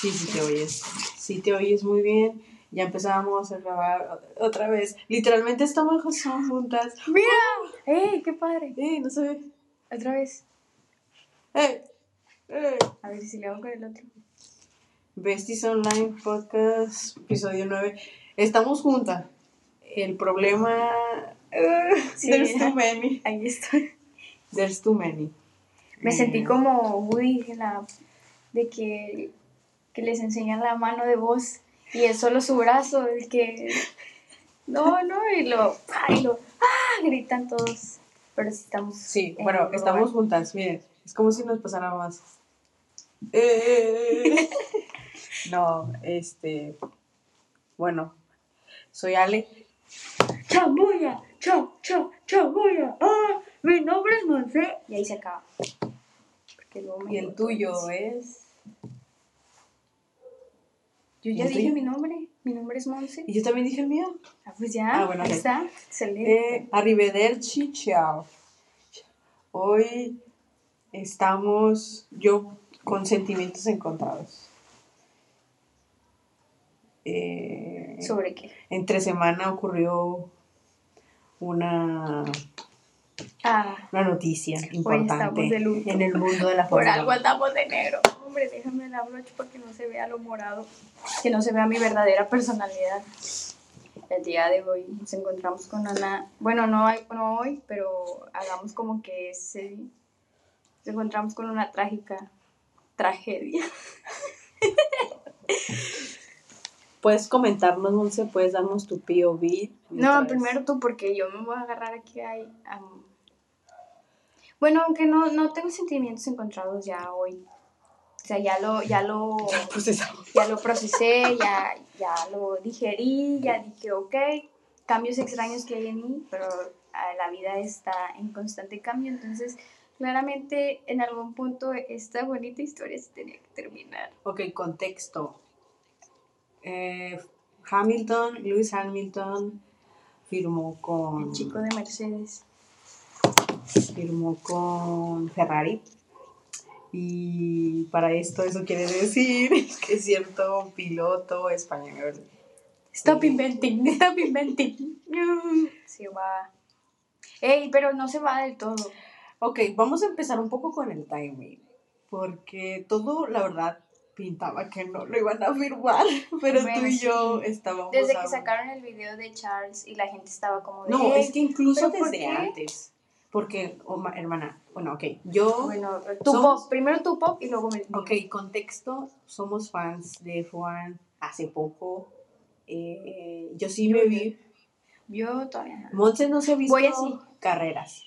Sí, 0.00 0.10
sí 0.10 0.32
te 0.32 0.40
oyes. 0.40 0.82
Sí 1.18 1.40
te 1.40 1.52
oyes 1.54 1.84
muy 1.84 2.02
bien. 2.02 2.42
Ya 2.70 2.84
empezamos 2.84 3.50
a 3.52 3.58
grabar 3.58 4.20
otra 4.36 4.68
vez. 4.68 4.96
Literalmente 5.08 5.64
estamos 5.64 6.02
juntas. 6.02 6.94
¡Mira! 7.08 7.26
¡Ey, 7.86 8.22
qué 8.22 8.32
padre! 8.32 8.72
¡Ey, 8.76 9.00
no 9.00 9.10
se 9.10 9.22
ve! 9.22 9.40
Otra 9.90 10.12
vez. 10.12 10.44
¡Ey! 11.54 11.80
¡Ey! 12.48 12.76
A 13.02 13.08
ver 13.08 13.20
si 13.22 13.38
le 13.38 13.48
hago 13.48 13.60
con 13.60 13.70
el 13.70 13.84
otro. 13.84 14.04
Besties 15.16 15.64
Online 15.64 16.14
Podcast, 16.22 17.16
episodio 17.18 17.66
9. 17.66 18.00
Estamos 18.36 18.80
juntas. 18.82 19.26
El 19.94 20.16
problema. 20.16 20.90
Uh, 21.52 21.96
Sí. 22.16 22.30
there's 22.30 22.54
too 22.56 22.72
many. 22.74 23.20
Ahí 23.24 23.44
estoy. 23.46 23.90
There's 24.54 24.80
too 24.80 24.94
many. 24.94 25.30
Me 26.00 26.12
sentí 26.12 26.38
Eh, 26.38 26.44
como 26.44 27.10
en 27.20 27.58
la, 27.58 27.84
de 28.52 28.68
que, 28.68 29.30
que 30.00 30.06
les 30.06 30.20
enseñan 30.20 30.60
la 30.60 30.76
mano 30.76 31.04
de 31.04 31.16
voz 31.16 31.60
y 31.92 32.04
es 32.04 32.18
solo 32.18 32.40
su 32.40 32.56
brazo 32.56 33.06
el 33.06 33.28
que 33.28 33.68
no, 34.66 35.02
no, 35.02 35.18
y 35.36 35.44
lo, 35.44 35.76
y 36.08 36.22
lo 36.22 36.38
¡ah! 36.60 37.04
gritan 37.04 37.48
todos. 37.48 37.98
Pero 38.34 38.50
sí 38.50 38.62
estamos. 38.64 38.96
Sí, 38.96 39.34
en 39.36 39.44
bueno, 39.44 39.68
estamos 39.72 40.12
juntas, 40.12 40.54
miren. 40.54 40.80
Es 41.04 41.12
como 41.12 41.32
si 41.32 41.44
nos 41.44 41.60
pasara 41.60 41.94
más. 41.94 42.22
Eh. 43.32 44.48
No, 45.50 45.92
este. 46.02 46.74
Bueno, 47.76 48.14
soy 48.92 49.14
Ale. 49.14 49.46
¡Chamuya! 50.48 51.20
¡Cha, 51.38 51.68
cha, 51.82 52.08
chamuya! 52.24 52.96
¡Ah! 52.98 53.42
Mi 53.62 53.80
nombre 53.82 54.16
es 54.16 54.24
Monse. 54.24 54.78
Y 54.88 54.94
ahí 54.94 55.04
se 55.04 55.14
acaba. 55.14 55.42
Y 57.10 57.18
el 57.18 57.34
tuyo 57.34 57.90
es. 57.90 58.50
Yo 61.22 61.30
¿Y 61.32 61.36
ya 61.36 61.46
dije 61.46 61.70
mi 61.70 61.82
nombre. 61.82 62.28
Mi 62.44 62.54
nombre 62.54 62.78
es 62.78 62.86
Monse. 62.86 63.24
Y 63.26 63.34
yo 63.34 63.42
también 63.42 63.66
dije 63.66 63.82
el 63.82 63.88
mío. 63.88 64.06
Ah, 64.46 64.54
pues 64.56 64.72
ya. 64.72 65.00
Ah, 65.02 65.04
bueno, 65.06 65.22
ahí 65.24 65.32
está. 65.32 65.68
Excelente. 65.86 66.56
Eh, 66.56 66.68
arrivederci, 66.72 67.72
ciao. 67.72 68.24
Hoy 69.52 70.18
estamos 70.92 72.06
yo 72.10 72.56
con 72.84 73.04
sentimientos 73.04 73.66
encontrados. 73.66 74.48
Eh, 77.04 77.96
¿Sobre 78.00 78.34
qué? 78.34 78.50
entre 78.70 79.00
semana 79.00 79.50
ocurrió 79.52 80.28
una, 81.40 82.24
Ah. 83.42 83.76
una 83.92 84.04
noticia 84.04 84.56
estamos 84.56 84.74
importante 84.74 85.42
de 85.42 85.60
luto. 85.60 85.90
en 85.90 86.02
el 86.02 86.14
mundo 86.14 86.48
de 86.48 86.54
la 86.54 86.68
Por 86.68 86.86
algo 86.86 87.10
andamos 87.10 87.52
de 87.54 87.66
negro. 87.66 88.00
Hombre, 88.30 88.48
déjame 88.48 88.88
la 88.88 89.02
brocha 89.02 89.34
para 89.36 89.50
que 89.50 89.58
no 89.58 89.72
se 89.72 89.88
vea 89.88 90.06
lo 90.06 90.16
morado. 90.20 90.64
Que 91.20 91.30
no 91.30 91.42
se 91.42 91.52
vea 91.52 91.66
mi 91.66 91.80
verdadera 91.80 92.28
personalidad. 92.28 93.02
El 94.08 94.22
día 94.22 94.46
de 94.48 94.62
hoy 94.62 94.86
nos 95.00 95.12
encontramos 95.14 95.66
con 95.66 95.84
Ana. 95.88 96.30
Bueno, 96.38 96.68
no, 96.68 96.86
hay- 96.86 97.04
no 97.12 97.38
hoy, 97.38 97.60
pero 97.66 97.90
hagamos 98.32 98.72
como 98.72 99.02
que 99.02 99.30
ese. 99.30 99.78
Nos 100.84 100.86
encontramos 100.86 101.34
con 101.34 101.50
una 101.50 101.72
trágica 101.72 102.30
tragedia. 102.94 103.64
Puedes 107.00 107.26
comentarnos, 107.26 107.92
Monse, 107.92 108.26
puedes 108.26 108.52
darnos 108.52 108.86
tu 108.86 109.00
POV. 109.00 109.70
No, 109.90 110.24
primero 110.28 110.64
tú, 110.64 110.78
porque 110.78 111.16
yo 111.16 111.28
me 111.30 111.44
voy 111.44 111.56
a 111.56 111.62
agarrar 111.62 111.94
aquí 111.94 112.20
a... 112.20 112.36
Bueno, 114.60 114.82
aunque 114.86 115.06
no, 115.06 115.32
no 115.32 115.52
tengo 115.52 115.68
sentimientos 115.70 116.28
encontrados 116.28 116.84
ya 116.84 117.12
hoy. 117.12 117.44
O 118.22 118.26
sea, 118.26 118.38
ya 118.38 118.58
lo, 118.60 118.82
ya 118.82 119.02
lo, 119.02 119.36
ya 120.34 120.48
lo 120.48 120.58
procesé, 120.58 121.36
ya, 121.38 121.74
ya 121.98 122.14
lo 122.30 122.56
digerí, 122.56 123.40
ya 123.40 123.58
dije, 123.58 123.92
ok, 123.92 124.14
cambios 124.86 125.18
extraños 125.18 125.64
que 125.64 125.76
hay 125.76 125.88
en 125.88 125.96
mí, 125.96 126.26
pero 126.30 126.46
ah, 126.92 127.14
la 127.16 127.30
vida 127.30 127.58
está 127.58 127.92
en 128.18 128.32
constante 128.32 128.80
cambio, 128.80 129.10
entonces 129.10 129.56
claramente 129.98 130.80
en 130.86 131.02
algún 131.02 131.34
punto 131.34 131.72
esta 131.72 132.24
bonita 132.24 132.62
historia 132.62 132.98
se 132.98 133.10
tenía 133.10 133.34
que 133.34 133.48
terminar. 133.54 134.10
Ok, 134.22 134.40
contexto. 134.54 135.34
Eh, 136.62 137.18
Hamilton, 137.70 138.42
Lewis 138.42 138.72
Hamilton 138.72 139.62
firmó 140.28 140.80
con 140.80 141.24
El 141.24 141.32
chico 141.32 141.58
de 141.58 141.74
Mercedes. 141.74 142.44
firmó 143.94 144.36
con 144.42 145.28
Ferrari. 145.30 145.82
Y 146.92 147.84
para 147.84 148.12
esto 148.12 148.42
eso 148.42 148.64
quiere 148.64 148.82
decir 148.82 149.50
que 149.86 149.98
cierto 149.98 150.72
piloto 150.74 151.50
español. 151.50 152.14
Stop 152.92 153.24
inventing, 153.24 153.86
stop 153.88 154.18
inventing. 154.18 155.00
Se 155.86 156.08
va. 156.08 156.50
Ey, 157.40 157.70
pero 157.70 157.92
no 157.92 158.08
se 158.08 158.18
va 158.18 158.42
del 158.42 158.56
todo. 158.56 158.76
Ok, 159.38 159.60
vamos 159.74 160.02
a 160.02 160.06
empezar 160.06 160.38
un 160.40 160.50
poco 160.50 160.72
con 160.72 160.90
el 160.90 161.06
timing. 161.06 161.62
Porque 162.10 162.84
todo, 162.88 163.26
la 163.28 163.42
verdad, 163.42 163.78
pintaba 164.14 164.68
que 164.68 164.84
no 164.84 165.06
lo 165.06 165.16
iban 165.16 165.42
a 165.42 165.54
firmar. 165.54 166.04
Pero 166.40 166.62
Bueno, 166.62 166.80
tú 166.80 166.86
y 166.86 166.98
yo 166.98 167.40
sí. 167.40 167.46
estábamos. 167.52 167.92
Desde 167.92 168.16
a- 168.16 168.22
que 168.22 168.28
sacaron 168.28 168.68
el 168.70 168.82
video 168.82 169.16
de 169.16 169.32
Charles 169.32 169.86
y 169.86 169.94
la 169.94 170.08
gente 170.08 170.26
estaba 170.26 170.62
como 170.62 170.84
de. 170.84 170.90
No, 170.90 171.14
"Ey, 171.14 171.20
es 171.22 171.32
que 171.32 171.38
incluso 171.38 171.88
¿pero 171.90 171.98
por 172.04 172.10
desde 172.10 172.24
qué? 172.24 172.30
antes. 172.30 172.92
Porque, 173.30 173.78
oh, 173.84 173.96
ma- 173.96 174.12
hermana, 174.18 174.60
bueno, 174.74 174.94
ok, 174.94 175.04
yo. 175.24 175.62
Bueno, 175.66 176.00
tu 176.24 176.32
Somos- 176.32 176.62
pop, 176.62 176.68
primero 176.70 177.00
tu 177.02 177.18
pop 177.18 177.40
y 177.42 177.48
luego 177.48 177.68
mío. 177.70 177.84
Ok, 177.94 178.10
contexto, 178.28 179.08
somos 179.26 179.70
fans 179.70 180.22
de 180.24 180.44
Juan 180.44 180.98
hace 181.20 181.46
poco. 181.46 182.12
Eh, 182.66 183.52
yo 183.56 183.68
sí 183.68 183.88
me 183.88 184.04
vi. 184.06 184.38
Yo 185.06 185.48
todavía 185.48 185.76
no. 185.78 185.88
Monse 185.92 186.28
no 186.28 186.40
se 186.40 186.52
ha 186.52 186.56
visto 186.56 186.74
Voy 186.74 186.86
así. 186.86 187.18
carreras, 187.40 188.02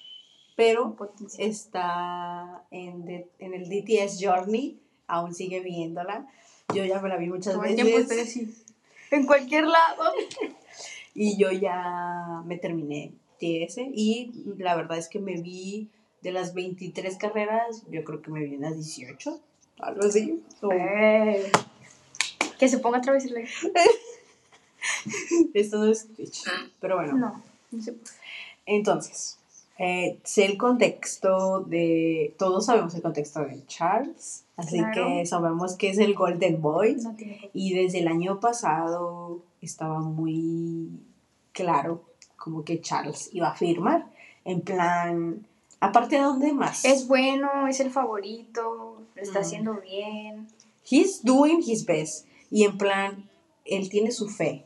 pero 0.55 0.95
está 1.37 2.63
en, 2.71 3.05
de- 3.05 3.29
en 3.39 3.53
el 3.53 3.69
DTS 3.69 4.19
Journey, 4.25 4.79
aún 5.07 5.33
sigue 5.33 5.59
viéndola. 5.61 6.27
Yo 6.73 6.83
ya 6.85 7.01
me 7.01 7.09
la 7.09 7.17
vi 7.17 7.27
muchas 7.29 7.53
Todo 7.53 7.63
el 7.65 7.75
tiempo 7.75 7.97
veces. 7.97 8.65
En 9.11 9.25
cualquier 9.25 9.65
lado. 9.67 10.03
y 11.15 11.37
yo 11.37 11.51
ya 11.51 12.41
me 12.45 12.57
terminé 12.57 13.13
Y 13.43 14.31
la 14.57 14.75
verdad 14.75 14.97
es 14.97 15.07
que 15.09 15.19
me 15.19 15.41
vi 15.41 15.89
de 16.21 16.31
las 16.31 16.53
23 16.53 17.17
carreras, 17.17 17.83
yo 17.89 18.03
creo 18.03 18.21
que 18.21 18.31
me 18.31 18.43
vi 18.43 18.55
unas 18.55 18.75
18, 18.75 19.39
algo 19.79 20.03
así. 20.05 20.41
o- 20.61 20.71
Eh, 20.71 21.51
Que 22.59 22.69
se 22.69 22.77
ponga 22.79 22.99
otra 22.99 23.13
vez 23.13 23.25
el 23.25 23.33
like. 23.33 23.51
Esto 25.53 25.77
no 25.79 25.85
es 25.91 26.07
Twitch, 26.15 26.43
pero 26.79 26.95
bueno. 26.97 27.13
No, 27.17 27.43
no 27.71 27.81
se 27.81 27.93
puede. 27.93 28.11
Entonces, 28.65 29.37
eh, 29.77 30.19
sé 30.23 30.45
el 30.45 30.57
contexto 30.57 31.61
de. 31.61 32.33
Todos 32.37 32.65
sabemos 32.67 32.93
el 32.95 33.01
contexto 33.01 33.41
de 33.41 33.65
Charles, 33.67 34.45
así 34.55 34.77
Claro. 34.77 35.07
que 35.07 35.25
sabemos 35.25 35.75
que 35.75 35.89
es 35.89 35.97
el 35.99 36.13
Golden 36.13 36.61
Boy. 36.61 36.95
No 37.01 37.15
tiene 37.15 37.49
Y 37.53 37.73
desde 37.73 37.99
el 37.99 38.07
año 38.07 38.39
pasado 38.39 39.41
estaba 39.61 39.99
muy 39.99 40.89
claro 41.51 42.03
como 42.43 42.65
que 42.65 42.81
Charles 42.81 43.29
iba 43.31 43.47
a 43.47 43.55
firmar. 43.55 44.05
En 44.43 44.59
plan, 44.61 45.47
aparte 45.79 46.17
de 46.17 46.21
dónde 46.23 46.51
más. 46.51 46.83
Es 46.83 47.07
bueno, 47.07 47.67
es 47.69 47.79
el 47.79 47.89
favorito, 47.89 49.01
lo 49.15 49.21
está 49.21 49.39
Mm. 49.39 49.43
haciendo 49.43 49.73
bien. 49.79 50.47
He's 50.89 51.23
doing 51.23 51.61
his 51.65 51.85
best. 51.85 52.27
Y 52.51 52.65
en 52.65 52.77
plan, 52.77 53.29
él 53.63 53.89
tiene 53.89 54.11
su 54.11 54.27
fe 54.27 54.65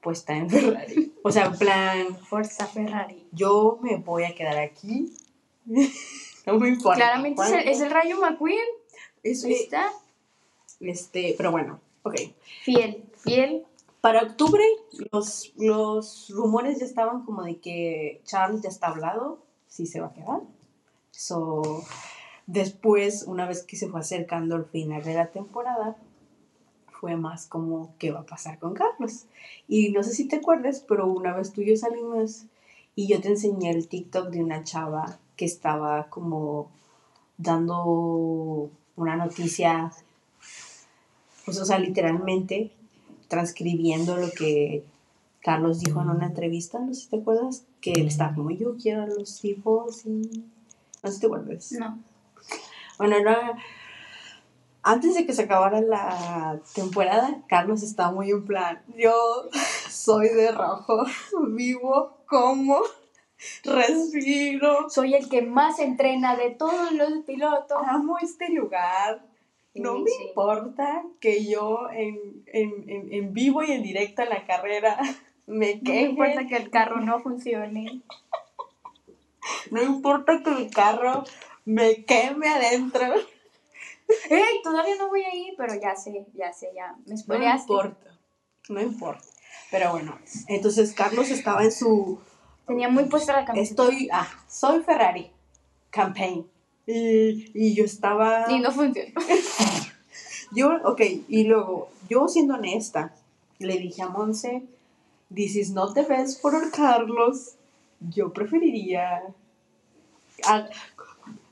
puesta 0.00 0.36
en 0.36 0.48
Ferrari. 0.48 1.12
O 1.24 1.32
sea, 1.32 1.46
en 1.46 1.58
plan, 1.58 2.16
Forza 2.28 2.66
Ferrari. 2.68 3.26
yo 3.32 3.80
me 3.82 3.96
voy 3.96 4.22
a 4.22 4.32
quedar 4.36 4.58
aquí. 4.58 5.12
no 6.46 6.58
me 6.60 6.68
importa. 6.68 6.96
Claramente 6.98 7.42
es 7.42 7.48
el, 7.48 7.54
cuánto. 7.54 7.70
es 7.72 7.80
el 7.80 7.90
Rayo 7.90 8.20
McQueen. 8.20 8.58
Es- 9.24 9.44
Ahí 9.44 9.54
está. 9.54 9.90
este, 10.78 11.34
pero 11.36 11.50
bueno, 11.50 11.80
ok. 12.04 12.14
Fiel, 12.62 13.02
fiel. 13.18 13.64
Para 14.06 14.22
octubre, 14.22 14.62
los, 15.10 15.52
los 15.56 16.30
rumores 16.30 16.78
ya 16.78 16.84
estaban 16.84 17.24
como 17.24 17.42
de 17.42 17.56
que 17.56 18.20
Charles 18.24 18.62
ya 18.62 18.68
está 18.68 18.86
hablado, 18.86 19.40
sí 19.66 19.84
se 19.84 19.98
va 19.98 20.06
a 20.06 20.12
quedar. 20.12 20.42
So, 21.10 21.82
después, 22.46 23.24
una 23.26 23.48
vez 23.48 23.64
que 23.64 23.76
se 23.76 23.88
fue 23.88 23.98
acercando 23.98 24.54
el 24.54 24.64
final 24.66 25.02
de 25.02 25.14
la 25.14 25.32
temporada, 25.32 25.96
fue 26.86 27.16
más 27.16 27.48
como 27.48 27.96
qué 27.98 28.12
va 28.12 28.20
a 28.20 28.26
pasar 28.26 28.60
con 28.60 28.74
Carlos. 28.74 29.24
Y 29.66 29.90
no 29.90 30.04
sé 30.04 30.12
si 30.12 30.28
te 30.28 30.36
acuerdas, 30.36 30.84
pero 30.86 31.08
una 31.08 31.34
vez 31.34 31.52
tú 31.52 31.62
y 31.62 31.70
yo 31.70 31.76
salimos 31.76 32.44
y 32.94 33.08
yo 33.08 33.20
te 33.20 33.30
enseñé 33.30 33.70
el 33.70 33.88
TikTok 33.88 34.28
de 34.28 34.40
una 34.40 34.62
chava 34.62 35.18
que 35.34 35.46
estaba 35.46 36.08
como 36.10 36.70
dando 37.38 38.70
una 38.94 39.16
noticia, 39.16 39.90
pues, 41.44 41.58
o 41.58 41.64
sea, 41.64 41.80
literalmente 41.80 42.70
transcribiendo 43.28 44.16
lo 44.16 44.30
que 44.30 44.84
Carlos 45.40 45.80
dijo 45.80 46.00
en 46.02 46.10
una 46.10 46.26
entrevista, 46.26 46.78
no 46.78 46.92
sé 46.94 47.02
si 47.02 47.08
te 47.08 47.16
acuerdas, 47.16 47.64
que 47.80 47.92
él 47.92 48.06
estaba 48.06 48.34
como 48.34 48.50
yo 48.50 48.76
quiero 48.76 49.02
a 49.02 49.06
los 49.06 49.40
tipos 49.40 50.04
y 50.06 50.44
no 51.02 51.10
sé 51.10 51.12
si 51.12 51.20
te 51.20 51.26
acuerdas. 51.26 51.72
No. 51.72 51.98
Bueno, 52.98 53.16
era 53.16 53.56
antes 54.88 55.16
de 55.16 55.26
que 55.26 55.32
se 55.32 55.42
acabara 55.42 55.80
la 55.80 56.60
temporada, 56.72 57.42
Carlos 57.48 57.82
estaba 57.82 58.12
muy 58.12 58.30
en 58.30 58.44
plan, 58.44 58.82
yo 58.96 59.12
soy 59.90 60.28
de 60.28 60.52
rojo, 60.52 61.04
vivo, 61.48 62.18
como, 62.26 62.82
respiro, 63.64 64.88
Soy 64.88 65.14
el 65.14 65.28
que 65.28 65.42
más 65.42 65.80
entrena 65.80 66.36
de 66.36 66.50
todos 66.50 66.92
los 66.92 67.24
pilotos. 67.26 67.78
amo 67.84 68.18
este 68.18 68.48
lugar. 68.52 69.26
No 69.82 69.98
me 69.98 70.10
sí. 70.10 70.28
importa 70.28 71.02
que 71.20 71.44
yo 71.44 71.88
en, 71.90 72.44
en, 72.46 72.88
en, 72.90 73.12
en 73.12 73.32
vivo 73.32 73.62
y 73.62 73.72
en 73.72 73.82
directo 73.82 74.22
en 74.22 74.30
la 74.30 74.46
carrera 74.46 74.98
me 75.46 75.74
No 75.76 75.80
me 75.82 75.84
queje. 75.84 76.02
importa 76.04 76.46
que 76.46 76.56
el 76.56 76.70
carro 76.70 77.00
no 77.00 77.20
funcione. 77.20 78.02
No 79.70 79.82
importa 79.82 80.42
que 80.42 80.50
el 80.50 80.70
carro 80.70 81.24
me 81.64 82.04
queme 82.04 82.48
adentro. 82.48 83.14
¡Ey! 84.30 84.60
Todavía 84.62 84.94
no 84.96 85.08
voy 85.08 85.22
ahí, 85.22 85.54
pero 85.56 85.74
ya 85.80 85.94
sé, 85.96 86.26
ya 86.34 86.52
sé, 86.52 86.70
ya. 86.74 86.94
Me 87.06 87.12
No 87.12 87.16
spoileaste. 87.16 87.72
importa. 87.72 88.18
No 88.68 88.80
importa. 88.80 89.24
Pero 89.70 89.90
bueno, 89.92 90.18
entonces 90.48 90.92
Carlos 90.92 91.30
estaba 91.30 91.62
en 91.64 91.72
su 91.72 92.20
Tenía 92.66 92.88
muy 92.88 93.04
puesta 93.04 93.32
la 93.32 93.44
camiseta. 93.44 93.82
estoy 93.84 94.08
ah, 94.12 94.28
soy 94.48 94.82
Ferrari 94.82 95.30
campaign. 95.90 96.48
Y, 96.86 97.50
y 97.54 97.74
yo 97.74 97.84
estaba 97.84 98.46
Y 98.48 98.60
no 98.60 98.70
funcionó. 98.70 99.20
yo 100.52 100.70
ok, 100.84 101.00
y 101.28 101.44
luego 101.44 101.88
yo 102.08 102.28
siendo 102.28 102.54
honesta, 102.54 103.14
le 103.58 103.78
dije 103.78 104.02
a 104.02 104.08
Monse, 104.08 104.62
this 105.34 105.56
is 105.56 105.70
not 105.70 105.94
the 105.94 106.02
best 106.02 106.40
for 106.40 106.70
Carlos. 106.70 107.56
Yo 108.00 108.32
preferiría 108.32 109.34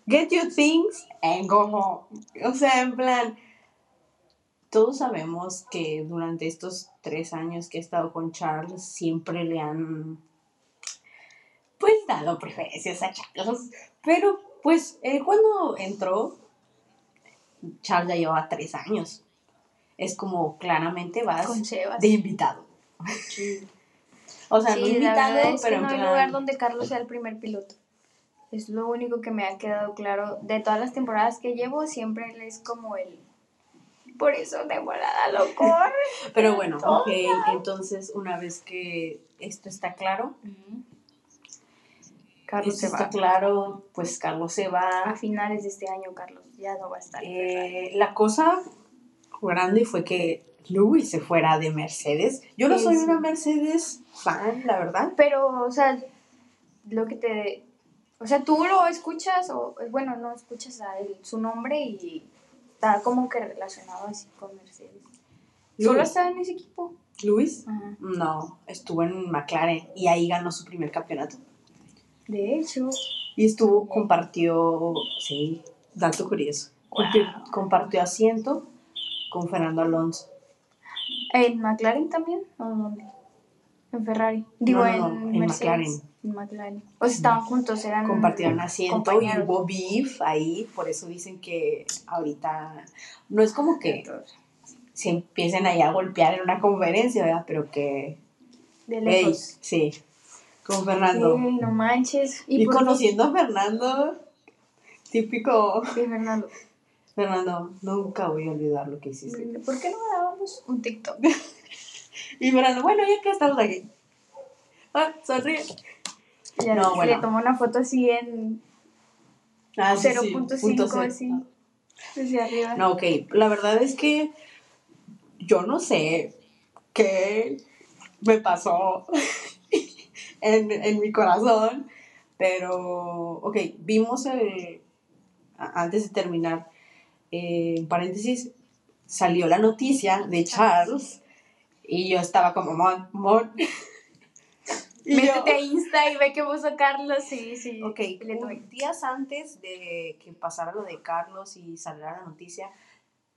get 0.07 0.31
your 0.31 0.51
things 0.51 1.07
and 1.23 1.49
go 1.49 1.67
home. 1.67 2.05
O 2.45 2.55
sea, 2.55 2.83
en 2.83 2.97
plan, 2.97 3.37
todos 4.71 4.99
sabemos 4.99 5.65
que 5.71 6.05
durante 6.07 6.47
estos 6.47 6.91
tres 7.01 7.33
años 7.33 7.69
que 7.69 7.79
he 7.79 7.81
estado 7.81 8.13
con 8.13 8.33
Charles, 8.33 8.85
siempre 8.85 9.45
le 9.45 9.61
han, 9.61 10.19
pues, 11.79 11.95
dado 12.07 12.39
preferencias 12.39 13.03
a 13.03 13.13
Charles. 13.13 13.71
Pero, 14.03 14.41
pues, 14.65 14.99
él 15.03 15.23
cuando 15.23 15.77
entró, 15.77 16.37
Charles 17.83 18.09
ya 18.09 18.15
llevaba 18.17 18.49
tres 18.49 18.75
años. 18.75 19.23
Es 19.99 20.17
como, 20.17 20.57
claramente 20.59 21.23
vas 21.23 21.47
Con 21.47 21.63
de 22.01 22.07
invitado. 22.09 22.65
O 24.49 24.61
sea, 24.61 24.75
no 24.77 24.87
Sí, 24.87 24.93
invitado, 24.95 25.39
es 25.39 25.61
pero 25.63 25.77
que 25.77 25.83
no 25.83 25.89
en 25.89 25.95
hay 25.95 25.99
plan- 26.01 26.09
lugar 26.11 26.31
donde 26.33 26.57
Carlos 26.57 26.89
sea 26.89 26.99
el 26.99 27.07
primer 27.07 27.39
piloto. 27.39 27.75
Es 28.53 28.71
lo 28.71 28.89
único 28.89 29.21
que 29.21 29.31
me 29.31 29.45
ha 29.45 29.59
quedado 29.59 29.95
claro. 29.95 30.39
De 30.41 30.61
todas 30.61 30.81
las 30.81 30.95
temporadas 30.95 31.39
que 31.41 31.55
llevo, 31.55 31.87
siempre 31.87 32.31
él 32.33 32.41
es 32.41 32.59
como 32.61 32.97
el... 32.97 33.21
Por 34.19 34.33
eso 34.33 34.67
temporada 34.67 35.29
lo 35.33 35.55
corre. 35.57 35.93
Pero 36.33 36.55
bueno, 36.55 36.79
ok, 36.79 37.09
entonces 37.53 38.13
una 38.15 38.39
vez 38.39 38.61
que 38.63 39.21
esto 39.41 39.69
está 39.69 39.93
claro, 39.95 40.35
Carlos 42.57 42.79
se 42.79 42.87
está 42.87 43.05
va. 43.05 43.09
claro, 43.11 43.83
pues 43.93 44.19
Carlos 44.19 44.53
se 44.53 44.67
A 44.67 44.71
va. 44.71 45.17
finales 45.17 45.63
de 45.63 45.69
este 45.69 45.89
año, 45.89 46.15
Carlos 46.15 46.43
ya 46.57 46.77
no 46.79 46.91
va 46.91 46.97
a 46.97 47.01
estar. 47.01 47.23
Eh, 47.25 47.91
la 47.95 48.15
cosa 48.15 48.61
grande 49.43 49.85
fue 49.85 50.05
que 50.05 50.45
Louis 50.69 51.09
se 51.11 51.21
fuera 51.21 51.59
de 51.59 51.71
Mercedes. 51.71 52.43
Yo 52.57 52.69
no 52.69 52.79
soy 52.79 52.97
una 52.97 53.21
Mercedes 53.21 54.01
fan, 54.15 54.63
la 54.67 54.79
verdad. 54.79 55.13
Pero, 55.17 55.65
o 55.65 55.71
sea, 55.71 56.03
lo 56.89 57.07
que 57.07 57.17
te... 57.17 57.65
O 58.19 58.27
sea, 58.27 58.43
tú 58.45 58.65
lo 58.65 58.87
escuchas, 58.87 59.51
o 59.51 59.75
bueno, 59.91 60.17
no 60.17 60.33
escuchas 60.33 60.81
a 60.81 60.99
él, 60.99 61.19
su 61.23 61.39
nombre 61.39 61.79
y 61.79 62.25
está 62.73 63.03
como 63.03 63.29
que 63.29 63.41
relacionado 63.41 64.07
así 64.07 64.29
con 64.39 64.55
Mercedes. 64.57 65.03
Solo 65.79 66.01
está 66.03 66.29
en 66.31 66.39
ese 66.39 66.53
equipo. 66.53 66.95
Louis, 67.23 67.67
Ajá. 67.69 67.97
no, 68.01 68.61
estuvo 68.67 69.03
en 69.03 69.31
McLaren 69.31 69.89
y 69.95 70.09
ahí 70.09 70.29
ganó 70.29 70.51
su 70.53 70.65
primer 70.65 70.91
campeonato. 70.91 71.37
De 72.29 72.59
hecho, 72.59 72.89
Y 73.37 73.47
estuvo, 73.47 73.87
compartió, 73.89 74.95
sí, 75.21 75.63
dato 75.95 76.29
curioso, 76.29 76.71
compartió 77.53 78.01
asiento 78.03 78.67
con 79.31 79.49
Fernando 79.49 79.83
Alonso. 79.83 80.29
¿en 81.33 81.61
McLaren 81.61 82.09
también? 82.09 82.41
¿O 82.59 82.65
dónde? 82.65 83.05
En 83.93 84.05
Ferrari. 84.05 84.45
Digo, 84.61 84.85
No, 84.85 84.97
no, 84.97 85.09
no, 85.09 85.21
en, 85.29 85.35
en 85.35 85.41
Mercedes. 85.41 85.61
McLaren. 85.69 86.03
En 86.25 86.31
McLaren. 86.33 86.83
O 87.01 87.07
sea, 87.07 87.15
estaban 87.15 87.41
juntos, 87.45 87.85
eran. 87.85 88.07
compartieron 88.07 88.61
asiento 88.61 89.21
y 89.21 89.27
hubo 89.43 89.67
beef 89.67 90.23
ahí, 90.23 90.69
por 90.75 90.89
eso 90.89 91.07
dicen 91.07 91.41
que 91.41 91.85
ahorita 92.07 92.85
no 93.29 93.43
es 93.43 93.53
como 93.53 93.79
que 93.79 94.05
se 94.93 95.11
empiecen 95.11 95.67
ahí 95.67 95.83
a 95.83 95.91
golpear 95.93 96.35
en 96.35 96.43
una 96.43 96.61
conferencia, 96.61 97.25
¿verdad? 97.25 97.45
Pero 97.47 97.71
que, 97.71 98.17
De 98.87 98.99
hey, 98.99 99.25
lejos. 99.25 99.59
sí, 99.61 99.93
con 100.65 100.85
Fernando. 100.85 101.37
Ey, 101.37 101.57
no 101.57 101.71
manches. 101.71 102.45
Y, 102.47 102.59
qué? 102.59 102.67
conociendo 102.67 103.25
a 103.25 103.33
Fernando, 103.33 104.19
típico, 105.11 105.83
Sí, 105.95 106.01
Fernando. 106.07 106.49
Fernando, 107.15 107.71
nunca 107.83 108.29
voy 108.29 108.49
a 108.49 108.53
olvidar 108.53 108.89
lo 108.89 108.99
que 108.99 109.11
hiciste. 109.11 109.59
¿Por 109.61 109.79
qué 109.81 109.91
no 109.91 109.97
grabamos 110.11 110.65
un 110.67 110.83
TikTok? 110.83 111.19
Y 112.41 112.51
Fernando, 112.51 112.83
bueno, 112.83 113.03
ya 113.07 113.23
que 113.23 113.31
estamos 113.31 113.59
aquí. 113.59 113.85
Ah, 114.93 115.13
sonríe. 115.25 115.63
Ya 116.65 116.75
No, 116.75 116.91
le 116.91 116.95
bueno. 116.97 117.21
tomó 117.21 117.39
una 117.39 117.57
foto 117.57 117.79
así 117.81 118.11
en 118.11 118.61
Ah, 119.77 119.97
sí, 119.97 120.09
sí, 120.09 120.33
0.5 120.33 120.61
punto 120.61 120.89
cero. 120.89 121.03
así. 121.07 121.33
Desde 122.17 122.41
arriba. 122.41 122.75
No, 122.77 122.93
ok. 122.93 123.03
La 123.31 123.49
verdad 123.49 123.81
es 123.83 123.95
que 123.95 124.33
yo 125.39 125.63
no 125.63 125.79
sé 125.81 126.35
qué 126.93 127.57
me 128.21 128.39
pasó 128.41 129.07
en, 130.45 130.71
en 130.71 131.01
mi 131.01 131.11
corazón, 131.13 131.89
pero, 132.39 132.73
ok, 133.43 133.57
vimos 133.79 134.27
el, 134.27 134.81
a- 135.59 135.83
antes 135.83 136.05
de 136.05 136.11
terminar, 136.21 136.69
eh, 137.33 137.77
en 137.79 137.89
paréntesis, 137.89 138.51
salió 139.07 139.47
la 139.49 139.59
noticia 139.59 140.27
de 140.29 140.45
Charles 140.45 141.23
y 141.83 142.09
yo 142.11 142.19
estaba 142.19 142.55
como, 142.55 142.75
mon, 142.75 143.09
mon. 143.13 143.53
Y 145.07 145.15
yo- 145.17 145.21
Métete 145.21 145.53
a 145.53 145.61
Insta 145.61 146.11
y 146.11 146.17
ve 146.17 146.33
que 146.33 146.43
puso 146.43 146.75
Carlos. 146.77 147.23
Sí, 147.29 147.57
sí. 147.57 147.83
Ok, 147.83 147.99
le 148.23 148.39
días 148.71 149.05
antes 149.05 149.61
de 149.61 150.17
que 150.19 150.33
pasara 150.33 150.73
lo 150.73 150.83
de 150.83 151.03
Carlos 151.03 151.59
y 151.59 151.77
saliera 151.77 152.21
la 152.21 152.25
noticia, 152.25 152.71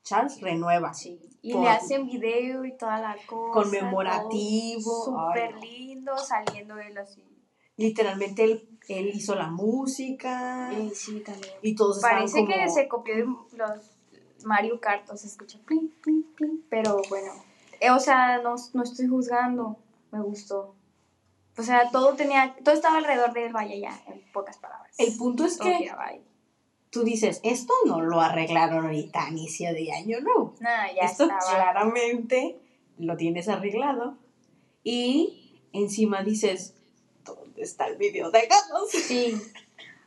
Charles 0.07 0.39
renueva. 0.41 0.93
Sí. 0.93 1.19
Y 1.41 1.53
Por- 1.53 1.63
le 1.63 1.69
hacen 1.69 2.05
video 2.07 2.65
y 2.65 2.77
toda 2.77 2.99
la 2.99 3.15
cosa. 3.27 3.53
Conmemorativo, 3.53 5.05
Súper 5.05 5.55
lindo, 5.57 6.17
saliendo 6.17 6.77
él 6.79 6.97
así. 6.97 7.23
Literalmente 7.75 8.43
él, 8.43 8.79
él 8.87 9.07
hizo 9.13 9.35
la 9.35 9.47
música 9.47 10.71
Eh, 10.73 10.91
sí, 10.95 11.19
también. 11.19 11.53
y 11.61 11.75
todos 11.75 11.99
Parece 12.01 12.39
como... 12.39 12.47
que 12.47 12.69
se 12.69 12.87
copió 12.87 13.15
de 13.15 13.25
los 13.57 13.91
Mario 14.43 14.79
Kart, 14.79 15.09
o 15.09 15.17
se 15.17 15.27
escucha 15.27 15.59
plin, 15.65 15.93
plin, 16.01 16.23
plin, 16.35 16.65
pero 16.69 17.01
bueno, 17.09 17.31
eh, 17.79 17.91
o 17.91 17.99
sea, 17.99 18.39
no, 18.39 18.55
no 18.73 18.83
estoy 18.83 19.07
juzgando, 19.07 19.77
me 20.11 20.21
gustó. 20.21 20.75
O 21.57 21.63
sea, 21.63 21.89
todo 21.91 22.13
tenía, 22.15 22.55
todo 22.63 22.73
estaba 22.75 22.97
alrededor 22.97 23.33
de 23.33 23.47
él, 23.47 23.53
vaya 23.53 23.75
ya, 23.75 24.01
en 24.11 24.21
pocas 24.31 24.57
palabras. 24.57 24.93
El 24.99 25.15
punto 25.17 25.45
es 25.45 25.57
que. 25.57 25.89
Tú 26.89 27.03
dices, 27.03 27.39
esto 27.43 27.73
no 27.85 28.01
lo 28.01 28.21
arreglaron 28.21 28.85
ahorita 28.85 29.25
a 29.25 29.29
inicio 29.29 29.73
de 29.73 29.91
año, 29.91 30.19
no. 30.21 30.53
Nada, 30.59 30.91
ya 30.93 31.01
esto 31.03 31.23
estaba. 31.23 31.41
claramente 31.55 32.57
lo 32.97 33.15
tienes 33.17 33.47
arreglado 33.49 34.17
y 34.83 35.61
encima 35.73 36.23
dices, 36.23 36.75
¿dónde 37.25 37.61
está 37.61 37.87
el 37.87 37.97
video 37.97 38.31
de 38.31 38.47
Carlos? 38.47 38.89
Sí. 38.91 39.39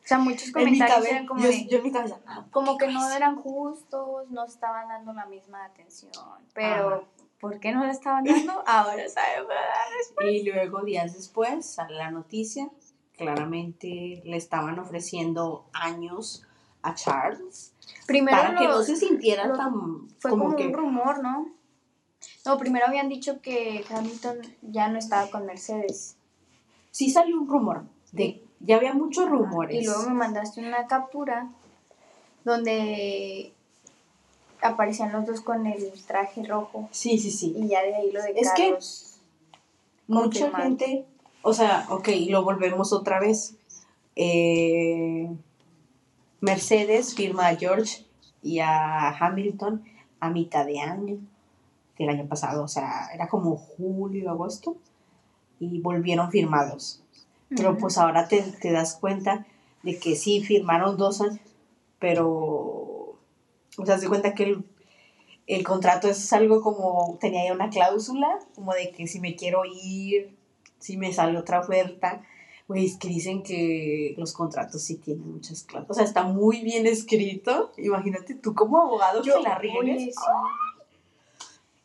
O 0.02 0.08
sea, 0.10 0.18
muchos 0.18 0.50
comentarios 0.50 0.96
cabeza, 0.96 1.14
eran 1.14 1.26
como, 1.26 1.40
yo, 1.40 1.48
de- 1.50 1.66
yo 1.66 1.76
en 1.76 1.84
mi 1.84 1.92
cabeza, 1.92 2.18
ah, 2.26 2.44
como 2.50 2.76
que 2.76 2.86
¿qué 2.86 2.92
no 2.92 3.08
eran 3.12 3.36
justos, 3.36 4.28
no 4.30 4.44
estaban 4.44 4.88
dando 4.88 5.12
la 5.12 5.26
misma 5.26 5.64
atención. 5.66 6.10
Pero, 6.52 6.88
Ajá. 6.88 7.02
¿por 7.38 7.60
qué 7.60 7.70
no 7.70 7.84
la 7.84 7.92
estaban 7.92 8.24
dando? 8.24 8.60
Ahora 8.66 9.08
sabemos. 9.08 9.52
Y 10.28 10.42
luego, 10.50 10.82
días 10.82 11.14
después, 11.14 11.64
sale 11.64 11.94
la 11.94 12.10
noticia. 12.10 12.68
Claramente 13.16 14.20
le 14.24 14.36
estaban 14.36 14.80
ofreciendo 14.80 15.68
años 15.72 16.44
a 16.82 16.94
Charles 16.94 17.72
Primero 18.06 18.36
para 18.36 18.58
que 18.58 18.66
no 18.66 18.82
se 18.82 18.96
sintiera 18.96 19.46
lo- 19.46 19.56
tan 19.56 19.72
Fue 20.18 20.30
como, 20.30 20.44
como, 20.44 20.56
que 20.56 20.66
un 20.66 20.72
rumor, 20.74 21.22
¿no? 21.22 21.48
No, 22.44 22.58
primero 22.58 22.86
habían 22.86 23.08
dicho 23.08 23.40
que 23.40 23.84
Hamilton 23.90 24.38
ya 24.62 24.88
no 24.88 24.98
estaba 24.98 25.30
con 25.30 25.46
Mercedes. 25.46 26.16
sí 26.90 27.10
salió 27.10 27.40
un 27.40 27.48
rumor 27.48 27.84
de 28.12 28.42
ya 28.60 28.76
había 28.76 28.92
muchos 28.92 29.28
rumores 29.30 29.80
Y 29.80 29.84
luego 29.86 30.02
me 30.08 30.14
mandaste 30.14 30.60
una 30.60 30.86
captura 30.86 31.50
donde 32.44 33.52
aparecían 34.62 35.12
los 35.12 35.24
dos 35.26 35.40
con 35.40 35.66
el 35.66 35.92
traje 36.06 36.42
rojo. 36.44 36.88
sí 36.90 37.18
sí 37.18 37.30
sí 37.30 37.54
Y 37.56 37.68
ya 37.68 37.82
de 37.82 37.94
ahí 37.94 38.10
lo 38.10 38.22
de 38.22 38.32
Es 38.36 38.50
que- 38.54 38.76
mucha 40.08 40.50
gente 40.50 41.06
o 41.42 41.52
sea 41.54 41.86
ok 41.90 42.08
lo 42.28 42.42
volvemos 42.44 42.92
otra 42.92 43.20
vez 43.20 43.54
Eh, 44.16 45.30
Mercedes 46.40 47.14
firma 47.14 47.48
a 47.48 47.56
George 47.56 48.06
y 48.42 48.60
a 48.60 49.10
Hamilton 49.10 49.84
a 50.20 50.30
mitad 50.30 50.66
de 50.66 50.80
año 50.80 51.18
del 51.98 52.08
año 52.08 52.26
pasado, 52.26 52.64
o 52.64 52.68
sea, 52.68 53.10
era 53.12 53.28
como 53.28 53.56
julio, 53.56 54.30
agosto, 54.30 54.78
y 55.58 55.80
volvieron 55.80 56.30
firmados. 56.30 57.02
Pero 57.50 57.76
pues 57.76 57.98
ahora 57.98 58.26
te, 58.26 58.40
te 58.40 58.72
das 58.72 58.96
cuenta 58.96 59.46
de 59.82 59.98
que 59.98 60.16
sí 60.16 60.42
firmaron 60.42 60.96
dos 60.96 61.20
años, 61.20 61.40
pero, 61.98 62.26
o 62.26 63.84
sea, 63.84 63.98
se 63.98 64.08
cuenta 64.08 64.34
que 64.34 64.44
el, 64.44 64.64
el 65.46 65.62
contrato 65.62 66.08
es 66.08 66.32
algo 66.32 66.62
como, 66.62 67.18
tenía 67.20 67.44
ya 67.44 67.52
una 67.52 67.68
cláusula, 67.68 68.38
como 68.54 68.72
de 68.72 68.92
que 68.92 69.06
si 69.06 69.20
me 69.20 69.36
quiero 69.36 69.62
ir, 69.66 70.34
si 70.78 70.96
me 70.96 71.12
sale 71.12 71.36
otra 71.36 71.60
oferta, 71.60 72.22
Güey, 72.70 72.86
es 72.86 72.98
que 72.98 73.08
dicen 73.08 73.42
que 73.42 74.14
los 74.16 74.32
contratos 74.32 74.80
sí 74.80 74.94
tienen 74.98 75.28
muchas 75.32 75.64
cláusulas. 75.64 75.90
O 75.90 75.94
sea, 75.94 76.04
está 76.04 76.22
muy 76.22 76.62
bien 76.62 76.86
escrito. 76.86 77.72
Imagínate 77.76 78.36
tú 78.36 78.54
como 78.54 78.78
abogado 78.78 79.22
que 79.22 79.30
la 79.42 79.58
riegues. 79.58 80.14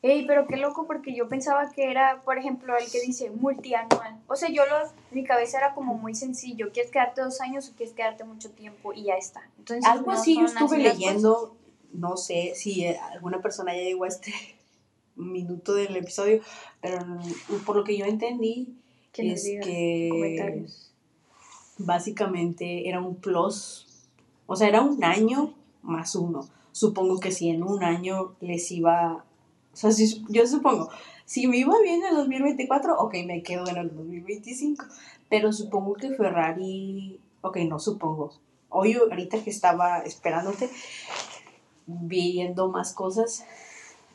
Ey, 0.03 0.27
pero 0.27 0.45
qué 0.45 0.57
loco, 0.57 0.85
porque 0.85 1.15
yo 1.15 1.27
pensaba 1.27 1.71
que 1.71 1.89
era, 1.89 2.21
por 2.21 2.37
ejemplo, 2.37 2.77
el 2.77 2.85
que 2.91 3.01
dice 3.01 3.31
multianual. 3.31 4.21
O 4.27 4.35
sea, 4.35 4.49
yo 4.49 4.61
lo, 4.67 4.75
mi 5.09 5.23
cabeza 5.23 5.57
era 5.57 5.73
como 5.73 5.95
muy 5.95 6.13
sencillo. 6.13 6.71
¿Quieres 6.71 6.91
quedarte 6.91 7.21
dos 7.21 7.41
años 7.41 7.67
o 7.67 7.75
quieres 7.75 7.95
quedarte 7.95 8.23
mucho 8.23 8.51
tiempo? 8.51 8.93
Y 8.93 9.05
ya 9.05 9.15
está. 9.15 9.41
Entonces, 9.57 9.83
Algo 9.87 10.11
así 10.11 10.35
yo 10.35 10.45
estuve 10.45 10.77
leyendo, 10.77 11.57
no 11.93 12.15
sé 12.15 12.53
si 12.53 12.85
alguna 12.85 13.41
persona 13.41 13.75
ya 13.75 13.81
llegó 13.81 14.03
a 14.03 14.09
este 14.09 14.31
minuto 15.15 15.73
del 15.73 15.95
episodio, 15.95 16.41
pero 16.79 17.03
por 17.65 17.75
lo 17.75 17.83
que 17.83 17.97
yo 17.97 18.05
entendí, 18.05 18.77
es 19.17 19.43
que 19.63 20.65
básicamente 21.77 22.87
era 22.87 23.01
un 23.01 23.15
plus, 23.15 23.87
o 24.45 24.55
sea, 24.55 24.67
era 24.67 24.81
un 24.81 25.03
año 25.03 25.53
más 25.81 26.15
uno. 26.15 26.47
Supongo 26.71 27.19
que 27.19 27.31
si 27.31 27.49
en 27.49 27.63
un 27.63 27.83
año 27.83 28.35
les 28.41 28.71
iba, 28.71 29.23
o 29.73 29.75
sea, 29.75 29.91
si, 29.91 30.25
yo 30.29 30.45
supongo, 30.45 30.89
si 31.25 31.47
me 31.47 31.57
iba 31.57 31.73
bien 31.81 32.01
en 32.03 32.09
el 32.09 32.15
2024, 32.15 32.99
ok, 32.99 33.15
me 33.25 33.43
quedo 33.43 33.67
en 33.67 33.77
el 33.77 33.95
2025, 33.95 34.85
pero 35.29 35.53
supongo 35.53 35.93
que 35.93 36.11
Ferrari, 36.15 37.19
ok, 37.41 37.57
no 37.67 37.79
supongo. 37.79 38.33
Hoy, 38.69 38.93
ahorita 38.93 39.43
que 39.43 39.49
estaba 39.49 39.99
esperándote, 39.99 40.69
viendo 41.87 42.69
más 42.69 42.93
cosas 42.93 43.45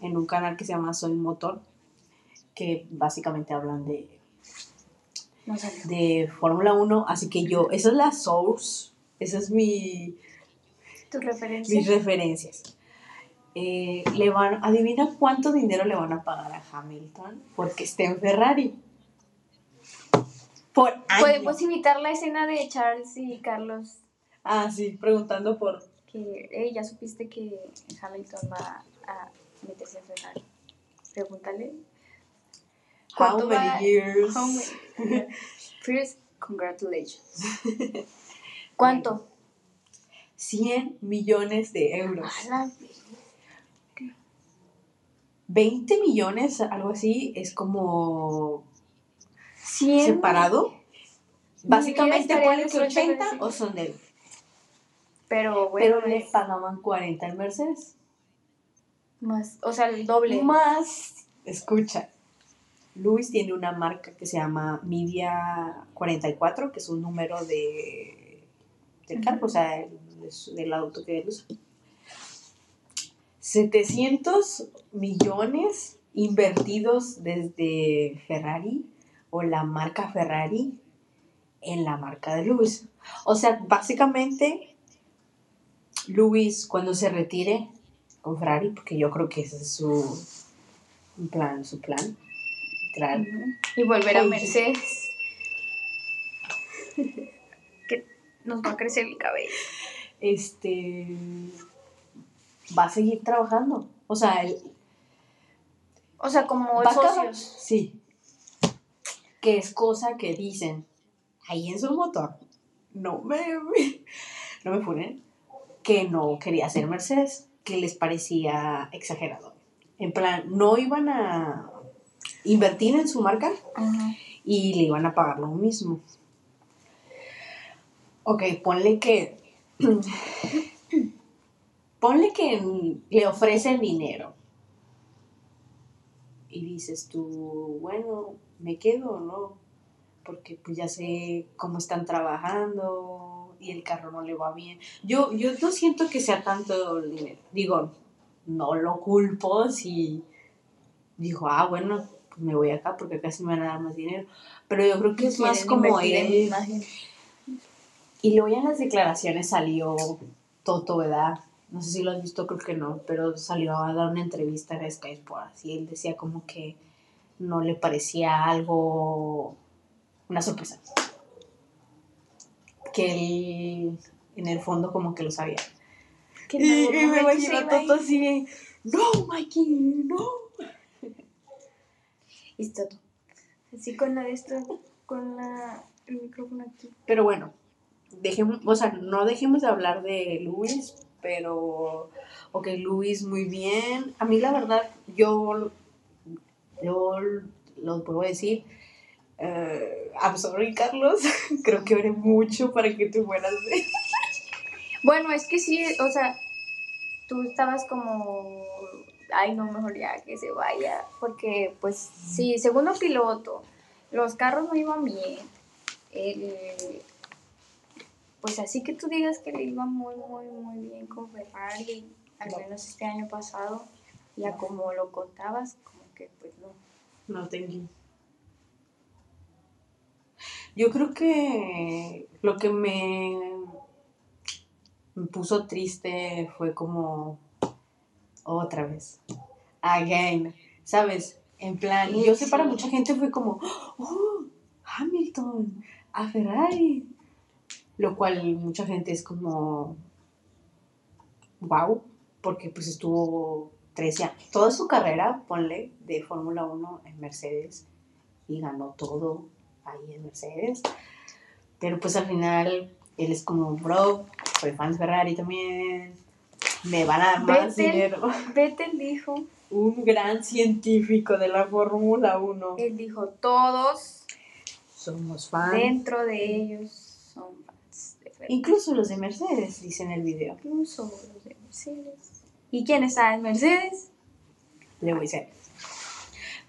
en 0.01 0.17
un 0.17 0.27
canal 0.27 0.57
que 0.57 0.65
se 0.65 0.73
llama 0.73 0.93
Soy 0.93 1.15
Motor, 1.15 1.61
que 2.55 2.87
básicamente 2.91 3.55
hablan 3.55 3.87
de 3.87 4.20
de 5.85 6.31
Fórmula 6.39 6.73
1, 6.75 7.07
así 7.09 7.29
que 7.29 7.45
yo, 7.45 7.69
esa 7.71 7.89
es 7.89 7.95
la 7.95 8.13
source, 8.13 8.93
esa 9.19 9.39
es 9.39 9.51
mi... 9.51 10.17
Tu 11.11 11.19
referencia. 11.19 11.77
Mis 11.77 11.89
referencias. 11.89 12.77
Eh, 13.55 14.05
le 14.17 14.31
van, 14.31 14.65
adivina 14.65 15.17
cuánto 15.19 15.53
dinero 15.53 15.85
le 15.85 15.97
van 15.97 16.13
a 16.13 16.23
pagar 16.23 16.53
a 16.53 16.63
Hamilton 16.73 17.43
porque 17.57 17.85
esté 17.85 18.05
en 18.05 18.21
Ferrari. 18.21 18.79
Por 20.73 21.05
Podemos 21.19 21.61
imitar 21.61 22.01
la 22.01 22.13
escena 22.13 22.47
de 22.47 22.69
Charles 22.69 23.17
y 23.17 23.41
Carlos. 23.41 23.99
Ah, 24.45 24.71
sí, 24.71 24.93
preguntando 25.01 25.59
por... 25.59 25.83
Que, 26.07 26.71
ya 26.73 26.85
supiste 26.85 27.29
que 27.29 27.59
Hamilton 28.01 28.51
va 28.53 28.85
a 29.07 29.31
meterse 29.67 29.99
en 29.99 30.05
Ferrari. 30.05 30.45
Pregúntale 31.13 31.73
How 33.21 33.47
many 33.47 33.85
years? 33.85 34.35
First, 35.83 36.19
congratulations. 36.39 37.61
¿Cuánto? 38.77 39.27
100 40.37 40.99
millones 41.03 41.73
de 41.73 41.99
euros. 41.99 42.33
20 45.49 46.01
millones, 46.01 46.61
algo 46.61 46.91
así, 46.91 47.33
es 47.37 47.53
como 47.53 48.65
100 49.57 50.07
separado. 50.07 50.73
Básicamente 51.65 52.41
puede 52.41 52.67
que 52.67 52.79
80 52.79 53.37
o 53.41 53.51
son 53.51 53.75
de 53.75 53.83
él. 53.83 53.95
Pero 55.29 55.69
bueno. 55.71 55.97
Pero 56.01 56.07
le 56.07 56.27
pagaban 56.33 56.81
40 56.81 57.27
en 57.27 57.37
Mercedes. 57.37 57.97
Más, 59.21 59.59
o 59.63 59.73
sea, 59.73 59.89
el 59.91 60.07
doble. 60.07 60.43
Más, 60.43 61.27
escucha, 61.45 62.09
Luis 63.01 63.31
tiene 63.31 63.55
una 63.55 63.73
marca 63.73 64.13
que 64.13 64.27
se 64.27 64.37
llama 64.37 64.81
Media 64.85 65.87
44, 65.95 66.71
que 66.71 66.81
es 66.81 66.89
un 66.91 67.01
número 67.01 67.43
de, 67.47 68.43
del 69.09 69.25
carro, 69.25 69.47
o 69.47 69.49
sea, 69.49 69.87
del 70.55 70.73
auto 70.73 71.05
que 71.05 71.19
él 71.19 71.29
usa. 71.29 71.47
700 73.41 74.69
millones 74.93 75.99
invertidos 76.13 77.25
desde 77.25 78.23
Ferrari 78.29 78.85
o 79.31 79.43
la 79.43 79.65
marca 79.65 80.13
Ferrari 80.13 80.79
en 81.63 81.85
la 81.85 81.97
marca 81.97 82.37
de 82.37 82.45
Luis. 82.45 82.85
O 83.25 83.35
sea, 83.35 83.65
básicamente, 83.67 84.75
Luis 86.07 86.67
cuando 86.67 86.93
se 86.95 87.09
retire 87.09 87.69
con 88.21 88.39
Ferrari, 88.39 88.71
porque 88.71 88.99
yo 88.99 89.11
creo 89.11 89.29
que 89.31 89.41
ese 89.41 89.57
es 89.57 89.73
su 89.73 90.23
plan, 91.31 91.65
su 91.65 91.81
plan, 91.81 92.17
y 93.77 93.83
volver 93.85 94.17
a 94.17 94.25
Mercedes. 94.25 95.11
que 96.97 98.07
nos 98.45 98.63
va 98.63 98.73
a 98.73 98.77
crecer 98.77 99.07
el 99.07 99.17
cabello. 99.17 99.51
Este. 100.21 101.07
Va 102.77 102.85
a 102.85 102.91
seguir 102.91 103.23
trabajando. 103.23 103.89
O 104.07 104.17
sea, 104.17 104.43
el, 104.43 104.57
o 106.19 106.29
sea, 106.29 106.47
como 106.47 106.83
socios. 106.85 107.39
sí. 107.39 108.01
Que 109.41 109.57
es 109.57 109.73
cosa 109.73 110.17
que 110.19 110.35
dicen 110.35 110.85
ahí 111.49 111.71
en 111.71 111.81
su 111.81 111.93
motor. 111.93 112.35
No 112.93 113.21
me. 113.23 113.39
No 114.63 114.73
me 114.73 114.85
funen. 114.85 115.23
Que 115.83 116.07
no 116.07 116.39
quería 116.39 116.69
ser 116.69 116.87
Mercedes. 116.87 117.49
Que 117.65 117.79
les 117.79 117.95
parecía 117.95 118.91
exagerado. 118.93 119.55
En 119.99 120.13
plan, 120.13 120.45
no 120.49 120.77
iban 120.77 121.09
a 121.09 121.70
invertir 122.45 122.95
en 122.95 123.09
su 123.09 123.21
marca 123.21 123.53
y 124.45 124.75
le 124.75 124.83
iban 124.85 125.07
a 125.07 125.15
pagar 125.15 125.39
lo 125.39 125.49
mismo. 125.49 126.01
Ok, 128.25 128.43
ponle 128.63 128.99
que. 128.99 129.37
ponle 132.01 132.33
que 132.33 132.97
le 133.11 133.27
ofrecen 133.27 133.81
dinero. 133.81 134.35
Y 136.49 136.65
dices 136.65 137.09
tú, 137.09 137.79
bueno, 137.81 138.35
me 138.59 138.77
quedo 138.79 139.13
o 139.13 139.21
no, 139.21 139.57
porque 140.25 140.57
pues 140.57 140.77
ya 140.77 140.89
sé 140.89 141.47
cómo 141.57 141.79
están 141.79 142.05
trabajando 142.05 143.55
y 143.61 143.71
el 143.71 143.83
carro 143.83 144.11
no 144.11 144.23
le 144.23 144.35
va 144.35 144.53
bien. 144.53 144.79
Yo, 145.05 145.33
yo 145.33 145.53
no 145.61 145.71
siento 145.71 146.09
que 146.09 146.21
sea 146.21 146.43
tanto 146.43 147.03
dinero. 147.03 147.39
Digo, 147.53 147.93
no 148.47 148.75
lo 148.75 149.01
culpo 149.01 149.69
si 149.71 150.25
dijo, 151.17 151.47
ah, 151.49 151.67
bueno, 151.67 152.09
me 152.41 152.55
voy 152.55 152.71
acá 152.71 152.97
porque 152.97 153.17
acá 153.17 153.31
sí 153.31 153.45
me 153.45 153.55
van 153.55 153.63
a 153.63 153.73
dar 153.73 153.81
más 153.81 153.97
dinero. 153.97 154.27
Pero 154.69 154.87
yo 154.87 154.99
creo 154.99 155.17
que 155.17 155.27
es 155.27 155.41
más 155.41 155.65
como 155.65 156.01
él. 156.01 156.53
Y 158.23 158.35
luego 158.35 158.49
ya 158.49 158.59
en 158.59 158.69
las 158.69 158.79
declaraciones 158.79 159.49
salió 159.49 159.97
Toto, 160.63 160.99
¿verdad? 160.99 161.41
No 161.71 161.81
sé 161.81 161.91
si 161.91 162.03
lo 162.03 162.11
has 162.11 162.21
visto, 162.21 162.47
creo 162.47 162.59
que 162.59 162.75
no, 162.75 163.01
pero 163.07 163.37
salió 163.37 163.77
a 163.77 163.93
dar 163.93 164.11
una 164.11 164.23
entrevista 164.23 164.75
a 164.75 164.91
Sky 164.91 165.13
Sports 165.13 165.65
y 165.65 165.79
él 165.79 165.89
decía 165.89 166.17
como 166.17 166.45
que 166.45 166.77
no 167.39 167.61
le 167.61 167.75
parecía 167.75 168.45
algo, 168.45 169.55
una 170.29 170.43
sorpresa. 170.43 170.81
Que 172.93 173.13
él 173.13 173.99
en 174.37 174.47
el 174.49 174.61
fondo 174.61 174.93
como 174.93 175.15
que 175.15 175.23
lo 175.23 175.31
sabía. 175.31 175.57
y, 176.53 176.59
me 176.59 177.21
imagino 177.21 177.59
a 177.59 177.69
Toto 177.69 177.95
así, 177.95 178.47
no, 178.85 179.27
Mikey, 179.27 179.67
no 180.07 180.40
y 182.61 182.73
Así 183.77 183.97
con 183.97 184.15
la 184.15 184.25
de 184.25 184.33
esto, 184.33 184.81
con 185.07 185.37
la, 185.37 185.85
el 186.07 186.21
micrófono 186.21 186.65
aquí. 186.69 186.91
Pero 187.07 187.25
bueno, 187.25 187.53
dejemos, 188.21 188.61
o 188.65 188.75
sea, 188.75 188.93
no 188.93 189.25
dejemos 189.25 189.63
de 189.63 189.69
hablar 189.69 190.03
de 190.03 190.41
Luis, 190.43 190.97
pero, 191.23 192.11
ok, 192.53 192.69
Luis 192.79 193.25
muy 193.25 193.45
bien. 193.45 194.15
A 194.19 194.25
mí 194.25 194.41
la 194.41 194.53
verdad, 194.53 194.91
yo, 195.17 195.71
yo 196.83 197.17
lo 197.83 198.05
puedo 198.05 198.23
decir, 198.23 198.65
uh, 199.39 200.19
I'm 200.21 200.37
sorry, 200.37 200.75
Carlos, 200.75 201.21
creo 201.65 201.85
que 201.85 201.95
oré 201.95 202.11
mucho 202.11 202.73
para 202.73 202.95
que 202.97 203.09
tú 203.09 203.25
fueras 203.25 203.53
de... 203.53 203.85
Bueno, 205.03 205.33
es 205.33 205.47
que 205.47 205.59
sí, 205.59 205.83
o 205.99 206.11
sea, 206.11 206.37
tú 207.29 207.43
estabas 207.43 207.87
como 207.87 208.67
ay 209.41 209.55
no, 209.55 209.65
mejor 209.73 209.97
ya 209.97 210.21
que 210.23 210.37
se 210.37 210.51
vaya, 210.53 211.05
porque 211.19 211.75
pues 211.81 211.97
sí, 211.97 212.59
segundo 212.59 212.93
piloto, 212.99 213.63
los 214.11 214.35
carros 214.35 214.69
no 214.69 214.75
iban 214.77 215.05
bien, 215.05 215.39
pues 218.41 218.59
así 218.59 218.83
que 218.83 218.95
tú 218.95 219.07
digas 219.09 219.39
que 219.39 219.53
le 219.53 219.63
iba 219.65 219.85
muy, 219.87 220.15
muy, 220.17 220.47
muy 220.47 220.79
bien 220.89 221.07
con 221.07 221.31
Ferrari, 221.31 222.11
al 222.39 222.51
No. 222.51 222.59
menos 222.59 222.87
este 222.89 223.05
año 223.05 223.29
pasado, 223.29 223.87
ya 224.37 224.51
No. 224.53 224.59
como 224.59 224.93
lo 224.93 225.11
contabas, 225.13 225.77
como 225.85 226.03
que 226.15 226.31
pues 226.41 226.53
no. 226.59 226.73
No 227.29 227.49
tengo. 227.49 227.87
Yo 230.75 230.91
creo 230.91 231.13
que 231.13 232.29
lo 232.43 232.57
que 232.57 232.71
me, 232.71 233.39
me 235.15 235.27
puso 235.27 235.67
triste 235.67 236.51
fue 236.57 236.75
como 236.75 237.39
otra 238.45 238.87
vez. 238.87 239.21
Again. 239.81 240.55
¿Sabes? 240.85 241.39
En 241.59 241.77
plan, 241.79 242.15
y 242.15 242.25
yo 242.25 242.35
sé 242.35 242.49
para 242.49 242.65
mucha 242.65 242.89
gente 242.89 243.15
fue 243.15 243.31
como, 243.31 243.61
oh, 243.99 244.45
Hamilton, 244.85 245.85
a 246.13 246.29
Ferrari. 246.29 247.07
Lo 247.99 248.17
cual 248.17 248.43
mucha 248.57 248.87
gente 248.87 249.13
es 249.13 249.23
como, 249.23 249.95
wow, 251.61 252.03
porque 252.41 252.71
pues 252.71 252.89
estuvo 252.89 253.71
13 253.95 254.25
años, 254.25 254.51
toda 254.51 254.71
su 254.71 254.89
carrera, 254.89 255.43
ponle, 255.47 255.93
de 256.07 256.23
Fórmula 256.23 256.65
1 256.65 257.03
en 257.05 257.21
Mercedes 257.21 257.87
y 258.49 258.61
ganó 258.61 258.95
todo 258.97 259.45
ahí 259.85 260.15
en 260.15 260.23
Mercedes. 260.23 260.83
Pero 261.79 262.01
pues 262.01 262.17
al 262.17 262.27
final 262.27 262.91
él 263.17 263.33
es 263.33 263.45
como, 263.45 263.77
bro, 263.77 264.27
soy 264.61 264.73
fan 264.73 264.93
de 264.93 264.99
Ferrari 264.99 265.35
también, 265.35 266.15
me 266.85 267.05
van 267.05 267.21
a 267.21 267.25
dar 267.33 267.43
más 267.45 267.77
Vettel. 267.77 267.93
dinero. 267.93 268.23
Vettel 268.55 268.99
dijo, 268.99 269.35
Un 269.71 270.05
gran 270.05 270.43
científico 270.45 271.39
de 271.39 271.49
la 271.49 271.67
Fórmula 271.67 272.39
1. 272.39 272.77
él 272.79 272.97
dijo, 272.97 273.29
todos 273.29 274.25
Somos 274.95 275.49
fans. 275.51 275.73
dentro 275.73 276.25
de 276.25 276.57
ellos 276.57 276.91
son 277.35 277.55
fans 277.67 278.17
de. 278.21 278.47
Incluso 278.49 278.95
los 278.95 279.09
de 279.09 279.17
Mercedes, 279.17 279.83
dice 279.83 280.03
en 280.05 280.13
el 280.13 280.23
video. 280.23 280.55
Incluso 280.65 281.05
los 281.05 281.45
de 281.45 281.55
Mercedes. 281.63 282.43
¿Y 282.71 282.85
quién 282.85 283.05
está 283.05 283.35
en 283.35 283.43
Mercedes? 283.43 284.11
Lewis 285.01 285.35
Hamilton. 285.35 285.57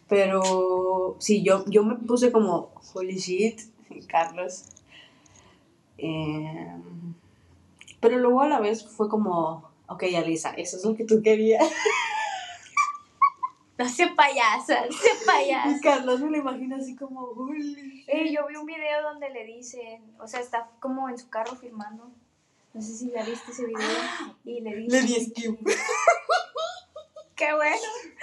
Pero 0.08 1.16
sí, 1.20 1.42
yo, 1.44 1.64
yo 1.68 1.84
me 1.84 1.96
puse 1.96 2.32
como, 2.32 2.72
holy 2.94 3.18
shit, 3.18 3.62
Carlos. 4.08 4.66
Eh, 5.98 6.76
pero 8.00 8.18
luego 8.18 8.42
a 8.42 8.50
la 8.50 8.60
vez 8.60 8.86
fue 8.86 9.08
como, 9.08 9.70
ok, 9.92 10.04
Alisa, 10.18 10.52
eso 10.52 10.78
es 10.78 10.86
lo 10.86 10.96
que 10.96 11.04
tú 11.04 11.22
querías. 11.22 11.64
No 13.78 13.90
se 13.90 14.08
payasa, 14.08 14.86
no 14.86 14.92
se 14.92 15.10
Y. 15.26 15.80
Carlos 15.84 16.20
me 16.20 16.30
lo 16.30 16.38
imagina 16.38 16.78
así 16.78 16.96
como, 16.96 17.22
holy 17.22 17.74
shit. 17.74 18.04
Eh, 18.08 18.32
yo 18.32 18.46
vi 18.48 18.56
un 18.56 18.66
video 18.66 19.02
donde 19.02 19.30
le 19.32 19.44
dicen, 19.44 20.04
o 20.20 20.28
sea, 20.28 20.40
está 20.40 20.70
como 20.80 21.10
en 21.10 21.18
su 21.18 21.30
carro 21.30 21.56
filmando. 21.56 22.12
No 22.74 22.82
sé 22.82 22.94
si 22.94 23.10
ya 23.10 23.24
viste 23.24 23.52
ese 23.52 23.66
video. 23.66 23.80
Y 24.46 24.62
le 24.62 24.76
dice. 24.76 25.02
Le 25.02 25.08
di 25.08 25.26
skip. 25.26 25.60
Qué 27.36 27.54
bueno. 27.54 27.76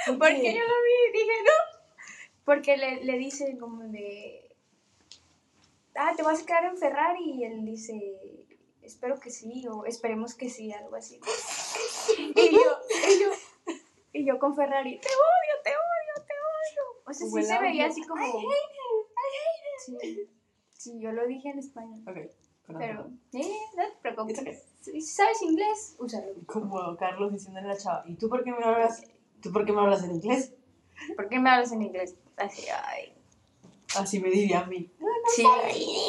Porque 0.06 0.54
yo 0.54 0.60
lo 0.60 0.76
vi 0.84 1.08
y 1.08 1.12
dije, 1.12 1.42
no. 1.42 2.04
Porque 2.44 2.76
le, 2.76 3.04
le 3.04 3.18
dicen 3.18 3.58
como 3.58 3.82
de. 3.82 4.54
Ah, 5.96 6.12
te 6.16 6.22
vas 6.22 6.40
a 6.40 6.46
quedar 6.46 6.64
en 6.66 6.78
Ferrari. 6.78 7.32
Y 7.32 7.44
él 7.44 7.64
dice, 7.64 8.46
espero 8.82 9.18
que 9.18 9.30
sí, 9.30 9.66
o 9.68 9.84
esperemos 9.84 10.34
que 10.34 10.48
sí, 10.48 10.72
algo 10.72 10.96
así. 10.96 11.20
Y 12.16 12.50
yo, 12.52 12.60
y 13.08 13.20
yo, 13.20 13.74
y 14.12 14.24
yo 14.24 14.38
con 14.38 14.54
Ferrari, 14.54 14.98
te 15.00 15.08
odio, 15.08 15.62
te 15.64 15.70
odio, 15.70 16.26
te 16.26 16.32
odio. 16.32 17.02
O 17.06 17.12
sea, 17.12 17.26
sí 17.28 17.42
se 17.42 17.58
veía 17.60 17.86
así 17.86 18.02
como. 18.02 18.24
Sí, 19.84 20.28
sí, 20.72 21.00
yo 21.00 21.12
lo 21.12 21.26
dije 21.26 21.50
en 21.50 21.58
español. 21.58 22.00
Ok. 22.06 22.16
Pero, 22.78 23.10
eh, 23.32 23.56
no 23.76 23.84
te 23.84 23.92
preocupes. 24.02 24.64
Si 24.80 25.00
sabes 25.00 25.40
inglés, 25.42 25.96
úsalo. 25.98 26.34
Como 26.46 26.96
Carlos 26.96 27.32
diciéndole 27.32 27.66
a 27.66 27.72
la 27.72 27.78
chava, 27.78 28.04
¿y 28.06 28.14
tú 28.14 28.28
por 28.28 28.44
qué 28.44 28.52
me 28.52 28.62
hablas? 28.62 29.04
¿Tú 29.40 29.52
por 29.52 29.64
qué 29.64 29.72
me 29.72 29.80
hablas 29.80 30.04
en 30.04 30.12
inglés? 30.12 30.52
¿Por 31.16 31.28
qué 31.28 31.38
me 31.38 31.50
hablas 31.50 31.72
en 31.72 31.82
inglés? 31.82 32.14
Así, 32.36 32.66
ay. 32.68 33.14
Así 33.96 34.20
me 34.20 34.28
diría 34.28 34.60
a 34.60 34.66
mí. 34.66 34.90
Sí. 35.34 35.44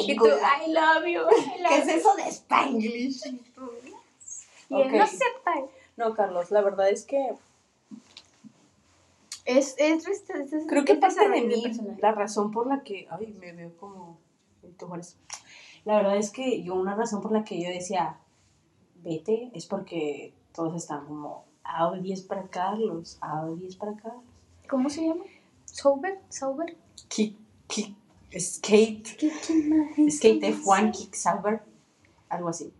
Y 0.07 0.15
tú, 0.17 0.25
I 0.25 0.71
love 0.71 1.05
you. 1.05 1.21
I 1.21 1.61
love 1.61 1.69
¿Qué 1.69 1.77
es 1.77 1.87
eso 1.87 2.15
de 2.15 2.23
Spanglish? 2.23 3.23
you. 3.23 3.71
Y 4.69 4.81
él 4.81 4.91
no 4.97 5.07
sepa. 5.07 5.53
No, 5.99 6.13
Carlos, 6.15 6.49
la 6.49 6.61
verdad 6.61 6.89
es 6.89 7.05
que 7.05 7.35
Es, 9.45 9.75
es, 9.77 10.07
es, 10.07 10.23
es- 10.29 10.65
creo 10.67 10.85
que 10.85 10.95
parte 10.95 11.27
de 11.27 11.41
mí, 11.41 11.61
personaje. 11.63 12.01
la 12.01 12.11
razón 12.13 12.51
por 12.51 12.67
la 12.67 12.83
que, 12.83 13.07
ay, 13.11 13.35
me 13.39 13.51
veo 13.51 13.75
como. 13.77 14.17
La 15.85 15.97
verdad 15.97 16.17
es 16.17 16.29
que 16.31 16.63
yo, 16.63 16.75
una 16.75 16.95
razón 16.95 17.21
por 17.21 17.31
la 17.31 17.43
que 17.43 17.61
yo 17.61 17.69
decía, 17.69 18.17
vete, 19.03 19.49
es 19.53 19.65
porque 19.65 20.33
todos 20.53 20.75
están 20.75 21.05
como, 21.05 21.45
Audi 21.63 22.13
es 22.13 22.21
para 22.21 22.43
Carlos, 22.47 23.17
Audi 23.21 23.67
es 23.67 23.75
para 23.75 23.93
Carlos. 23.95 24.23
¿Cómo 24.69 24.89
se 24.89 25.05
llama? 25.07 25.23
¿Sober? 25.65 26.19
¿Sober? 26.29 26.77
Kick, 27.07 27.35
kick, 27.67 27.95
skate, 28.39 29.07
skate 30.09 30.43
F1, 30.43 30.91
kick 30.91 31.15
Sauber, 31.15 31.61
algo 32.29 32.49
así. 32.49 32.71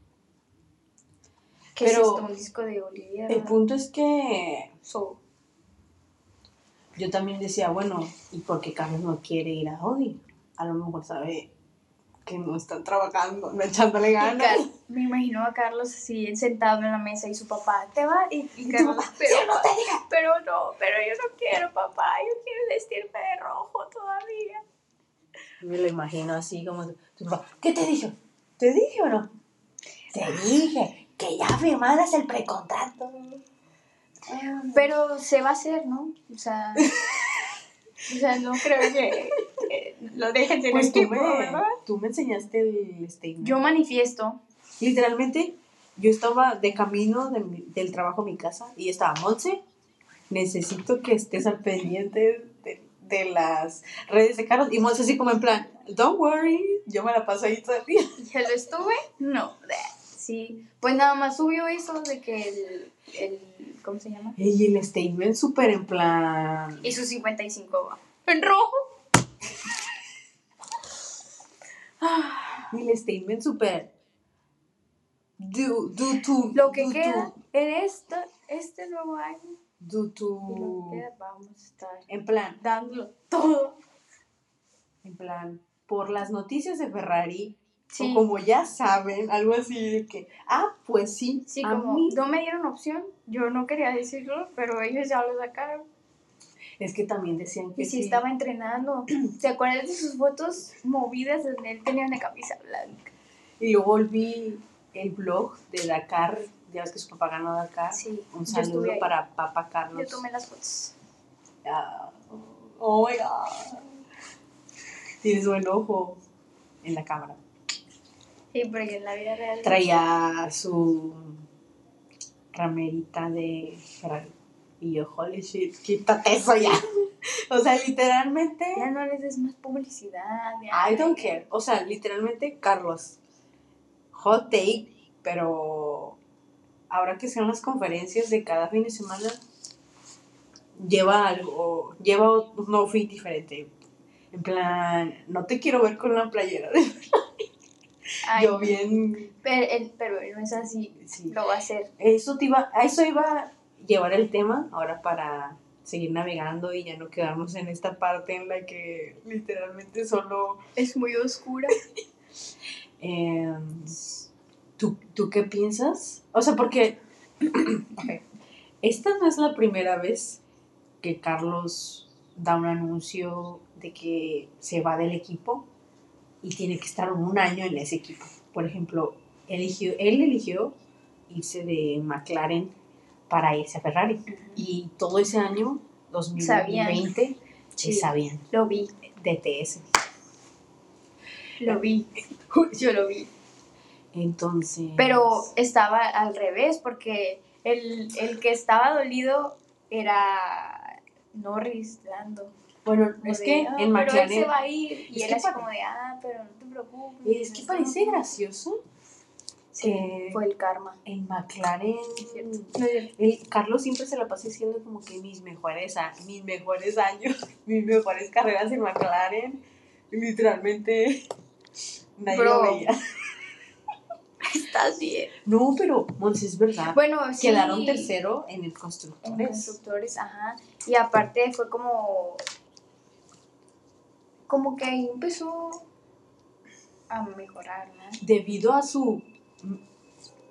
¿Qué 1.79 1.85
Pero 1.85 2.01
es 2.01 2.07
esto? 2.07 2.25
Un 2.25 2.35
disco 2.35 2.61
de 2.63 2.81
Olivier. 2.81 3.31
El 3.31 3.41
punto 3.43 3.73
es 3.73 3.87
que 3.89 4.69
So, 4.81 5.17
yo 6.97 7.09
también 7.09 7.39
decía, 7.39 7.69
bueno, 7.69 8.05
¿y 8.33 8.39
por 8.39 8.59
qué 8.59 8.73
Carlos 8.73 8.99
no 8.99 9.21
quiere 9.21 9.51
ir 9.51 9.69
a 9.69 9.77
Audi? 9.77 10.19
A 10.57 10.65
lo 10.65 10.73
mejor 10.73 11.05
sabe 11.05 11.49
que 12.25 12.37
no 12.37 12.57
están 12.57 12.83
trabajando, 12.83 13.53
no 13.53 13.63
echándole 13.63 14.11
ganas. 14.11 14.59
Me 14.89 15.03
imagino 15.03 15.41
a 15.45 15.53
Carlos 15.53 15.87
así 15.87 16.35
sentado 16.35 16.81
en 16.81 16.91
la 16.91 16.97
mesa 16.97 17.29
y 17.29 17.33
su 17.33 17.47
papá, 17.47 17.87
¿te 17.93 18.05
va? 18.05 18.27
Y, 18.29 18.49
y 18.57 18.69
Carlos, 18.69 18.97
papá, 18.97 19.13
pero, 19.17 19.35
"Yo 19.39 19.45
no 19.47 19.61
te 19.61 19.69
diga". 19.69 20.05
pero 20.09 20.39
no, 20.41 20.71
pero 20.77 20.97
yo 20.97 21.13
no 21.13 21.37
quiero, 21.37 21.73
papá, 21.73 22.11
yo 22.27 22.43
quiero 22.43 22.59
vestirme 22.67 23.19
de 23.19 23.39
rojo 23.41 23.87
todavía. 23.87 24.63
Me 25.61 25.77
lo 25.77 25.87
imagino 25.87 26.33
así 26.33 26.65
como 26.65 26.85
tu 27.15 27.23
papá, 27.23 27.45
¿qué 27.61 27.71
te 27.71 27.85
dijo? 27.85 28.09
¿Te 28.57 28.73
dije 28.73 29.01
o 29.01 29.07
no? 29.07 29.29
Te 30.13 30.29
dije 30.43 31.08
que 31.19 31.37
ya 31.37 31.47
firmaras 31.59 32.13
el 32.15 32.25
precontrato. 32.25 33.11
Pero 34.75 35.19
se 35.19 35.41
va 35.41 35.49
a 35.49 35.53
hacer, 35.53 35.85
¿no? 35.85 36.11
O 36.33 36.37
sea, 36.37 36.73
o 38.15 38.19
sea 38.19 38.37
no 38.39 38.51
creo 38.53 38.79
que, 38.93 39.29
que 39.67 39.95
lo 40.15 40.31
dejen 40.31 40.63
en 40.65 40.71
Pues 40.71 40.87
el 40.87 40.91
tú 40.93 40.99
tiempo, 40.99 41.15
me, 41.15 41.37
¿verdad? 41.37 41.63
tú 41.85 41.97
me 41.97 42.07
enseñaste 42.07 42.59
el 42.61 43.09
statement. 43.09 43.45
Yo 43.47 43.59
manifiesto. 43.59 44.39
Literalmente, 44.79 45.55
yo 45.97 46.09
estaba 46.11 46.55
de 46.55 46.73
camino 46.73 47.29
de 47.31 47.39
mi- 47.41 47.65
del 47.73 47.91
trabajo 47.91 48.21
a 48.21 48.25
mi 48.25 48.37
casa 48.37 48.71
y 48.77 48.89
estaba, 48.89 49.13
Monse, 49.21 49.61
necesito 50.29 51.01
que 51.01 51.13
estés 51.13 51.45
al 51.47 51.59
pendiente 51.59 52.45
de, 52.63 52.81
de 53.07 53.25
las 53.31 53.83
redes 54.07 54.37
de 54.37 54.45
Carlos. 54.45 54.69
Y 54.71 54.79
Monse 54.79 55.01
así 55.01 55.17
como 55.17 55.31
en 55.31 55.39
plan, 55.39 55.67
don't 55.87 56.19
worry, 56.19 56.63
yo 56.85 57.03
me 57.03 57.11
la 57.11 57.25
paso 57.25 57.45
ahí 57.47 57.61
todo 57.61 57.75
el 57.75 57.85
día. 57.85 58.01
¿Ya 58.31 58.41
lo 58.41 58.49
estuve? 58.49 58.93
No. 59.17 59.57
Sí. 60.29 60.67
Pues 60.79 60.93
nada 60.95 61.15
más 61.15 61.37
subió 61.37 61.67
eso 61.67 62.01
de 62.03 62.21
que 62.21 62.47
el, 62.49 62.91
el 63.17 63.39
¿cómo 63.83 63.99
se 63.99 64.11
llama? 64.11 64.35
Y 64.37 64.67
el 64.67 64.83
statement 64.83 65.33
súper 65.33 65.71
en 65.71 65.87
plan... 65.87 66.79
Y 66.83 66.91
su 66.91 67.03
55 67.03 67.85
va. 67.89 67.97
En 68.27 68.43
rojo. 68.43 68.75
Y 72.73 72.87
el 72.91 72.95
statement 72.97 73.41
súper... 73.41 73.91
Do, 75.39 75.87
do 75.87 76.21
to... 76.23 76.51
Lo 76.53 76.71
que 76.71 76.83
do 76.85 76.91
queda 76.91 77.25
to- 77.25 77.35
en 77.53 77.73
este, 77.83 78.15
este 78.49 78.87
nuevo 78.89 79.15
año 79.15 79.57
do 79.79 80.11
to- 80.11 80.25
lo 80.55 80.89
que 80.91 80.97
queda 80.97 81.15
vamos 81.17 81.47
a 81.47 81.53
estar 81.55 81.99
En 82.07 82.23
plan, 82.25 82.55
dándolo 82.61 83.09
todo. 83.29 83.77
en 85.03 85.15
plan, 85.17 85.59
por 85.87 86.11
las 86.11 86.29
noticias 86.29 86.77
de 86.77 86.91
Ferrari, 86.91 87.57
Sí. 87.91 88.11
o 88.11 88.21
como 88.21 88.37
ya 88.37 88.65
saben, 88.65 89.31
algo 89.31 89.53
así 89.55 89.89
de 89.89 90.05
que, 90.05 90.27
ah, 90.47 90.75
pues 90.85 91.17
sí, 91.17 91.43
Sí, 91.47 91.63
a 91.65 91.71
como 91.71 91.93
mí 91.95 92.09
no 92.15 92.27
me 92.27 92.39
dieron 92.41 92.65
opción, 92.67 93.03
yo 93.25 93.49
no 93.49 93.65
quería 93.65 93.89
decirlo, 93.89 94.49
pero 94.55 94.81
ellos 94.81 95.09
ya 95.09 95.23
lo 95.23 95.37
sacaron. 95.39 95.81
Es 96.77 96.93
que 96.93 97.03
también 97.03 97.37
decían 97.37 97.73
que 97.73 97.81
Y 97.81 97.85
sí, 97.85 97.97
sí. 97.97 98.03
estaba 98.03 98.29
entrenando. 98.29 99.05
¿Se 99.39 99.47
acuerdan 99.47 99.85
de 99.85 99.93
sus 99.93 100.17
fotos 100.17 100.73
movidas 100.83 101.43
donde 101.43 101.71
él 101.71 101.83
tenía 101.83 102.05
una 102.05 102.19
camisa 102.19 102.57
blanca? 102.63 103.11
Y 103.59 103.73
luego 103.73 103.87
volví 103.87 104.59
el 104.93 105.09
blog 105.09 105.57
de 105.71 105.87
Dakar, 105.87 106.39
ya 106.71 106.83
ves 106.83 106.91
que 106.91 106.99
su 106.99 107.09
papá 107.09 107.29
ganó 107.29 107.53
Dakar. 107.55 107.91
Sí, 107.93 108.21
Un 108.33 108.45
saludo 108.45 108.91
para 108.99 109.27
papá 109.29 109.67
Carlos. 109.69 110.03
Yo 110.03 110.15
tomé 110.17 110.31
las 110.31 110.47
fotos. 110.47 110.93
Ah, 111.65 112.09
oh 112.79 113.07
my 113.09 113.17
god. 113.17 113.79
Tienes 115.21 115.45
buen 115.47 115.67
ojo 115.67 116.15
en 116.83 116.95
la 116.95 117.03
cámara. 117.03 117.35
Sí, 118.53 118.63
porque 118.65 118.97
en 118.97 119.05
la 119.05 119.15
vida 119.15 119.35
real. 119.35 119.61
Traía 119.61 120.47
su 120.51 121.13
ramerita 122.53 123.29
de. 123.29 123.77
Y 124.81 124.93
yo, 124.93 125.13
holy 125.15 125.41
shit, 125.41 125.75
quítate 125.77 126.35
eso 126.35 126.55
ya. 126.55 126.71
o 127.49 127.57
sea, 127.59 127.75
literalmente. 127.75 128.65
Ya 128.77 128.91
no 128.91 129.05
les 129.05 129.21
des 129.21 129.37
más 129.37 129.55
publicidad. 129.55 130.53
ya. 130.63 130.91
I 130.91 130.95
don't 130.95 131.17
care. 131.17 131.45
O 131.49 131.59
sea, 131.59 131.83
literalmente, 131.83 132.57
Carlos. 132.59 133.19
Hot 134.11 134.49
take, 134.49 134.87
pero 135.21 136.17
ahora 136.89 137.17
que 137.17 137.27
sean 137.27 137.47
las 137.47 137.61
conferencias 137.61 138.29
de 138.29 138.43
cada 138.43 138.67
fin 138.67 138.83
de 138.83 138.89
semana, 138.89 139.29
lleva 140.87 141.27
algo, 141.27 141.95
lleva 142.01 142.39
un 142.39 142.75
outfit 142.75 143.09
diferente. 143.09 143.69
En 144.31 144.43
plan, 144.43 145.13
no 145.27 145.45
te 145.45 145.59
quiero 145.59 145.81
ver 145.81 145.97
con 145.97 146.13
la 146.13 146.29
playera 146.29 146.69
de 146.71 146.79
Ay, 148.27 148.45
yo 148.45 148.59
bien. 148.59 149.31
Pero, 149.41 149.91
pero 149.97 150.19
no 150.35 150.43
es 150.43 150.53
así, 150.53 150.93
sí. 151.05 151.31
lo 151.31 151.47
va 151.47 151.55
a 151.55 151.57
hacer. 151.57 151.91
Eso 151.99 152.37
te 152.37 152.45
iba, 152.45 152.69
a 152.73 152.83
eso 152.83 153.05
iba 153.05 153.21
a 153.21 153.51
llevar 153.85 154.13
el 154.13 154.29
tema 154.29 154.67
ahora 154.71 155.01
para 155.01 155.57
seguir 155.83 156.11
navegando 156.11 156.73
y 156.73 156.83
ya 156.83 156.97
no 156.97 157.09
quedarnos 157.09 157.55
en 157.55 157.67
esta 157.67 157.97
parte 157.97 158.35
en 158.35 158.47
la 158.47 158.65
que 158.65 159.15
literalmente 159.25 160.05
solo 160.05 160.59
Es 160.75 160.95
muy 160.95 161.15
oscura. 161.15 161.67
Eh, 163.01 163.53
¿tú, 164.75 164.97
¿Tú 165.13 165.29
qué 165.29 165.43
piensas? 165.43 166.25
O 166.33 166.41
sea, 166.41 166.57
porque 166.57 166.99
esta 168.81 169.17
no 169.17 169.25
es 169.25 169.37
la 169.37 169.55
primera 169.55 169.95
vez 169.95 170.41
que 171.01 171.21
Carlos 171.21 172.09
da 172.35 172.57
un 172.57 172.65
anuncio 172.65 173.61
de 173.79 173.93
que 173.93 174.49
se 174.59 174.81
va 174.81 174.97
del 174.97 175.13
equipo 175.13 175.65
y 176.41 176.49
tiene 176.49 176.77
que 176.79 176.85
estar 176.85 177.11
un 177.11 177.37
año 177.37 177.65
en 177.65 177.77
ese 177.77 177.95
equipo. 177.95 178.25
Por 178.53 178.65
ejemplo, 178.65 179.13
eligió, 179.47 179.93
él 179.99 180.21
eligió 180.21 180.73
irse 181.29 181.63
de 181.65 181.99
McLaren 182.03 182.69
para 183.27 183.55
irse 183.55 183.77
a 183.77 183.81
Ferrari 183.81 184.19
y 184.55 184.89
todo 184.97 185.19
ese 185.19 185.37
año, 185.37 185.79
2020, 186.11 187.35
Sí. 187.75 187.93
sí. 187.93 187.93
sabían 187.93 188.39
Lo 188.51 188.65
vi, 188.67 188.87
DTS. 189.23 189.81
lo 191.61 191.79
vi. 191.79 192.07
Yo 192.79 192.91
lo 192.93 193.07
vi. 193.07 193.27
Entonces... 194.13 194.91
Pero 194.97 195.29
estaba 195.55 195.99
al 195.99 196.35
revés, 196.35 196.79
porque 196.79 197.41
el, 197.63 198.07
el 198.17 198.39
que 198.39 198.51
estaba 198.51 198.97
dolido 198.97 199.55
era 199.91 201.01
Norris 201.33 201.99
Lando. 202.05 202.49
Bueno, 202.95 203.15
Como 203.19 203.31
es 203.31 203.39
de, 203.39 203.45
que 203.45 203.67
"Ah, 203.67 203.75
en 203.79 203.93
Pero 203.93 204.05
él 204.05 204.09
se 204.11 204.17
McLaren... 204.25 204.49
va 204.49 204.57
a 204.57 204.67
ir. 204.67 205.07
Y 205.11 205.21
él 205.23 205.33
así 205.33 205.47
como 205.53 205.69
de, 205.69 205.81
ah, 205.81 206.19
pero 206.21 206.43
no 206.43 206.49
te 206.59 206.65
preocupes. 206.65 207.41
Es 207.41 207.51
que 207.51 207.65
parece 207.65 208.05
no". 208.05 208.11
gracioso 208.11 208.79
Sí, 209.71 209.93
que 209.93 210.29
fue 210.33 210.43
el 210.45 210.57
karma. 210.57 210.97
en 211.05 211.25
McLaren. 211.27 211.95
No 211.95 212.85
cierto. 212.85 213.15
el 213.17 213.47
Carlos 213.47 213.81
siempre 213.83 214.05
se 214.05 214.17
la 214.17 214.27
pasa 214.27 214.47
diciendo 214.49 214.77
como 214.83 214.99
que 214.99 215.19
mis 215.19 215.41
mejores, 215.41 215.95
mis 216.25 216.43
mejores 216.43 216.97
años, 216.97 217.47
mis 217.65 217.85
mejores 217.85 218.29
carreras 218.29 218.69
en 218.73 218.81
McLaren, 218.81 219.61
literalmente 220.11 221.27
nadie 222.17 222.37
Bro. 222.39 222.63
lo 222.63 222.71
veía. 222.73 222.89
Estás 224.55 224.99
bien. 224.99 225.29
No, 225.45 225.75
pero 225.77 226.07
Mons, 226.17 226.41
es 226.43 226.57
verdad. 226.57 226.93
Bueno, 226.95 227.19
sí. 227.33 227.47
Quedaron 227.47 227.85
tercero 227.85 228.45
en 228.49 228.61
el 228.61 228.65
En 228.65 228.71
constructores. 228.71 229.47
constructores, 229.49 230.17
ajá. 230.17 230.55
Y 230.87 230.95
aparte 230.95 231.51
fue 231.53 231.69
como. 231.69 232.35
Como 234.49 234.75
que 234.75 234.83
ahí 234.83 235.07
empezó 235.13 235.69
a 237.07 237.21
mejorar, 237.21 237.87
¿no? 237.95 238.03
Debido 238.23 238.73
a 238.73 238.81
su 238.81 239.21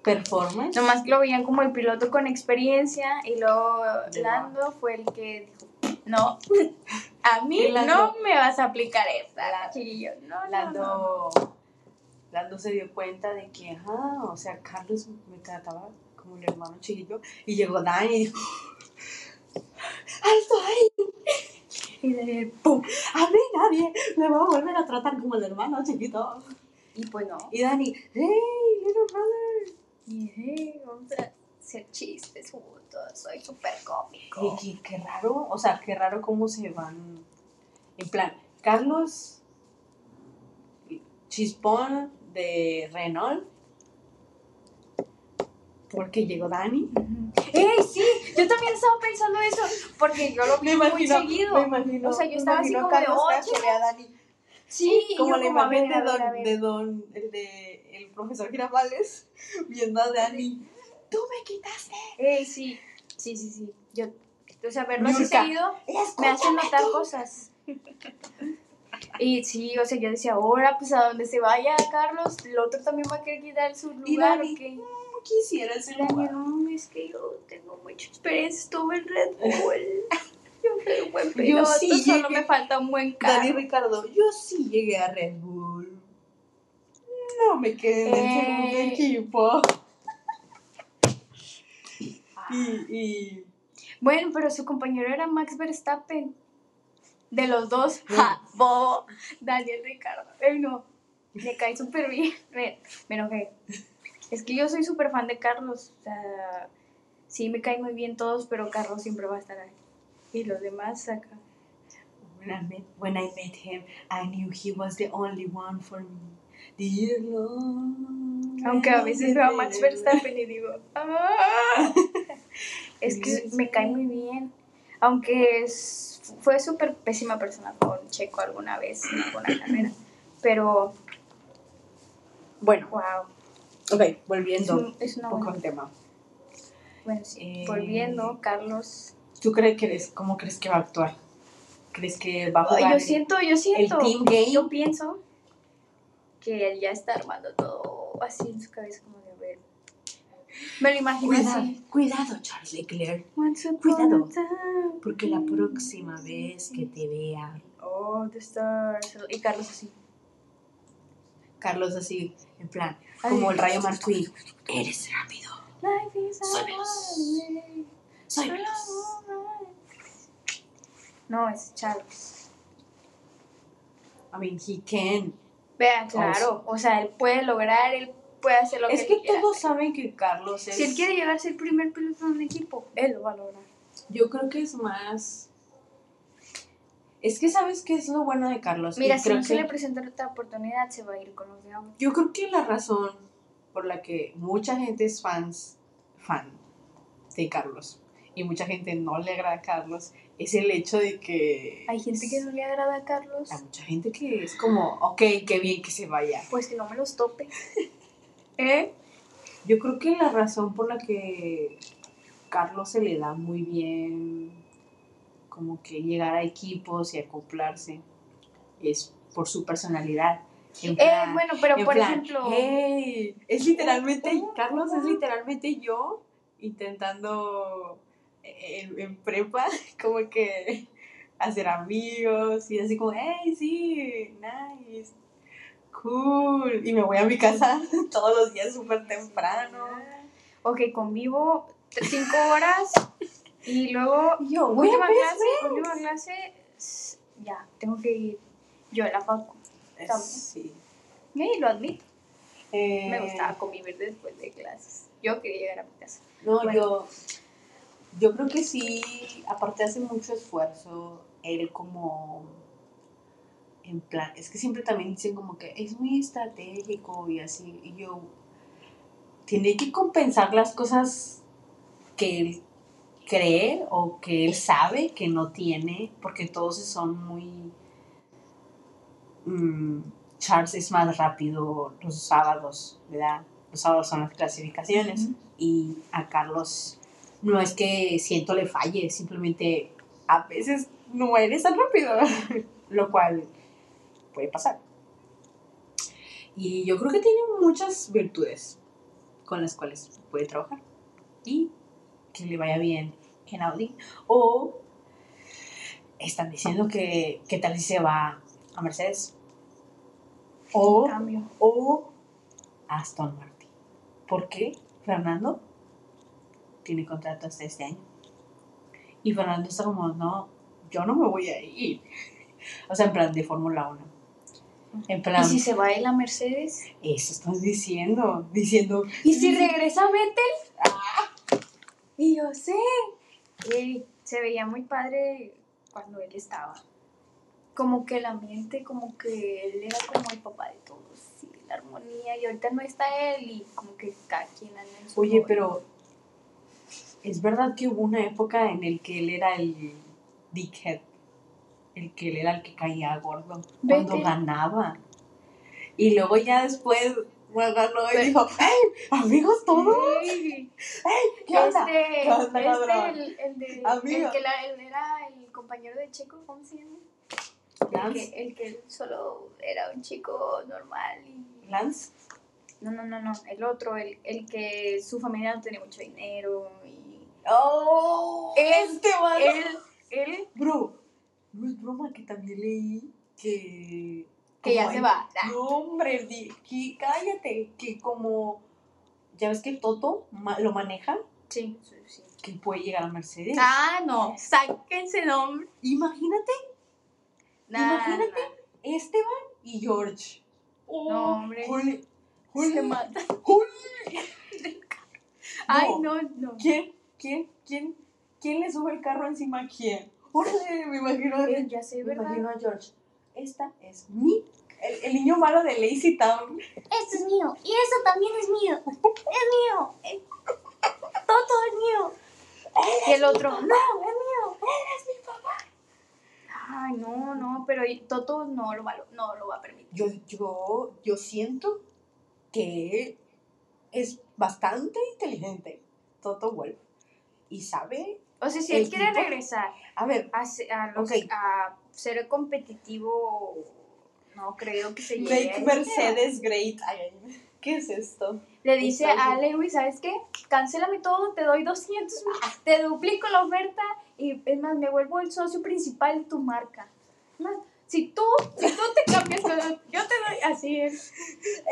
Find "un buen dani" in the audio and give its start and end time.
82.79-83.49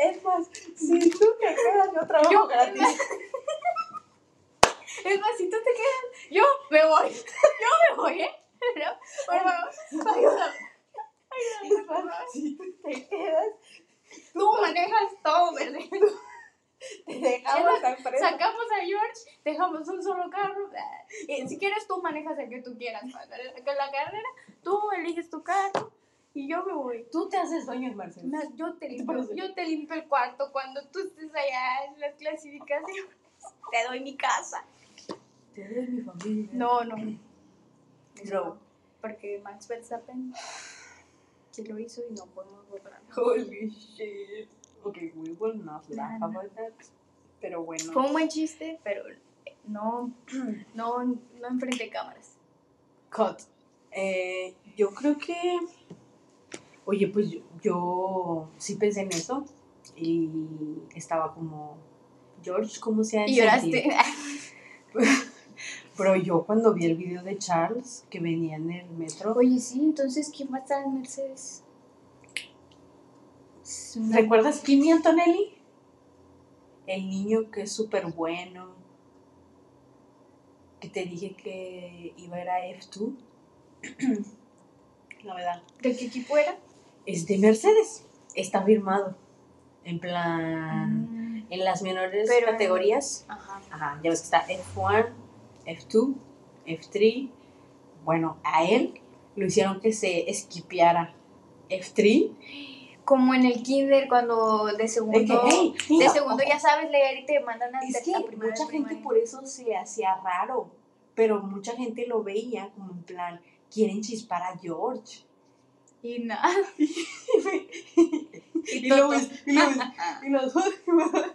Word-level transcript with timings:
Es 0.03 0.21
más, 0.23 0.47
si 0.75 1.09
tú 1.09 1.25
te 1.39 1.55
quedas, 1.55 1.89
yo 1.95 2.05
trabajo 2.07 2.31
Yo- 2.31 2.47
gratis. 2.47 2.81
Es 5.05 5.21
más, 5.21 5.37
si 5.37 5.49
tú 5.49 5.55
te 5.63 5.71
quedas, 5.71 6.31
yo 6.31 6.43
me 6.71 6.85
voy. 6.85 7.11
Yo 7.61 7.95
me 7.95 8.01
voy, 8.01 8.21
¿eh? 8.23 8.31
Pero, 8.73 8.91
por 9.25 9.39
favor, 9.43 10.15
ayúdame. 10.15 10.57
Ayúdame, 11.61 12.13
tú 12.33 12.75
te 12.83 13.07
quedas, 13.07 13.45
Tú 14.33 14.51
manejas 14.61 15.11
todo, 15.23 15.53
¿verdad? 15.53 15.79
te 17.05 17.13
dejamos 17.19 17.81
la 17.81 17.89
empresa. 17.91 18.29
Sacamos 18.29 18.65
a 18.71 18.85
George, 18.85 19.21
dejamos 19.43 19.87
un 19.89 20.01
solo 20.03 20.29
carro. 20.29 20.69
Y 21.27 21.47
si 21.47 21.57
quieres, 21.57 21.85
tú 21.87 22.01
manejas 22.01 22.37
el 22.39 22.49
que 22.49 22.61
tú 22.61 22.77
quieras. 22.77 23.01
Con 23.03 23.75
la 23.75 23.91
carrera, 23.91 24.29
tú 24.63 24.79
eliges 24.91 25.29
tu 25.29 25.43
carro 25.43 25.91
y 26.33 26.47
yo 26.49 26.63
me 26.63 26.73
voy. 26.73 27.05
Tú 27.11 27.27
te 27.29 27.37
haces 27.37 27.65
dueño 27.65 27.89
de 27.89 27.95
Mercedes. 27.95 28.27
Me- 28.27 28.55
Yo 28.55 28.73
te, 28.75 28.87
¿Qué 28.87 28.93
te 28.93 28.97
limpio, 28.99 29.15
parece? 29.17 29.35
yo 29.35 29.53
te 29.53 29.65
limpio 29.65 29.95
el 29.95 30.07
cuarto 30.07 30.51
cuando 30.51 30.81
tú 30.87 30.99
estés 30.99 31.33
allá 31.35 31.85
en 31.85 31.99
las 31.99 32.15
clasificaciones. 32.15 33.05
te 33.71 33.83
doy 33.87 33.99
mi 34.01 34.15
casa. 34.15 34.63
Te 35.53 35.67
doy 35.67 35.87
mi 35.87 36.01
familia. 36.01 36.49
No, 36.53 36.83
no. 36.83 36.95
Bro. 38.25 38.57
Porque 39.01 39.39
Max 39.43 39.67
Verstappen 39.67 40.33
sí 41.51 41.63
lo 41.63 41.77
hizo 41.79 42.01
y 42.09 42.13
no 42.13 42.25
podemos 42.27 42.67
borrar. 42.69 43.01
Holy 43.15 43.69
shit. 43.69 44.49
Ok, 44.83 44.97
we 45.15 45.31
will 45.39 45.57
not 45.63 45.87
laugh 45.89 46.19
Nah, 46.19 46.25
about 46.25 46.53
that. 46.55 46.73
Pero 47.41 47.63
bueno. 47.63 47.91
Fue 47.93 48.03
un 48.05 48.13
buen 48.13 48.27
chiste, 48.29 48.79
pero 48.83 49.03
no, 49.65 50.11
no, 50.73 51.03
no 51.03 51.47
enfrente 51.47 51.83
de 51.85 51.89
cámaras. 51.89 52.33
Cut. 53.15 53.41
Eh, 53.91 54.55
yo 54.75 54.91
creo 54.93 55.17
que. 55.17 55.35
Oye, 56.85 57.07
pues 57.07 57.29
yo, 57.29 57.41
yo 57.61 58.49
sí 58.57 58.75
pensé 58.75 59.01
en 59.01 59.09
eso. 59.09 59.45
Y 59.95 60.29
estaba 60.95 61.33
como. 61.33 61.77
George, 62.43 62.79
¿cómo 62.79 63.03
se 63.03 63.19
ha 63.19 63.27
Y 63.27 63.35
sentir?" 63.35 63.83
lloraste. 63.85 63.97
Pero 65.97 66.15
yo 66.15 66.43
cuando 66.43 66.73
vi 66.73 66.85
el 66.85 66.95
video 66.95 67.23
de 67.23 67.37
Charles 67.37 68.05
que 68.09 68.19
venía 68.19 68.55
en 68.57 68.69
el 68.71 68.89
metro. 68.91 69.33
Oye, 69.33 69.59
sí, 69.59 69.79
entonces, 69.83 70.31
¿quién 70.35 70.49
va 70.53 70.57
a 70.57 70.61
estar 70.61 70.83
en 70.83 70.93
Mercedes? 70.93 71.63
Es 73.63 73.95
una- 73.97 74.17
¿Recuerdas 74.17 74.59
Kimi 74.61 74.91
Antonelli? 74.91 75.53
El 76.85 77.09
niño 77.09 77.49
que 77.51 77.63
es 77.63 77.71
súper 77.71 78.05
bueno. 78.13 78.67
Que 80.79 80.87
te 80.89 81.03
dije 81.05 81.35
que 81.35 82.13
iba 82.17 82.37
a 82.37 82.41
ir 82.41 82.49
a 82.49 82.59
F2. 82.67 83.13
La 85.23 85.33
verdad. 85.35 85.63
¿De 85.81 85.97
qué 85.97 86.05
equipo 86.05 86.37
era? 86.37 86.55
Es 87.05 87.25
de 87.25 87.37
Mercedes. 87.39 88.05
Está 88.35 88.61
firmado. 88.63 89.15
En 89.83 89.99
plan. 89.99 91.45
En 91.49 91.63
las 91.65 91.81
menores 91.81 92.29
Pero- 92.29 92.51
categorías. 92.51 93.25
Ajá. 93.27 93.61
Ajá, 93.71 93.99
ya 94.03 94.09
ves 94.11 94.19
que 94.21 94.25
está 94.25 94.45
F1, 94.47 95.07
F2, 95.67 96.15
F3. 96.65 97.29
Bueno, 98.05 98.37
a 98.43 98.63
él 98.65 98.99
lo 99.35 99.45
hicieron 99.45 99.79
que 99.81 99.93
se 99.93 100.29
esquipeara. 100.29 101.13
F3. 101.69 102.31
Como 103.05 103.33
en 103.33 103.45
el 103.45 103.63
kinder 103.63 104.07
cuando 104.09 104.65
de 104.65 104.77
que, 104.77 104.87
segundo, 104.87 105.43
hey, 105.49 105.73
de 105.99 106.09
segundo 106.09 106.43
ya 106.45 106.59
sabes 106.59 106.89
leer 106.91 107.19
y 107.19 107.25
te 107.25 107.39
mandan 107.39 107.73
a, 107.75 107.79
Es 107.81 108.01
que 108.01 108.13
a 108.15 108.19
mucha 108.19 108.67
gente 108.69 108.95
por 108.97 109.17
eso 109.17 109.45
se 109.45 109.63
le 109.63 109.77
hacía 109.77 110.15
raro, 110.23 110.69
pero 111.15 111.41
mucha 111.41 111.75
gente 111.77 112.05
lo 112.05 112.21
veía 112.23 112.69
como 112.75 112.91
en 112.91 113.03
plan, 113.03 113.41
quieren 113.73 114.01
chispar 114.01 114.43
a 114.43 114.57
George. 114.57 115.19
Y 116.03 116.19
nada. 116.19 116.49
y 116.77 116.89
y 118.65 118.87
luego 118.89 119.13
es- 119.13 119.29
y 119.45 120.29
luego- 120.29 120.61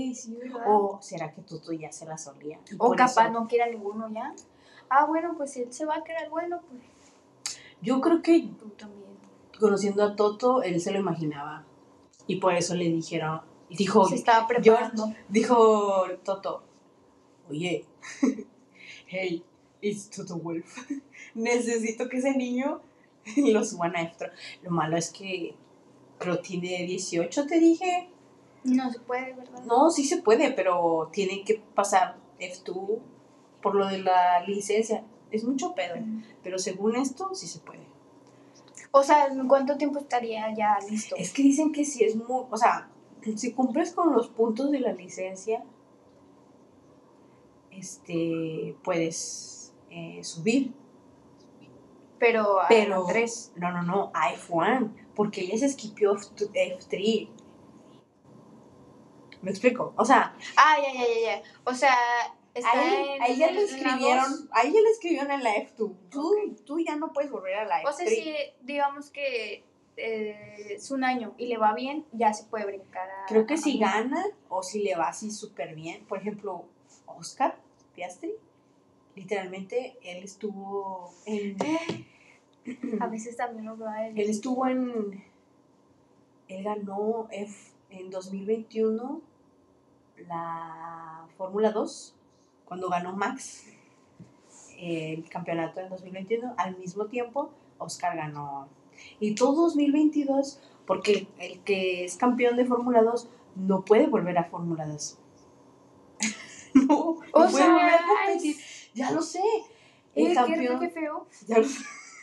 Ey, 0.00 0.14
sí, 0.14 0.34
¿verdad? 0.36 0.62
o 0.66 0.98
será 1.02 1.32
que 1.32 1.42
Toto 1.42 1.72
ya 1.72 1.90
se 1.92 2.06
la 2.06 2.16
solía. 2.18 2.58
Y 2.70 2.76
O 2.78 2.90
capaz 2.92 3.24
eso- 3.26 3.30
no 3.32 3.48
quiera 3.48 3.66
ninguno 3.66 4.08
ya. 4.10 4.34
Ah, 4.88 5.04
bueno, 5.06 5.34
pues 5.36 5.52
si 5.52 5.62
él 5.62 5.72
se 5.72 5.84
va 5.84 5.96
a 5.96 6.04
quedar 6.04 6.30
bueno, 6.30 6.60
pues 6.68 6.82
Yo 7.82 8.00
creo 8.00 8.22
que 8.22 8.48
tú 8.58 8.68
también. 8.70 9.08
conociendo 9.58 10.02
a 10.04 10.14
Toto, 10.16 10.62
él 10.62 10.80
se 10.80 10.92
lo 10.92 10.98
imaginaba. 10.98 11.64
Y 12.26 12.36
por 12.36 12.54
eso 12.54 12.74
le 12.74 12.84
dijeron, 12.90 13.40
dijo, 13.70 14.04
se 14.08 14.14
estaba 14.16 14.46
preparando. 14.46 15.12
dijo 15.28 16.04
Toto, 16.24 16.62
oye, 17.48 17.84
hey, 19.06 19.42
it's 19.80 20.08
Toto 20.10 20.36
Wolf. 20.36 20.76
Necesito 21.34 22.08
que 22.08 22.18
ese 22.18 22.36
niño 22.36 22.80
lo 23.36 23.64
suban 23.64 23.96
a 23.96 24.02
F3. 24.02 24.30
Lo 24.62 24.70
malo 24.70 24.96
es 24.96 25.10
que 25.10 25.54
pero 26.18 26.40
tiene 26.40 26.84
18, 26.84 27.46
te 27.46 27.60
dije. 27.60 28.10
No 28.64 28.90
se 28.92 29.00
puede, 29.00 29.32
¿verdad? 29.34 29.62
No, 29.64 29.90
sí 29.90 30.04
se 30.04 30.18
puede, 30.22 30.50
pero 30.52 31.08
tiene 31.12 31.44
que 31.44 31.62
pasar 31.74 32.16
F2 32.40 32.98
por 33.62 33.74
lo 33.74 33.86
de 33.86 33.98
la 33.98 34.40
licencia. 34.46 35.04
Es 35.30 35.44
mucho 35.44 35.74
pedo, 35.74 35.96
Mm. 36.00 36.22
pero 36.42 36.58
según 36.58 36.96
esto 36.96 37.34
sí 37.34 37.46
se 37.46 37.58
puede. 37.60 37.86
O 38.90 39.02
sea, 39.02 39.26
¿en 39.26 39.46
cuánto 39.48 39.76
tiempo 39.76 39.98
estaría 39.98 40.54
ya 40.56 40.78
listo? 40.88 41.14
Es 41.16 41.32
que 41.32 41.42
dicen 41.42 41.72
que 41.72 41.84
si 41.84 42.04
es 42.04 42.16
muy, 42.16 42.44
o 42.50 42.56
sea, 42.56 42.88
si 43.36 43.52
cumples 43.52 43.92
con 43.92 44.12
los 44.14 44.28
puntos 44.28 44.70
de 44.70 44.80
la 44.80 44.92
licencia, 44.92 45.62
este, 47.70 48.76
puedes 48.82 49.72
eh, 49.90 50.20
subir. 50.24 50.72
Pero, 52.18 52.60
a 52.60 52.68
Pero, 52.68 53.04
tres. 53.06 53.52
no, 53.56 53.70
no, 53.70 53.82
no, 53.82 54.10
a 54.14 54.32
F1, 54.34 54.90
porque 55.14 55.42
ella 55.42 55.58
se 55.58 55.66
esquipió 55.66 56.14
F- 56.16 56.28
F3. 56.36 57.28
¿Me 59.42 59.50
explico? 59.50 59.92
O 59.96 60.04
sea, 60.04 60.34
Ah, 60.56 60.76
ya, 60.82 60.92
ya, 60.92 61.04
ya, 61.08 61.20
ya. 61.36 61.42
O 61.64 61.74
sea, 61.74 61.94
está 62.54 62.70
a, 62.72 62.84
él- 62.84 63.08
en, 63.16 63.22
a 63.22 63.26
ella 63.28 63.48
en- 63.48 63.54
le 63.54 63.62
escribieron, 63.64 64.48
a 64.52 64.62
ella 64.62 64.80
le 64.80 64.90
escribieron 64.90 65.30
en 65.30 65.44
la 65.44 65.54
F2. 65.56 65.92
Tú, 66.10 66.56
tú 66.64 66.78
ya 66.80 66.96
no 66.96 67.12
puedes 67.12 67.30
volver 67.30 67.54
a 67.54 67.64
la 67.64 67.82
F3. 67.82 67.88
O 67.88 67.92
sea, 67.92 68.06
si 68.08 68.34
digamos 68.62 69.10
que 69.10 69.64
eh, 69.96 70.66
es 70.74 70.90
un 70.90 71.04
año 71.04 71.34
y 71.38 71.46
le 71.46 71.56
va 71.58 71.74
bien, 71.74 72.04
ya 72.12 72.32
se 72.32 72.44
puede 72.44 72.66
brincar 72.66 73.08
a. 73.08 73.26
Creo 73.26 73.46
que 73.46 73.56
si 73.56 73.78
gana 73.78 74.24
o 74.48 74.62
si 74.62 74.82
le 74.82 74.94
va 74.96 75.08
así 75.08 75.30
súper 75.30 75.74
bien, 75.74 76.04
por 76.06 76.18
ejemplo, 76.18 76.64
Oscar 77.06 77.56
Piastri, 77.94 78.32
literalmente 79.14 79.96
él 80.02 80.22
estuvo 80.24 81.12
en. 81.26 81.56
A 83.00 83.06
veces 83.06 83.34
también 83.36 83.64
lo 83.64 83.78
va 83.78 83.94
a 83.94 84.08
Él 84.08 84.18
estuvo 84.28 84.66
en. 84.66 85.24
Él 86.48 86.62
ganó 86.64 87.26
F 87.30 87.72
en 87.90 88.10
2021 88.10 89.20
la 90.26 91.26
Fórmula 91.36 91.70
2, 91.72 92.14
cuando 92.64 92.88
ganó 92.88 93.14
Max 93.14 93.64
el 94.78 95.28
campeonato 95.28 95.80
en 95.80 95.88
2021. 95.88 96.54
Al 96.56 96.76
mismo 96.78 97.06
tiempo, 97.06 97.50
Oscar 97.78 98.16
ganó. 98.16 98.68
Y 99.20 99.34
todo 99.34 99.64
2022, 99.64 100.60
porque 100.86 101.28
el, 101.38 101.60
que 101.60 102.04
es 102.04 102.16
campeón 102.16 102.56
de 102.56 102.64
Fórmula 102.64 103.02
2 103.02 103.28
no 103.56 103.84
puede 103.84 104.06
volver 104.06 104.38
a 104.38 104.44
Fórmula 104.44 104.86
2. 104.86 105.18
no, 106.74 106.84
no 106.86 106.96
O 106.96 107.16
puede 107.32 107.50
sea, 107.52 107.68
volver 107.72 107.90
a 107.94 108.00
competir. 108.06 108.56
Ya 108.94 109.10
lo 109.10 109.22
sé. 109.22 109.40
El 110.14 110.32
Eh, 110.32 110.34
campeón. 110.34 110.80
qué 110.80 110.88
feo. 110.88 111.26
ya 111.46 111.58
lo 111.58 111.64
sé. 111.64 111.78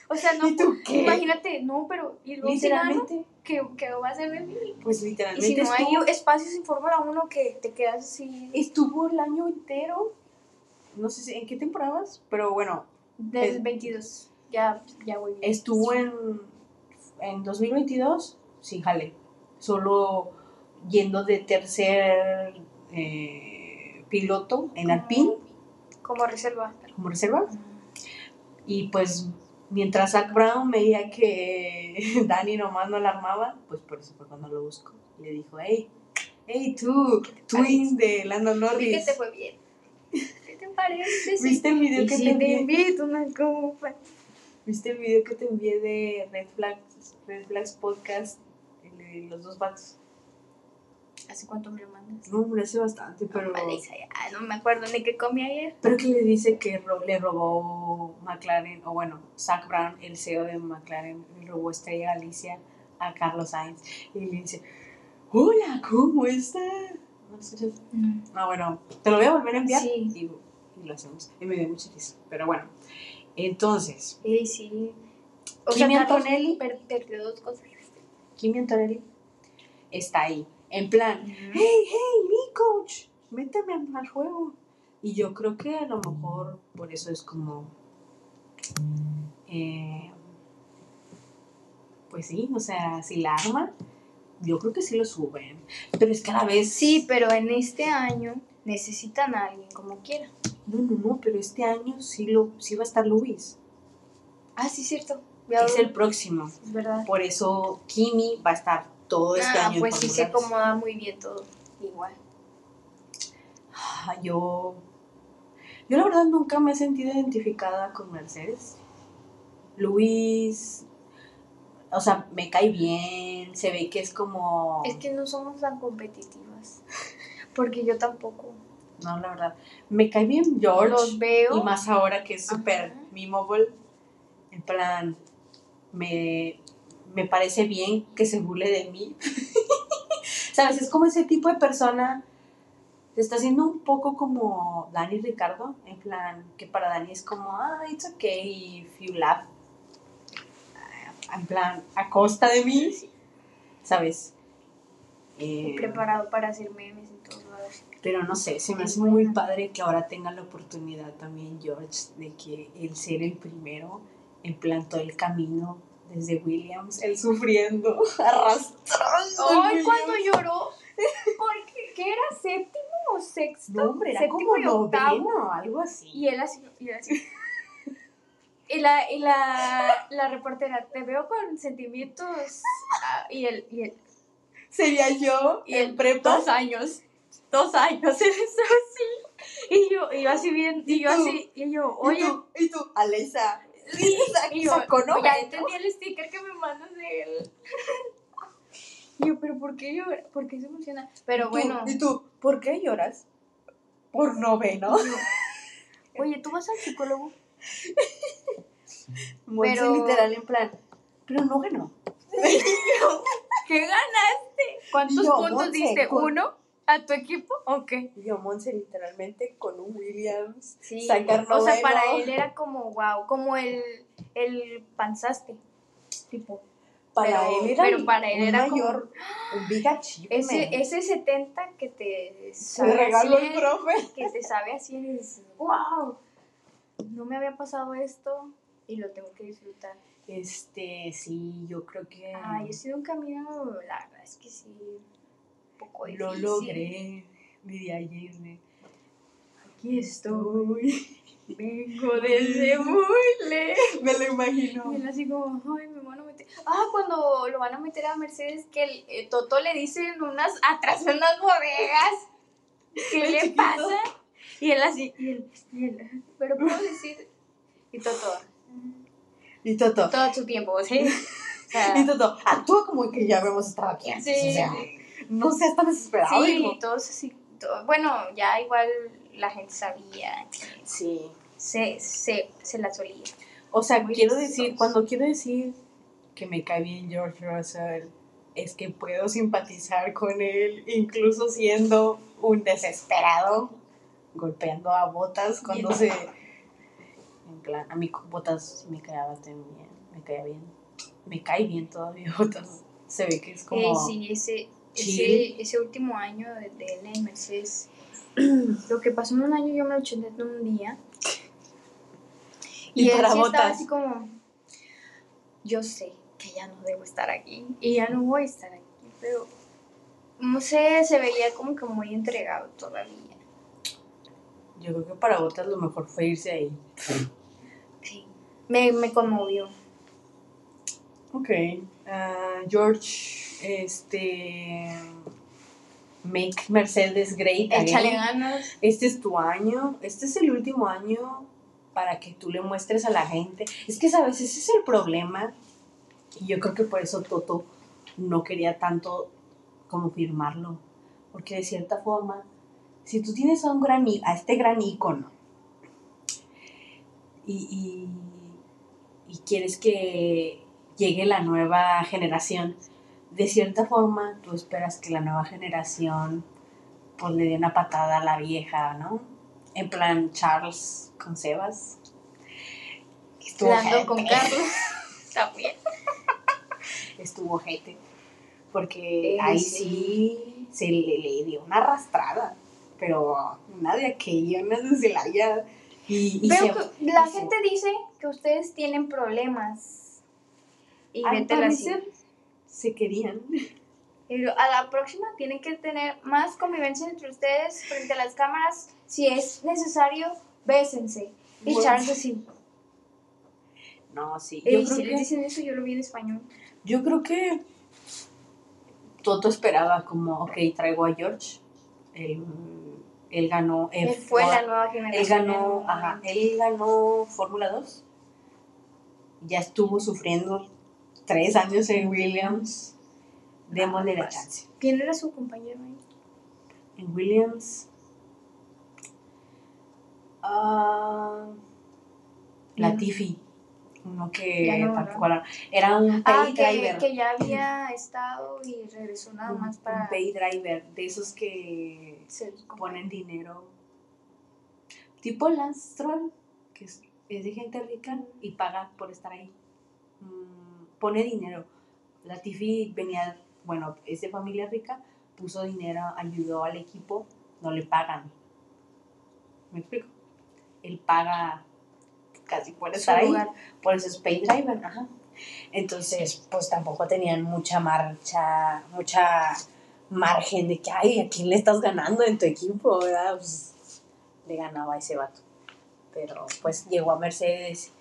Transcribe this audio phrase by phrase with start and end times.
[0.08, 1.02] O sea, no, ¿Y tú qué?
[1.02, 3.26] imagínate, no, pero y luego Literalmente.
[3.44, 4.56] ¿qué, qué va a hacer de mí?
[4.84, 9.08] Pues Y literalmente si no hay espacios en Fórmula 1 que te quedas así estuvo
[9.08, 10.14] el año entero,
[10.96, 12.86] no sé si- en qué temporadas, pero bueno,
[13.18, 15.52] del Es- 22, ya, ya voy bien.
[15.52, 16.14] estuvo en,
[17.22, 19.14] en 2022 sin jale,
[19.60, 20.32] solo
[20.88, 25.34] yendo de tercer eh, piloto en Alpine
[26.04, 26.74] Como reserva.
[26.96, 27.48] como reserva.
[28.68, 29.30] Y pues
[29.76, 34.48] mientras Zach Brown veía que Dani nomás no la armaba, pues por eso fue cuando
[34.48, 34.94] lo buscó.
[35.22, 35.90] Le dijo, hey,
[36.48, 39.06] hey tú, twin de Lando Vi que Norris.
[39.06, 39.56] te fue bien.
[40.12, 41.36] ¿Qué te parece?
[41.44, 42.62] ¿Viste el video que si te te envié?
[42.62, 43.94] invito una copa.
[44.66, 48.40] ¿Viste el video que te envié de Red Flags, Red Flags Podcast?
[48.84, 49.98] El de los dos vatos.
[51.30, 52.30] ¿Hace cuánto me lo mandas?
[52.32, 53.52] No, me hace bastante, pero...
[53.72, 55.76] Isa, ya, no me acuerdo ni qué comí ayer.
[55.82, 60.44] Pero que le dice que ro- le robó McLaren, o bueno, Zach Brown, el CEO
[60.46, 62.60] de McLaren, le robó Estrella Galicia
[63.00, 63.82] a Carlos Sainz.
[64.14, 64.62] Y le dice,
[65.32, 66.62] hola, ¿cómo estás?
[67.30, 67.82] ¿No lo escuchas?
[68.36, 70.12] Ah, bueno, te lo voy a volver a enviar Sí.
[70.16, 70.20] y,
[70.82, 71.32] y lo hacemos.
[71.42, 72.16] Y me dio mucha risa.
[72.30, 72.66] Pero bueno,
[73.36, 74.92] entonces, Sí, sí.
[75.66, 76.56] O Carlos Antonelli.
[76.58, 77.64] per- perdió dos cosas.
[78.38, 79.02] Kimi Antonelli
[79.92, 80.46] está ahí,
[80.76, 84.54] en plan, hey, hey, mi coach, méteme al juego.
[85.02, 87.64] Y yo creo que a lo mejor por eso es como,
[89.48, 90.12] eh,
[92.10, 93.72] pues sí, o sea, si la arma,
[94.42, 95.62] yo creo que sí lo suben.
[95.98, 96.74] Pero es cada vez.
[96.74, 100.30] Sí, pero en este año necesitan a alguien como quiera.
[100.68, 103.58] No, no, no, pero este año sí, lo, sí va a estar Luis.
[104.58, 105.22] Ah, sí, cierto.
[105.50, 106.48] Es el próximo.
[106.48, 107.06] Es verdad.
[107.06, 109.80] Por eso Kimi va a estar todo este ah, año.
[109.80, 111.44] pues sí se acomoda muy bien todo.
[111.82, 112.14] Igual.
[114.22, 114.76] Yo.
[115.90, 118.78] Yo la verdad nunca me he sentido identificada con Mercedes.
[119.78, 120.86] Luis.
[121.92, 123.56] O sea, me cae bien.
[123.56, 124.82] Se ve que es como.
[124.86, 126.84] Es que no somos tan competitivas.
[127.56, 128.54] Porque yo tampoco.
[129.04, 129.56] No, la verdad.
[129.90, 130.90] Me cae bien George.
[130.90, 131.58] Los veo.
[131.58, 133.02] Y más ahora que es súper Ajá.
[133.12, 133.70] memeable.
[134.52, 135.18] En plan,
[135.92, 136.60] me,
[137.16, 139.16] me parece bien que se burle de mí.
[140.54, 140.82] ¿Sabes?
[140.82, 142.24] Es como ese tipo de persona.
[143.16, 145.76] Se está haciendo un poco como Dani Ricardo.
[145.86, 149.46] En plan, que para Dani es como, ah, it's okay if you laugh.
[150.76, 152.92] Ah, En plan, a costa de mí.
[153.84, 154.34] ¿Sabes?
[155.38, 157.84] Eh, preparado para hacer memes en todos lados.
[158.02, 162.14] pero no sé, se me hace muy padre que ahora tenga la oportunidad también George
[162.18, 164.00] de que él ser el primero
[164.44, 165.78] en plan todo el camino
[166.10, 169.62] desde Williams, él sufriendo, arrastrando.
[169.64, 170.70] ¡Ay, cuando lloró!
[171.38, 172.22] Porque, ¿qué era?
[172.42, 173.74] ¿Séptimo o sexto?
[173.74, 175.18] No, hombre, era Séptimo como y octavo.
[175.18, 176.10] noveno, algo así.
[176.14, 177.28] Y él así, y él así.
[178.68, 182.62] Y la, y la, la reportera, te veo con sentimientos.
[183.04, 183.94] ah, Y él, y él,
[184.70, 186.38] Sería yo y en prepa.
[186.38, 187.02] dos años,
[187.52, 189.70] dos años, estaba así.
[189.70, 191.22] Y yo, y yo así bien, y yo ¿Y tú?
[191.22, 192.46] así, y yo, ¿Y oye, tú?
[192.58, 192.80] ¿Y tú?
[192.96, 193.62] Alexa.
[194.66, 197.52] sacó ya entendí el sticker que me mandas de él.
[199.20, 200.24] Yo, pero ¿por qué llora?
[200.34, 201.10] ¿Por qué se emociona?
[201.26, 202.24] Pero bueno, ¿Y tú?
[202.42, 203.26] ¿Por qué lloras?
[204.12, 204.98] Por noveno.
[206.18, 207.32] oye, ¿tú vas al psicólogo?
[209.46, 210.72] Monse Pero- literal en plan,
[211.26, 211.92] pero no ganó.
[213.68, 214.80] ¿Qué ganaste?
[214.92, 216.08] ¿Cuántos Yo, puntos Monse, diste?
[216.10, 217.54] ¿Uno a tu equipo?
[217.66, 218.12] ¿O qué?
[218.18, 220.78] Yo, Monse, literalmente con un Williams.
[220.82, 223.82] Sí, Sacar o sea, para él era como, wow, como el,
[224.36, 225.56] el panzaste,
[226.30, 226.62] tipo.
[227.14, 229.10] Para pero- él era, pero para él un era como- mayor,
[229.58, 230.44] un big achievement.
[230.52, 233.94] Ese, ese 70 que te sabe a regaló el 100, profe.
[234.16, 236.18] que te sabe así y dices, wow,
[237.12, 238.50] no me había pasado esto
[238.88, 239.96] y lo tengo que disfrutar.
[240.28, 244.68] Este, sí, yo creo que Ay, ha sido un camino, la verdad es que sí,
[245.92, 246.26] poco difícil.
[246.26, 247.24] lo logré,
[247.64, 248.60] diría Yirne.
[249.78, 251.08] Aquí estoy.
[251.48, 253.04] Vengo desde muy
[253.48, 254.02] lejos.
[254.02, 254.92] Me lo imagino.
[254.92, 256.48] Y él así como, ay, me van a meter.
[256.66, 260.52] Ah, cuando lo van a meter a Mercedes, que el eh, Toto le dicen unas,
[260.68, 262.28] atrás de unas bodegas.
[263.12, 263.56] ¿Qué El le chiquito.
[263.58, 264.00] pasa?
[264.60, 267.28] Y él así, y él, y él, pero puedo decir.
[267.92, 268.40] Y Toto,
[269.64, 270.10] Y Toto.
[270.10, 271.02] todo su tiempo, ¿sí?
[271.68, 274.40] O sea, Y Toto, actúa como que ya habíamos estado aquí antes.
[274.42, 274.98] sí, o sea, sí.
[275.30, 276.78] No seas tan desesperado, Sí, hijo.
[276.80, 277.36] todos así.
[277.60, 278.88] todo- bueno, ya igual
[279.34, 280.46] la gente sabía,
[280.84, 281.22] Sí.
[281.58, 283.24] se, se, se la solía.
[283.72, 284.50] O sea, Muy quiero listos.
[284.58, 285.74] decir, cuando quiero decir
[286.36, 288.08] que me cae bien George Russell,
[288.56, 293.70] es que puedo simpatizar con él, incluso siendo un desesperado,
[294.34, 296.08] golpeando a Botas cuando se...
[296.08, 299.66] En plan, a mí Botas me caía también,
[300.14, 300.64] me caía bien.
[301.26, 302.82] Me cae bien todavía Botas.
[303.08, 303.82] Se ve que es como...
[303.82, 305.54] Eh, sí, ese, chill.
[305.54, 307.90] ese, ese último año de, de él en Mercedes,
[308.90, 310.98] lo que pasó en un año yo me lo eché en un día.
[312.94, 313.76] Y Y, él para sí estaba botas.
[313.76, 314.30] así como,
[315.64, 318.84] yo sé que ya no debo estar aquí y ya no voy a estar aquí,
[319.22, 319.48] pero
[320.40, 323.14] no sé, se veía como que muy entregado todavía.
[324.80, 326.72] Yo creo que para Botas lo mejor fue irse ahí.
[328.02, 328.26] Sí,
[328.68, 329.70] me, me conmovió.
[331.32, 331.50] Ok.
[332.08, 334.90] ah, George, este...
[336.24, 338.78] Make Mercedes great Échale ganas.
[338.82, 341.46] Este es tu año, este es el último año
[341.94, 343.66] para que tú le muestres a la gente.
[343.88, 344.42] Es que, ¿sabes?
[344.42, 345.54] Ese es el problema.
[346.40, 347.64] Y yo creo que por eso Toto
[348.18, 349.30] no quería tanto
[349.88, 350.78] como firmarlo.
[351.32, 352.44] Porque de cierta forma,
[353.04, 355.30] si tú tienes a, un gran, a este gran ícono
[357.46, 360.62] y, y, y quieres que
[360.98, 362.76] llegue la nueva generación,
[363.36, 366.44] de cierta forma tú esperas que la nueva generación
[367.18, 369.22] pues le dé una patada a la vieja, ¿no?
[369.74, 371.98] En plan Charles con Sebas.
[373.46, 374.26] Estuvo Lando con.
[374.26, 374.60] Carlos.
[375.34, 375.74] También.
[377.18, 377.98] Estuvo ojete.
[378.72, 379.78] Porque Eh, ahí sí.
[379.84, 382.56] sí se le, le dio una arrastrada.
[383.00, 383.36] Pero
[383.78, 385.66] una de aquella, una de Celaya.
[386.08, 390.22] Y, y Veo se- que la y se- gente dice que ustedes tienen problemas.
[391.14, 391.72] Y vete la
[392.76, 393.42] se querían.
[394.28, 398.90] Pero a la próxima tienen que tener más convivencia entre ustedes frente a las cámaras.
[399.06, 400.28] Si es necesario,
[400.66, 401.32] bésense.
[401.64, 401.82] Y Bueno.
[401.84, 402.44] Charles así.
[404.14, 404.62] No, sí.
[404.66, 406.42] Yo si creo, les que, dicen eso, yo lo vi en español.
[406.84, 407.62] yo creo que
[409.22, 411.60] Toto esperaba como, ok, traigo a George.
[412.16, 412.44] Él,
[413.30, 413.90] él ganó.
[413.92, 415.40] Él fue la nueva Él generación.
[415.42, 418.04] en ganó, ajá, él ganó Fórmula 2.
[419.48, 420.68] Ya estuvo sufriendo
[421.26, 422.96] tres años en Williams.
[423.70, 424.68] Démosle la chance.
[424.80, 425.98] ¿Quién era su compañero ahí?
[426.98, 427.90] En Williams.
[430.42, 431.48] ah
[432.76, 433.38] Latifi.
[434.04, 435.42] Uno que no, tampoco ¿no?
[435.72, 435.98] era.
[435.98, 436.98] Un Ah, pay que, driver.
[437.00, 440.86] que ya había estado y regresó nada un, más un para pay driver.
[440.94, 442.20] De esos que
[442.78, 443.64] ponen dinero.
[445.22, 446.32] Tipo Lance Stroll,
[446.76, 449.52] que es, es de gente rica y paga por estar ahí.
[450.22, 451.66] Mm, pone dinero.
[452.24, 455.00] Latifi venía, bueno, es de familia rica,
[455.36, 457.26] puso dinero, ayudó al equipo,
[457.62, 458.32] no le pagan.
[459.72, 460.08] ¿Me explico?
[460.84, 461.64] Él paga
[462.46, 463.34] casi por estar ahí,
[463.82, 465.08] por eso es pay driver, ajá.
[465.72, 469.54] Entonces, pues tampoco tenían mucha marcha, mucha
[470.10, 473.00] margen de que, ay, ¿a quién le estás ganando en tu equipo?
[473.00, 473.36] ¿verdad?
[473.38, 474.04] Pues,
[474.48, 475.42] le ganaba a ese vato.
[476.14, 477.92] Pero pues llegó a Mercedes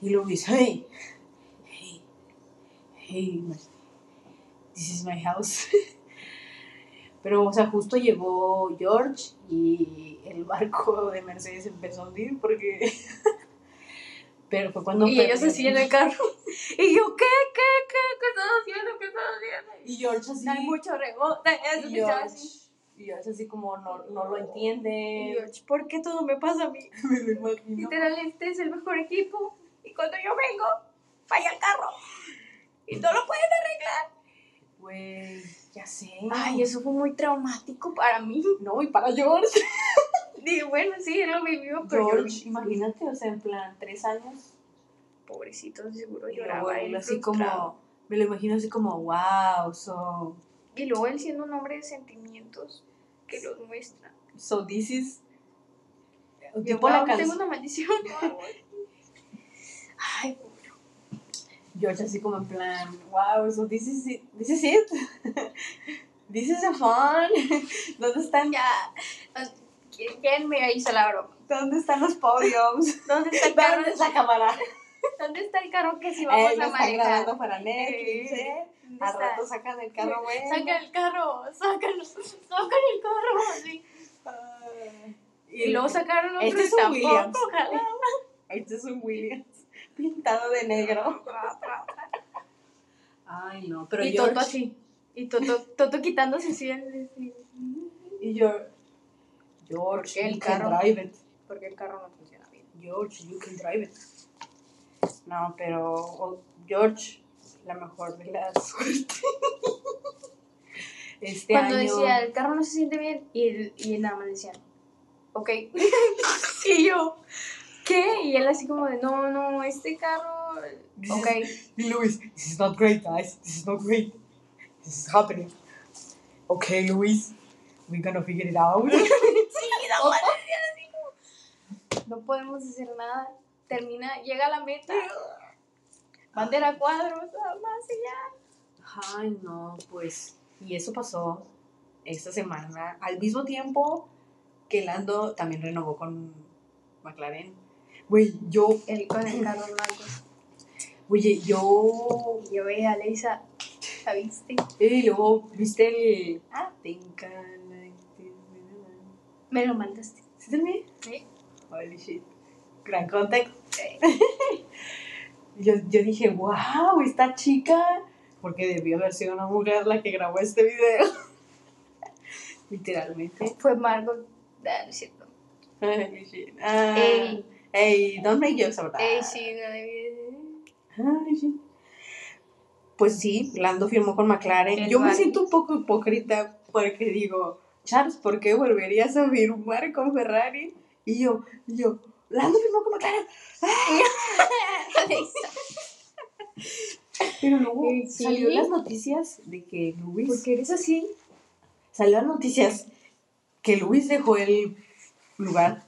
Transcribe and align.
y 0.00 0.14
hey, 0.14 0.36
hey, 0.46 0.86
hey, 3.12 3.42
this 4.74 4.90
is 4.90 5.04
my 5.04 5.18
house. 5.20 5.68
Pero, 7.22 7.44
o 7.44 7.52
sea, 7.52 7.66
justo 7.66 7.96
llegó 7.96 8.74
George 8.78 9.34
y 9.48 10.18
el 10.24 10.44
barco 10.44 11.10
de 11.10 11.22
Mercedes 11.22 11.66
empezó 11.66 12.02
a 12.02 12.08
hundir 12.08 12.40
porque... 12.40 12.80
Pero 14.48 14.72
fue 14.72 14.82
cuando... 14.82 15.06
Y 15.06 15.20
ellos 15.20 15.42
así 15.42 15.66
en 15.66 15.76
el 15.76 15.88
carro. 15.88 16.24
Y 16.78 16.94
yo, 16.94 17.16
¿qué? 17.16 17.24
¿Qué? 17.54 17.68
¿Qué? 17.88 17.98
¿Qué 18.20 18.26
estás 18.28 18.46
haciendo? 18.60 18.98
¿Qué 18.98 19.06
estás 19.06 19.22
haciendo? 19.36 19.72
Y 19.84 19.96
George 19.96 20.32
así... 20.32 20.48
Hay 20.48 20.66
mucho 20.66 20.96
rebote. 20.96 21.50
Eso 21.74 21.88
y 21.88 21.94
George, 21.94 22.24
así. 22.24 22.70
y 22.98 23.04
George 23.04 23.30
así 23.30 23.46
como 23.46 23.78
no, 23.78 24.04
no 24.10 24.28
lo 24.28 24.36
Y 24.36 24.40
entiende. 24.40 25.34
George, 25.38 25.62
¿por 25.66 25.86
qué 25.86 26.00
todo 26.00 26.22
me 26.22 26.36
pasa 26.36 26.64
a 26.64 26.70
mí? 26.70 26.90
Me 27.04 27.20
lo 27.20 27.32
imagino. 27.32 27.76
Literal, 27.76 28.14
este 28.26 28.48
es 28.50 28.58
el 28.58 28.70
mejor 28.70 28.98
equipo. 28.98 29.56
Y 29.82 29.94
cuando 29.94 30.16
yo 30.22 30.36
vengo, 30.36 30.64
falla 31.26 31.50
el 31.50 31.58
carro. 31.58 31.88
Y 32.92 32.96
no 33.00 33.12
lo 33.12 33.26
pueden 33.26 33.44
arreglar. 33.60 34.12
Güey, 34.78 35.42
ya 35.72 35.86
sé. 35.86 36.10
Ay, 36.30 36.62
eso 36.62 36.80
fue 36.80 36.92
muy 36.92 37.12
traumático 37.14 37.94
para 37.94 38.20
mí. 38.20 38.42
No, 38.60 38.80
y 38.82 38.88
para 38.88 39.12
George. 39.12 39.60
Digo, 40.44 40.70
bueno, 40.70 40.94
sí, 40.98 41.20
él 41.20 41.30
lo 41.30 41.44
vivió, 41.44 41.86
pero 41.88 42.04
yo 42.04 42.10
George, 42.16 42.48
imagínate, 42.48 43.04
o 43.08 43.14
sea, 43.14 43.28
en 43.28 43.40
plan, 43.40 43.76
tres 43.78 44.04
años. 44.04 44.54
pobrecito, 45.26 45.90
seguro 45.92 46.28
Y 46.28 46.36
lloraba. 46.36 46.80
él 46.80 46.86
él 46.88 46.96
así 46.96 47.20
como, 47.20 47.76
me 48.08 48.16
lo 48.16 48.24
imagino 48.24 48.56
así 48.56 48.68
como, 48.68 48.98
wow, 49.02 49.72
so, 49.72 50.34
Y 50.74 50.86
luego 50.86 51.06
él 51.06 51.20
siendo 51.20 51.44
un 51.44 51.52
hombre 51.52 51.76
de 51.76 51.82
sentimientos 51.84 52.82
que 53.28 53.40
los 53.40 53.56
muestra. 53.68 54.12
so 54.36 54.66
this 54.66 54.90
is. 54.90 55.20
Yo, 56.56 56.78
wow, 56.80 57.04
tengo 57.16 57.34
una 57.34 57.46
maldición. 57.46 57.88
Ay, 60.22 60.36
George 61.78 62.02
así 62.04 62.20
como 62.20 62.36
en 62.36 62.46
plan, 62.46 62.88
wow, 63.10 63.50
so 63.50 63.66
this 63.66 63.86
is 63.86 64.06
it. 64.06 64.22
This 64.38 64.50
is 64.50 64.64
it. 64.64 64.88
this 66.32 66.48
is 66.50 66.60
the 66.60 66.72
fun. 66.74 67.30
¿Dónde 67.98 68.20
están, 68.20 68.52
ya. 68.52 68.64
¿Quién, 70.20 70.48
me 70.48 70.72
hizo 70.72 70.92
la 70.92 71.08
broma? 71.10 71.28
¿Dónde 71.48 71.78
están 71.78 72.00
los 72.00 72.14
podiums? 72.14 73.06
¿Dónde 73.06 73.30
está 73.30 73.48
el 73.48 73.54
carro? 73.54 73.74
¿Dónde 73.76 73.90
está 73.90 74.08
la 74.08 74.14
cámara? 74.14 74.58
¿Dónde 75.18 75.40
está 75.40 75.58
el 75.60 75.70
carro 75.70 75.98
que 75.98 76.14
si 76.14 76.24
vamos 76.26 76.40
Eh, 76.40 76.46
a 76.46 76.52
están 76.52 76.70
grabando 76.94 77.36
manejar? 77.36 77.38
para 77.38 77.58
Netflix, 77.58 78.32
Eh, 78.32 78.40
¿eh? 78.48 78.66
¿dónde 78.84 79.04
Al 79.04 79.10
está? 79.10 79.30
rato 79.30 79.46
sacan 79.46 79.80
el 79.80 79.92
carro, 79.92 80.22
güey. 80.22 80.38
Saca 80.48 80.76
el 80.78 80.90
carro, 80.92 81.42
sácalo, 81.52 82.04
sacan 82.04 82.82
el 82.94 83.00
carro. 83.02 83.42
así. 83.50 83.84
Y 85.50 85.70
luego 85.70 85.88
sacaron 85.88 86.36
otro 86.36 86.46
Este 86.48 86.62
y 86.62 86.64
es 86.64 86.72
un 86.72 86.80
ojalá. 87.02 87.82
Este 88.48 88.74
es 88.76 88.84
un 88.84 89.00
Williams 89.02 89.46
pintado 89.96 90.50
de 90.50 90.66
negro. 90.66 91.22
Ay, 93.26 93.68
no, 93.68 93.88
pero 93.88 94.04
y 94.04 94.12
George 94.12 94.30
Toto 94.34 94.40
así. 94.40 94.76
Y 95.14 95.26
Toto, 95.26 95.62
Toto 95.76 96.00
quitándose 96.02 96.48
así. 96.52 96.70
y 98.20 98.34
George, 98.34 98.66
George, 99.68 100.26
el 100.28 100.38
carro- 100.38 100.70
drive 100.80 101.02
it. 101.02 101.14
Porque 101.48 101.66
el 101.66 101.74
carro 101.74 102.00
no 102.02 102.08
funciona 102.16 102.46
bien. 102.50 102.64
George, 102.80 103.24
you 103.26 103.38
can 103.38 103.56
drive 103.56 103.84
it. 103.84 103.90
No, 105.26 105.54
pero 105.56 106.40
George, 106.66 107.22
la 107.66 107.74
mejor 107.74 108.16
de 108.18 108.30
la 108.32 108.52
suerte. 108.60 109.14
Este 111.20 111.52
Cuando 111.52 111.76
año. 111.76 111.84
decía, 111.94 112.18
el 112.20 112.32
carro 112.32 112.54
no 112.54 112.62
se 112.64 112.70
siente 112.72 112.98
bien, 112.98 113.28
y 113.32 113.72
y 113.76 113.98
nada 113.98 114.16
más 114.16 114.26
decía, 114.26 114.52
ok. 115.34 115.50
y 116.66 116.86
yo, 116.88 117.16
¿qué? 117.84 118.22
Y 118.24 118.36
él 118.36 118.46
así 118.48 118.66
como 118.66 118.86
de, 118.86 118.98
no, 118.98 119.28
no, 119.28 119.62
este 119.62 119.96
carro, 119.96 120.60
This 121.00 121.10
ok. 121.10 121.26
Y 121.76 121.88
Luis, 121.88 122.20
this 122.20 122.52
is 122.52 122.58
not 122.58 122.76
great, 122.76 123.02
guys. 123.02 123.36
This 123.42 123.58
is 123.58 123.66
not 123.66 123.80
great. 123.80 124.14
This 124.84 125.06
is 125.06 125.14
happening. 125.14 125.50
Okay, 126.48 126.88
Luis, 126.88 127.32
we're 127.88 128.02
gonna 128.02 128.22
figure 128.22 128.48
it 128.48 128.56
out. 128.56 128.84
Sí, 128.92 129.68
no, 129.88 130.10
así 130.12 130.90
como, 130.90 132.16
no 132.16 132.26
podemos 132.26 132.62
hacer 132.62 132.88
nada. 132.96 133.28
Termina, 133.68 134.22
llega 134.22 134.46
a 134.46 134.50
la 134.50 134.64
meta. 134.64 134.94
Bandera 136.34 136.78
cuadros, 136.78 137.30
nada 137.32 137.54
más 137.62 137.84
y 137.88 137.94
ya. 138.04 139.16
Ay, 139.16 139.38
no, 139.42 139.76
pues. 139.90 140.36
Y 140.60 140.76
eso 140.76 140.92
pasó 140.92 141.46
esta 142.04 142.32
semana. 142.32 142.96
Al 143.00 143.18
mismo 143.18 143.44
tiempo 143.44 144.08
que 144.68 144.84
Lando 144.84 145.34
también 145.34 145.62
renovó 145.62 145.96
con 145.96 146.34
McLaren. 147.02 147.61
Güey, 148.12 148.34
yo. 148.50 148.78
Él 148.88 149.06
con 149.06 149.26
el 149.26 149.42
carro 149.42 149.64
blanco. 149.64 150.04
Oye, 151.08 151.40
yo. 151.40 152.42
Yo 152.52 152.64
veía 152.66 152.92
a 152.92 152.98
Leisa, 152.98 153.40
¿la 154.04 154.12
viste? 154.12 154.54
Y 154.78 155.06
luego, 155.06 155.48
¿viste 155.54 155.88
el. 155.88 156.42
Ah, 156.52 156.70
like 156.84 157.00
this? 158.18 158.32
Me 159.48 159.64
lo 159.64 159.72
mandaste. 159.72 160.22
¿Sí 160.36 160.50
te 160.50 160.58
vi? 160.58 160.84
¿Sí? 161.00 161.24
Holy 161.70 161.96
shit. 161.96 162.22
Gran 162.84 163.08
contexto. 163.08 163.54
yo, 165.58 165.72
yo 165.88 166.02
dije, 166.02 166.28
wow, 166.28 167.00
esta 167.02 167.34
chica. 167.34 167.82
Porque 168.42 168.74
debió 168.74 168.98
haber 168.98 169.14
sido 169.14 169.32
una 169.32 169.46
mujer 169.46 169.86
la 169.86 170.02
que 170.02 170.10
grabó 170.10 170.38
este 170.38 170.64
video. 170.64 171.06
Literalmente. 172.68 173.54
Fue 173.58 173.74
Margot. 173.74 174.28
Ah, 174.66 174.82
no 174.84 174.90
es 174.90 174.96
cierto. 174.98 175.24
Holy 175.80 176.26
shit. 176.26 176.54
Ah, 176.60 176.94
Ey. 176.98 177.46
Ey, 177.72 178.20
don't 178.22 178.38
make 178.40 178.56
jokes 178.62 178.78
about 178.78 178.92
that. 178.92 179.22
Sí, 179.22 179.52
no 179.54 181.04
Holy 181.04 181.34
shit. 181.34 181.54
Pues 182.96 183.18
sí, 183.18 183.50
Lando 183.56 183.88
firmó 183.88 184.14
con 184.14 184.26
McLaren. 184.28 184.78
El 184.78 184.90
Yo 184.90 185.00
me 185.00 185.14
siento 185.14 185.42
un 185.42 185.50
poco 185.50 185.74
hipócrita 185.74 186.58
porque 186.70 187.06
digo, 187.06 187.58
Charles, 187.84 188.16
¿por 188.16 188.38
qué 188.40 188.54
volverías 188.54 189.16
a 189.16 189.28
firmar 189.30 189.92
con 189.92 190.12
Ferrari? 190.12 190.74
Y 191.04 191.18
yo, 191.18 191.44
y 191.66 191.76
yo, 191.76 191.98
Lando 192.28 192.58
firmó 192.60 192.82
con 192.84 192.92
McLaren. 192.92 193.26
Pero 197.40 197.58
luego 197.58 197.84
Eh, 197.90 198.04
sí. 198.08 198.24
salió 198.24 198.48
las 198.50 198.68
noticias 198.68 199.40
de 199.44 199.64
que 199.64 199.94
Luis. 199.98 200.28
Porque 200.28 200.52
eres 200.54 200.70
así. 200.70 201.06
Salió 201.90 202.18
las 202.18 202.26
noticias 202.26 202.86
que 203.62 203.76
Luis 203.76 204.08
dejó 204.08 204.36
el 204.36 204.76
lugar 205.38 205.84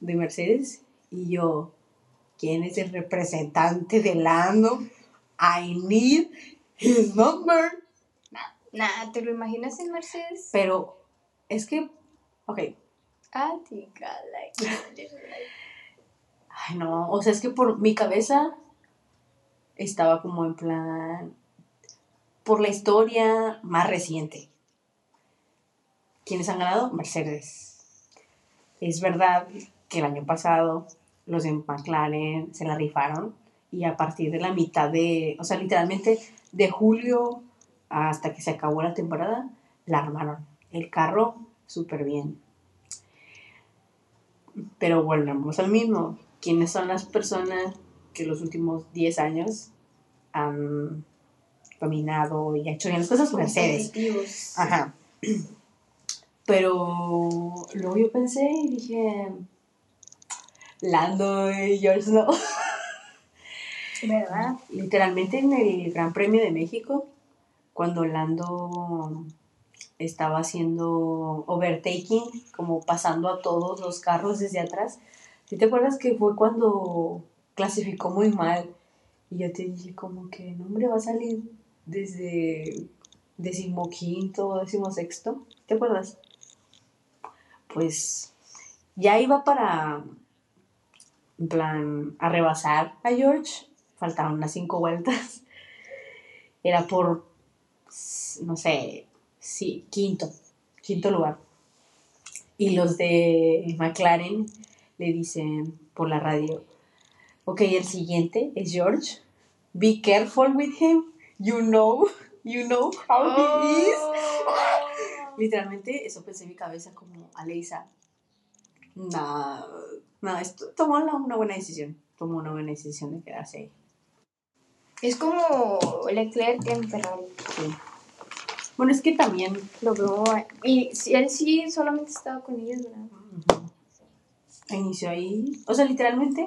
de 0.00 0.14
Mercedes. 0.14 0.82
Y 1.10 1.30
yo, 1.30 1.72
¿quién 2.38 2.62
es 2.62 2.78
el 2.78 2.92
representante 2.92 4.00
de 4.00 4.14
Lando? 4.14 4.80
I 5.38 5.74
need 5.74 6.28
his 6.78 7.14
number. 7.14 7.84
Nah, 8.72 9.10
¿te 9.12 9.22
lo 9.22 9.30
imaginas 9.30 9.78
en 9.80 9.92
Mercedes? 9.92 10.50
Pero 10.52 10.98
es 11.48 11.66
que, 11.66 11.88
ok, 12.46 12.58
Ática, 13.36 14.10
like. 14.32 14.66
ay 16.48 16.76
no, 16.78 17.10
o 17.10 17.22
sea, 17.22 17.32
es 17.32 17.40
que 17.40 17.50
por 17.50 17.78
mi 17.78 17.94
cabeza 17.94 18.56
estaba 19.76 20.22
como 20.22 20.46
en 20.46 20.54
plan, 20.54 21.36
por 22.44 22.60
la 22.60 22.68
historia 22.68 23.60
más 23.62 23.90
reciente. 23.90 24.48
¿Quiénes 26.24 26.48
han 26.48 26.60
ganado? 26.60 26.92
Mercedes. 26.92 28.08
Es 28.80 29.00
verdad 29.00 29.48
que 29.88 30.00
el 30.00 30.04
año 30.04 30.24
pasado 30.24 30.86
los 31.26 31.42
de 31.42 31.52
McLaren 31.52 32.54
se 32.54 32.64
la 32.64 32.76
rifaron 32.76 33.34
y 33.70 33.84
a 33.84 33.96
partir 33.96 34.30
de 34.30 34.38
la 34.38 34.52
mitad 34.52 34.90
de, 34.90 35.36
o 35.38 35.44
sea, 35.44 35.58
literalmente 35.58 36.18
de 36.52 36.70
julio 36.70 37.42
hasta 37.88 38.34
que 38.34 38.42
se 38.42 38.50
acabó 38.50 38.82
la 38.82 38.94
temporada, 38.94 39.48
la 39.86 39.98
armaron. 39.98 40.46
El 40.72 40.90
carro 40.90 41.36
súper 41.66 42.04
bien. 42.04 42.38
Pero 44.78 45.04
volvemos 45.04 45.58
al 45.58 45.70
mismo. 45.70 46.18
¿Quiénes 46.40 46.72
son 46.72 46.88
las 46.88 47.04
personas 47.04 47.74
que 48.14 48.24
los 48.24 48.40
últimos 48.40 48.90
10 48.92 49.18
años 49.18 49.70
han 50.32 51.04
dominado 51.80 52.56
y 52.56 52.68
hecho 52.68 52.88
bien 52.88 53.00
las 53.00 53.08
cosas? 53.08 53.32
Mercedes. 53.34 54.54
Ajá. 54.56 54.94
Pero 56.46 57.28
luego 57.74 57.96
yo 57.96 58.10
pensé 58.10 58.48
y 58.48 58.68
dije, 58.68 59.32
Lando 60.80 61.50
y 61.50 61.78
George 61.78 62.02
Snow. 62.02 62.26
¿Verdad? 64.02 64.56
Literalmente 64.70 65.38
en 65.38 65.52
el 65.52 65.92
Gran 65.92 66.12
Premio 66.12 66.42
de 66.42 66.50
México, 66.50 67.06
cuando 67.72 68.04
Lando 68.04 69.24
estaba 69.98 70.38
haciendo 70.38 71.44
overtaking, 71.46 72.24
como 72.54 72.80
pasando 72.80 73.28
a 73.28 73.40
todos 73.40 73.80
los 73.80 74.00
carros 74.00 74.38
desde 74.38 74.60
atrás, 74.60 74.98
¿sí 75.46 75.56
te 75.56 75.64
acuerdas 75.64 75.98
que 75.98 76.14
fue 76.14 76.36
cuando 76.36 77.24
clasificó 77.54 78.10
muy 78.10 78.30
mal? 78.30 78.68
Y 79.30 79.38
yo 79.38 79.52
te 79.52 79.64
dije 79.64 79.94
como 79.94 80.28
que, 80.28 80.52
no 80.52 80.66
hombre, 80.66 80.88
va 80.88 80.96
a 80.96 81.00
salir 81.00 81.42
desde 81.86 82.88
decimoquinto 83.38 84.58
decimosexto, 84.60 85.46
¿te 85.66 85.74
acuerdas? 85.74 86.18
Pues 87.72 88.32
ya 88.94 89.20
iba 89.20 89.44
para, 89.44 90.04
en 91.38 91.48
plan, 91.48 92.16
a 92.18 92.28
rebasar 92.28 92.94
a 93.02 93.10
George, 93.10 93.66
faltaban 93.96 94.34
unas 94.34 94.52
cinco 94.52 94.78
vueltas. 94.78 95.42
Era 96.62 96.86
por, 96.86 97.26
no 98.42 98.56
sé, 98.56 99.06
sí, 99.38 99.86
quinto, 99.90 100.30
quinto 100.82 101.10
lugar. 101.10 101.38
Y 102.58 102.70
los 102.70 102.96
de 102.96 103.76
McLaren 103.78 104.46
le 104.98 105.12
dicen 105.12 105.78
por 105.94 106.08
la 106.08 106.20
radio, 106.20 106.64
ok, 107.44 107.60
el 107.62 107.84
siguiente 107.84 108.52
es 108.54 108.72
George. 108.72 109.18
Be 109.72 110.00
careful 110.00 110.56
with 110.56 110.80
him. 110.80 111.04
You 111.38 111.60
know, 111.60 112.08
you 112.44 112.66
know 112.66 112.90
how 113.08 113.62
he 113.62 113.90
is. 113.90 113.98
Literalmente, 115.36 116.06
eso 116.06 116.24
pensé 116.24 116.44
en 116.44 116.50
mi 116.50 116.56
cabeza 116.56 116.94
como 116.94 117.28
Aleisa. 117.34 117.86
Nah, 118.94 119.62
no, 120.22 120.36
esto 120.38 120.66
tomó 120.76 120.98
la- 121.00 121.14
una 121.14 121.36
buena 121.36 121.54
decisión. 121.54 121.96
Tomó 122.18 122.38
una 122.38 122.52
buena 122.52 122.70
decisión 122.70 123.12
de 123.14 123.22
quedarse 123.22 123.58
ahí. 123.58 123.70
Es 125.02 125.16
como 125.16 125.78
Leclerc 126.10 126.66
en 126.66 126.88
Ferrari. 126.88 127.22
Sí. 127.56 127.74
Bueno, 128.78 128.92
es 128.92 129.02
que 129.02 129.12
también. 129.12 129.58
Lo 129.82 129.94
veo. 129.94 130.24
Y 130.62 130.90
él 131.12 131.28
sí 131.30 131.70
solamente 131.70 132.10
estaba 132.10 132.40
con 132.40 132.58
ellos, 132.60 132.82
¿verdad? 132.84 133.62
Inició 134.70 135.10
ahí. 135.10 135.52
O 135.66 135.74
sea, 135.74 135.84
literalmente, 135.84 136.46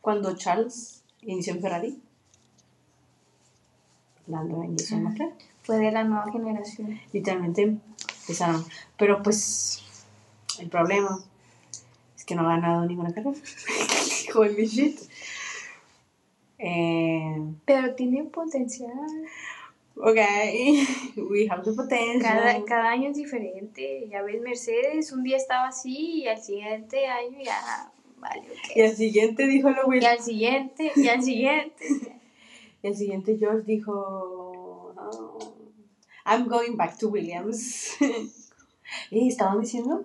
cuando 0.00 0.34
Charles 0.36 1.02
inició 1.22 1.54
en 1.54 1.60
Ferrari, 1.60 2.00
Lando 4.26 4.62
inició 4.64 4.96
en 4.96 5.02
McLaren. 5.04 5.34
Fue 5.64 5.78
de 5.78 5.90
la 5.92 6.04
nueva 6.04 6.30
generación. 6.32 6.98
literalmente 7.12 7.62
empezaron. 8.22 8.64
Pero 8.96 9.22
pues 9.22 9.82
el 10.58 10.68
problema 10.70 11.22
es 12.24 12.26
que 12.26 12.34
no 12.34 12.42
ha 12.48 12.56
ganado 12.56 12.86
ninguna 12.86 13.12
carrera. 13.12 13.36
Holy 14.34 14.66
shit. 14.66 14.98
Eh, 16.58 17.36
Pero 17.66 17.94
tiene 17.94 18.24
potencial. 18.24 18.90
ok, 19.96 20.16
we 21.30 21.46
have 21.50 21.62
the 21.64 21.72
potential. 21.72 22.22
Cada, 22.22 22.64
cada 22.64 22.90
año 22.90 23.10
es 23.10 23.16
diferente. 23.18 24.08
Ya 24.10 24.22
ves, 24.22 24.40
Mercedes 24.40 25.12
un 25.12 25.22
día 25.22 25.36
estaba 25.36 25.68
así 25.68 26.22
y 26.22 26.28
al 26.28 26.42
siguiente 26.42 27.06
año 27.06 27.38
ya 27.44 27.92
vale. 28.18 28.42
Y 28.74 28.80
al 28.80 28.96
siguiente 28.96 29.46
dijo 29.46 29.68
lo 29.70 29.82
Y 29.84 29.88
Will. 29.98 30.06
al 30.06 30.20
siguiente, 30.20 30.92
y 30.96 31.08
al 31.08 31.22
siguiente. 31.22 31.84
Y 32.82 32.86
al 32.88 32.96
siguiente 32.96 33.38
George 33.38 33.62
dijo, 33.66 33.92
"Oh, 34.94 35.54
I'm 36.26 36.46
going 36.48 36.76
back 36.76 36.98
to 36.98 37.08
Williams. 37.08 37.96
y 39.10 39.28
estaban 39.28 39.62
diciendo, 39.62 40.04